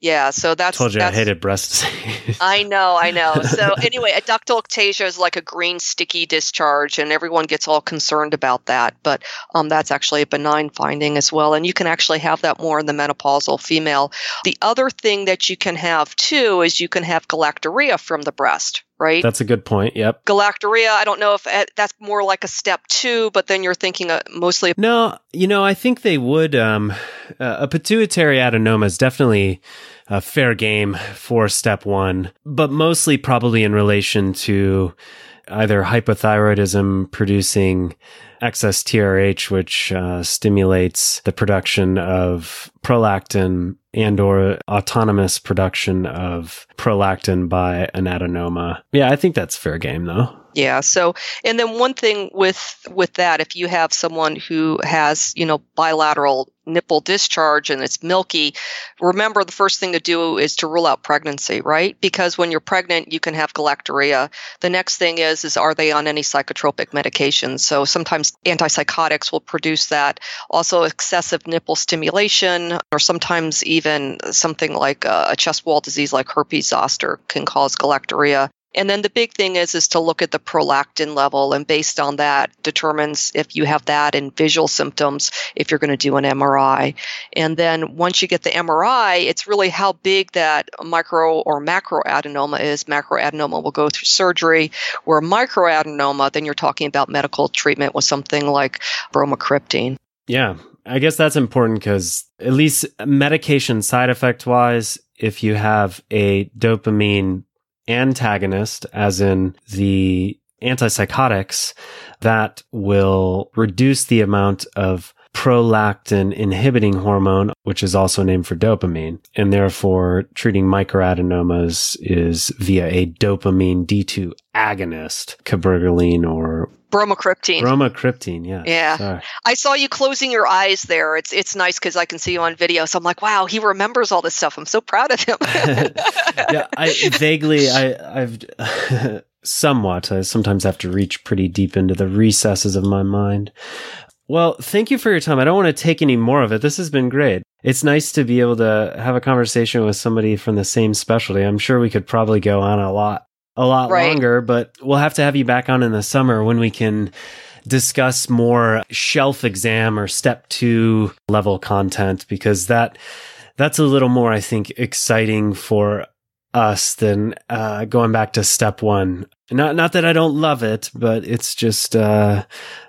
yeah. 0.00 0.30
So 0.30 0.54
that's 0.54 0.78
told 0.78 0.94
you 0.94 1.00
I 1.00 1.10
hated 1.10 1.40
breast 1.40 1.70
disease. 1.70 2.38
I 2.40 2.62
know, 2.62 2.96
I 2.98 3.10
know. 3.10 3.34
So 3.48 3.74
anyway, 3.82 4.12
a 4.14 4.20
ductal 4.20 4.62
ectasia 4.62 5.04
is 5.06 5.18
like 5.18 5.36
a 5.36 5.40
green 5.40 5.80
sticky 5.80 6.26
discharge, 6.26 6.98
and 6.98 7.10
everyone 7.10 7.46
gets 7.46 7.66
all 7.66 7.80
concerned 7.80 8.34
about 8.34 8.66
that. 8.66 8.94
But 9.02 9.24
um, 9.54 9.68
that's 9.68 9.90
actually 9.90 10.22
a 10.22 10.26
benign 10.26 10.70
finding 10.70 11.16
as 11.16 11.32
well, 11.32 11.54
and 11.54 11.66
you 11.66 11.72
can 11.72 11.86
actually 11.86 12.20
have 12.20 12.42
that 12.42 12.60
more 12.60 12.78
in 12.78 12.86
the 12.86 12.92
menopausal 12.92 13.60
female. 13.60 14.12
The 14.44 14.56
other 14.62 14.90
thing 14.90 15.24
that 15.24 15.48
you 15.48 15.56
can 15.56 15.76
have 15.76 16.14
too 16.14 16.60
is 16.60 16.78
you 16.78 16.88
can 16.88 17.02
have 17.02 17.26
galactorrhea 17.26 17.98
from 17.98 18.22
the 18.22 18.32
breast, 18.32 18.84
right? 18.98 19.22
That's 19.22 19.40
a 19.40 19.44
good 19.44 19.64
point. 19.64 19.96
Yep. 19.96 20.24
galactorrhea. 20.24 20.88
I 20.88 21.04
don't 21.04 21.20
know 21.20 21.34
if 21.34 21.46
uh, 21.46 21.64
that's 21.76 21.94
more 22.00 22.22
like 22.24 22.44
a 22.44 22.48
step 22.48 22.86
two, 22.88 23.30
but 23.32 23.46
then 23.46 23.62
you're 23.62 23.74
thinking 23.74 24.10
uh, 24.10 24.20
mostly 24.34 24.74
No, 24.76 25.18
you 25.32 25.46
know, 25.46 25.64
I 25.64 25.74
think 25.74 26.02
they 26.02 26.18
would. 26.18 26.54
Um, 26.54 26.92
uh, 27.38 27.56
a 27.60 27.68
pituitary 27.68 28.38
adenoma 28.38 28.86
is 28.86 28.98
definitely 28.98 29.60
a 30.08 30.20
fair 30.20 30.54
game 30.54 30.96
for 31.14 31.48
step 31.48 31.84
one, 31.84 32.30
but 32.44 32.70
mostly 32.70 33.16
probably 33.16 33.62
in 33.62 33.72
relation 33.72 34.32
to 34.32 34.94
either 35.48 35.82
hypothyroidism 35.82 37.10
producing 37.10 37.94
excess 38.40 38.82
TRH, 38.82 39.50
which 39.50 39.92
uh, 39.92 40.22
stimulates 40.22 41.20
the 41.22 41.32
production 41.32 41.98
of 41.98 42.70
prolactin 42.82 43.76
and 43.94 44.20
or 44.20 44.58
autonomous 44.68 45.38
production 45.38 46.06
of 46.06 46.66
prolactin 46.76 47.48
by 47.48 47.88
an 47.94 48.04
adenoma. 48.04 48.82
Yeah, 48.92 49.10
I 49.10 49.16
think 49.16 49.34
that's 49.34 49.56
fair 49.56 49.78
game 49.78 50.04
though. 50.04 50.34
Yeah. 50.54 50.80
So, 50.80 51.14
and 51.44 51.58
then 51.58 51.78
one 51.78 51.94
thing 51.94 52.30
with 52.32 52.84
with 52.90 53.12
that, 53.14 53.40
if 53.40 53.54
you 53.54 53.68
have 53.68 53.92
someone 53.92 54.34
who 54.34 54.80
has 54.82 55.32
you 55.36 55.46
know 55.46 55.58
bilateral 55.76 56.52
nipple 56.66 57.00
discharge 57.00 57.70
and 57.70 57.82
it's 57.82 58.02
milky, 58.02 58.54
remember 59.00 59.44
the 59.44 59.52
first 59.52 59.78
thing 59.78 59.92
to 59.92 60.00
do 60.00 60.36
is 60.38 60.56
to 60.56 60.66
rule 60.66 60.86
out 60.86 61.02
pregnancy, 61.02 61.60
right? 61.60 61.98
Because 62.00 62.36
when 62.36 62.50
you're 62.50 62.60
pregnant, 62.60 63.12
you 63.12 63.20
can 63.20 63.34
have 63.34 63.54
galactorrhea. 63.54 64.30
The 64.60 64.70
next 64.70 64.96
thing 64.96 65.18
is 65.18 65.44
is 65.44 65.56
are 65.56 65.74
they 65.74 65.92
on 65.92 66.06
any 66.06 66.22
psychotropic 66.22 66.88
medications? 66.88 67.60
So 67.60 67.84
sometimes 67.84 68.27
antipsychotics 68.44 69.32
will 69.32 69.40
produce 69.40 69.86
that. 69.86 70.20
Also, 70.50 70.84
excessive 70.84 71.46
nipple 71.46 71.76
stimulation, 71.76 72.78
or 72.92 72.98
sometimes 72.98 73.64
even 73.64 74.18
something 74.32 74.74
like 74.74 75.04
a, 75.04 75.34
chest 75.38 75.64
wall 75.64 75.80
disease 75.80 76.12
like 76.12 76.28
herpes 76.28 76.68
zoster 76.68 77.20
can 77.28 77.44
cause 77.44 77.76
galactorrhea. 77.76 78.50
And 78.74 78.88
then 78.88 79.02
the 79.02 79.10
big 79.10 79.32
thing 79.32 79.56
is 79.56 79.74
is 79.74 79.88
to 79.88 80.00
look 80.00 80.22
at 80.22 80.30
the 80.30 80.38
prolactin 80.38 81.14
level 81.14 81.54
and 81.54 81.66
based 81.66 81.98
on 81.98 82.16
that 82.16 82.50
determines 82.62 83.32
if 83.34 83.56
you 83.56 83.64
have 83.64 83.84
that 83.86 84.14
and 84.14 84.36
visual 84.36 84.68
symptoms 84.68 85.30
if 85.56 85.70
you're 85.70 85.78
going 85.78 85.90
to 85.90 85.96
do 85.96 86.16
an 86.16 86.24
MRI. 86.24 86.94
And 87.32 87.56
then 87.56 87.96
once 87.96 88.20
you 88.20 88.28
get 88.28 88.42
the 88.42 88.50
MRI, 88.50 89.24
it's 89.24 89.46
really 89.46 89.70
how 89.70 89.94
big 89.94 90.32
that 90.32 90.68
micro 90.82 91.40
or 91.40 91.60
macro 91.60 92.02
adenoma 92.02 92.60
is. 92.60 92.86
Macro 92.86 93.20
adenoma 93.20 93.62
will 93.62 93.70
go 93.70 93.88
through 93.88 94.04
surgery, 94.04 94.70
where 95.04 95.20
micro 95.20 95.70
adenoma 95.70 96.30
then 96.30 96.44
you're 96.44 96.54
talking 96.54 96.86
about 96.86 97.08
medical 97.08 97.48
treatment 97.48 97.94
with 97.94 98.04
something 98.04 98.46
like 98.46 98.80
bromocriptine. 99.12 99.96
Yeah. 100.26 100.56
I 100.84 101.00
guess 101.00 101.16
that's 101.16 101.36
important 101.36 101.80
because 101.80 102.24
at 102.38 102.52
least 102.52 102.86
medication 103.04 103.82
side 103.82 104.08
effect 104.08 104.46
wise, 104.46 104.98
if 105.16 105.42
you 105.42 105.54
have 105.54 106.02
a 106.10 106.46
dopamine 106.50 107.44
antagonist, 107.88 108.86
as 108.92 109.20
in 109.20 109.56
the 109.72 110.38
antipsychotics, 110.62 111.74
that 112.20 112.62
will 112.72 113.50
reduce 113.56 114.04
the 114.04 114.20
amount 114.20 114.66
of 114.76 115.14
prolactin 115.38 116.32
inhibiting 116.32 116.94
hormone, 116.94 117.52
which 117.62 117.84
is 117.84 117.94
also 117.94 118.24
named 118.24 118.44
for 118.44 118.56
dopamine. 118.56 119.20
And 119.36 119.52
therefore, 119.52 120.24
treating 120.34 120.64
microadenomas 120.64 121.96
is 122.00 122.52
via 122.58 122.88
a 122.88 123.06
dopamine 123.06 123.86
D2 123.86 124.32
agonist, 124.52 125.36
cabergoline 125.44 126.28
or 126.28 126.70
bromocriptine. 126.90 127.62
Bromocriptine, 127.62 128.44
yeah. 128.48 128.64
Yeah. 128.66 128.96
Sorry. 128.96 129.22
I 129.44 129.54
saw 129.54 129.74
you 129.74 129.88
closing 129.88 130.32
your 130.32 130.48
eyes 130.48 130.82
there. 130.82 131.16
It's 131.16 131.32
it's 131.32 131.54
nice 131.54 131.78
because 131.78 131.94
I 131.94 132.04
can 132.04 132.18
see 132.18 132.32
you 132.32 132.40
on 132.40 132.56
video. 132.56 132.84
So 132.86 132.98
I'm 132.98 133.04
like, 133.04 133.22
wow, 133.22 133.46
he 133.46 133.60
remembers 133.60 134.10
all 134.10 134.22
this 134.22 134.34
stuff. 134.34 134.58
I'm 134.58 134.66
so 134.66 134.80
proud 134.80 135.12
of 135.12 135.20
him. 135.20 135.36
yeah, 135.44 136.66
I 136.76 136.92
vaguely, 137.12 137.70
I, 137.70 138.22
I've 138.22 139.22
somewhat. 139.44 140.10
I 140.10 140.22
sometimes 140.22 140.64
have 140.64 140.78
to 140.78 140.90
reach 140.90 141.22
pretty 141.22 141.46
deep 141.46 141.76
into 141.76 141.94
the 141.94 142.08
recesses 142.08 142.74
of 142.74 142.82
my 142.82 143.04
mind. 143.04 143.52
Well, 144.28 144.56
thank 144.60 144.90
you 144.90 144.98
for 144.98 145.10
your 145.10 145.20
time. 145.20 145.38
I 145.38 145.44
don't 145.44 145.56
want 145.56 145.74
to 145.74 145.82
take 145.82 146.02
any 146.02 146.16
more 146.16 146.42
of 146.42 146.52
it. 146.52 146.60
This 146.60 146.76
has 146.76 146.90
been 146.90 147.08
great. 147.08 147.42
It's 147.64 147.82
nice 147.82 148.12
to 148.12 148.24
be 148.24 148.40
able 148.40 148.56
to 148.56 148.94
have 148.96 149.16
a 149.16 149.20
conversation 149.20 149.84
with 149.84 149.96
somebody 149.96 150.36
from 150.36 150.54
the 150.56 150.64
same 150.64 150.92
specialty. 150.94 151.42
I'm 151.42 151.58
sure 151.58 151.80
we 151.80 151.90
could 151.90 152.06
probably 152.06 152.38
go 152.38 152.60
on 152.60 152.78
a 152.78 152.92
lot, 152.92 153.24
a 153.56 153.66
lot 153.66 153.90
Right. 153.90 154.08
longer, 154.08 154.40
but 154.42 154.72
we'll 154.82 154.98
have 154.98 155.14
to 155.14 155.22
have 155.22 155.34
you 155.34 155.44
back 155.46 155.68
on 155.70 155.82
in 155.82 155.92
the 155.92 156.02
summer 156.02 156.44
when 156.44 156.60
we 156.60 156.70
can 156.70 157.10
discuss 157.66 158.28
more 158.28 158.82
shelf 158.90 159.44
exam 159.44 159.98
or 159.98 160.06
step 160.06 160.48
two 160.50 161.12
level 161.28 161.58
content 161.58 162.26
because 162.28 162.66
that, 162.68 162.98
that's 163.56 163.78
a 163.78 163.84
little 163.84 164.08
more, 164.08 164.30
I 164.32 164.40
think, 164.40 164.70
exciting 164.76 165.54
for 165.54 166.06
us 166.54 166.94
than 166.94 167.34
uh, 167.50 167.86
going 167.86 168.12
back 168.12 168.34
to 168.34 168.44
step 168.44 168.82
one. 168.82 169.26
Not 169.50 169.76
not 169.76 169.92
that 169.92 170.04
I 170.04 170.12
don't 170.12 170.38
love 170.38 170.62
it, 170.62 170.90
but 170.94 171.24
it's 171.24 171.54
just 171.54 171.96
uh, 171.96 172.44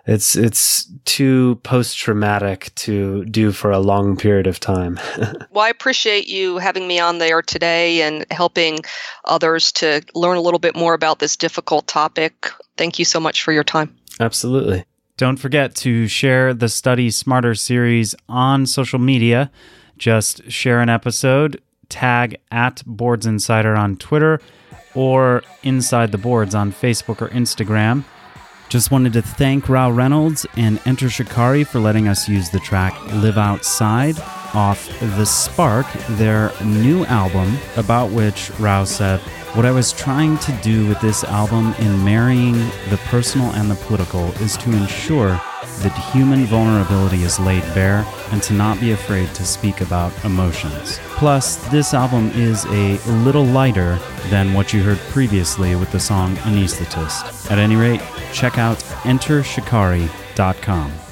it's 0.06 0.36
it's 0.36 0.92
too 1.06 1.56
post 1.64 1.98
traumatic 1.98 2.76
to 2.76 3.24
do 3.26 3.54
for 3.54 3.72
a 3.72 3.80
long 3.80 4.18
period 4.18 4.46
of 4.46 4.60
time. 4.60 5.00
well, 5.52 5.64
I 5.64 5.70
appreciate 5.70 6.28
you 6.28 6.58
having 6.58 6.86
me 6.86 7.00
on 7.00 7.18
there 7.18 7.42
today 7.42 8.02
and 8.02 8.26
helping 8.30 8.80
others 9.24 9.72
to 9.74 10.02
learn 10.14 10.36
a 10.36 10.42
little 10.42 10.60
bit 10.60 10.76
more 10.76 10.94
about 10.94 11.20
this 11.20 11.38
difficult 11.38 11.88
topic. 11.88 12.52
Thank 12.76 13.00
you 13.00 13.06
so 13.06 13.22
much 13.22 13.42
for 13.42 13.54
your 13.54 13.64
time. 13.64 13.96
Absolutely. 14.20 14.84
Don't 15.16 15.38
forget 15.38 15.76
to 15.76 16.08
share 16.08 16.54
the 16.54 16.68
Study 16.68 17.10
Smarter 17.10 17.56
series 17.56 18.16
on 18.28 18.66
social 18.66 19.00
media. 19.00 19.50
Just 19.98 20.52
share 20.52 20.82
an 20.82 20.90
episode, 20.90 21.62
tag 21.88 22.38
at 22.52 22.84
Boards 22.86 23.26
Insider 23.26 23.76
on 23.76 23.96
Twitter 23.96 24.42
or 25.00 25.42
Inside 25.64 26.12
the 26.12 26.18
Boards 26.18 26.54
on 26.54 26.74
Facebook 26.74 27.22
or 27.22 27.30
Instagram. 27.30 28.04
Just 28.68 28.92
wanted 28.92 29.14
to 29.14 29.22
thank 29.22 29.70
Rou 29.70 29.90
Reynolds 29.92 30.46
and 30.58 30.78
Enter 30.86 31.10
Shikari 31.10 31.64
for 31.64 31.80
letting 31.80 32.10
us 32.10 32.28
use 32.28 32.50
the 32.50 32.60
track 32.60 32.94
Live 33.14 33.38
Outside 33.38 34.20
off 34.54 34.90
The 35.00 35.26
Spark, 35.26 35.88
their 36.10 36.52
new 36.66 37.06
album, 37.06 37.58
about 37.78 38.12
which 38.12 38.52
Rou 38.60 38.86
said, 38.86 39.22
What 39.56 39.66
I 39.66 39.72
was 39.72 39.94
trying 39.94 40.38
to 40.40 40.52
do 40.62 40.86
with 40.90 41.00
this 41.00 41.24
album 41.24 41.74
in 41.80 42.04
marrying 42.04 42.58
the 42.90 43.00
personal 43.06 43.52
and 43.52 43.72
the 43.72 43.76
political 43.76 44.26
is 44.42 44.58
to 44.58 44.72
ensure 44.74 45.42
that 45.80 46.14
human 46.14 46.46
vulnerability 46.46 47.24
is 47.24 47.40
laid 47.40 47.64
bare 47.74 48.06
and 48.32 48.42
to 48.44 48.54
not 48.54 48.80
be 48.80 48.92
afraid 48.92 49.34
to 49.36 49.46
speak 49.46 49.82
about 49.82 50.14
emotions. 50.24 51.00
Plus, 51.18 51.58
this 51.70 51.94
album 51.94 52.32
is 52.36 52.66
a 52.66 52.98
little 53.24 53.46
lighter 53.46 54.00
than 54.30 54.54
what 54.54 54.74
you 54.74 54.84
heard 54.84 55.00
previously 55.12 55.76
with 55.76 55.92
the 55.92 56.00
song 56.00 56.36
Anaesthetist. 56.38 57.52
At 57.52 57.60
any 57.60 57.76
rate, 57.76 58.02
check 58.32 58.58
out 58.58 58.78
entershikari.com. 59.04 61.09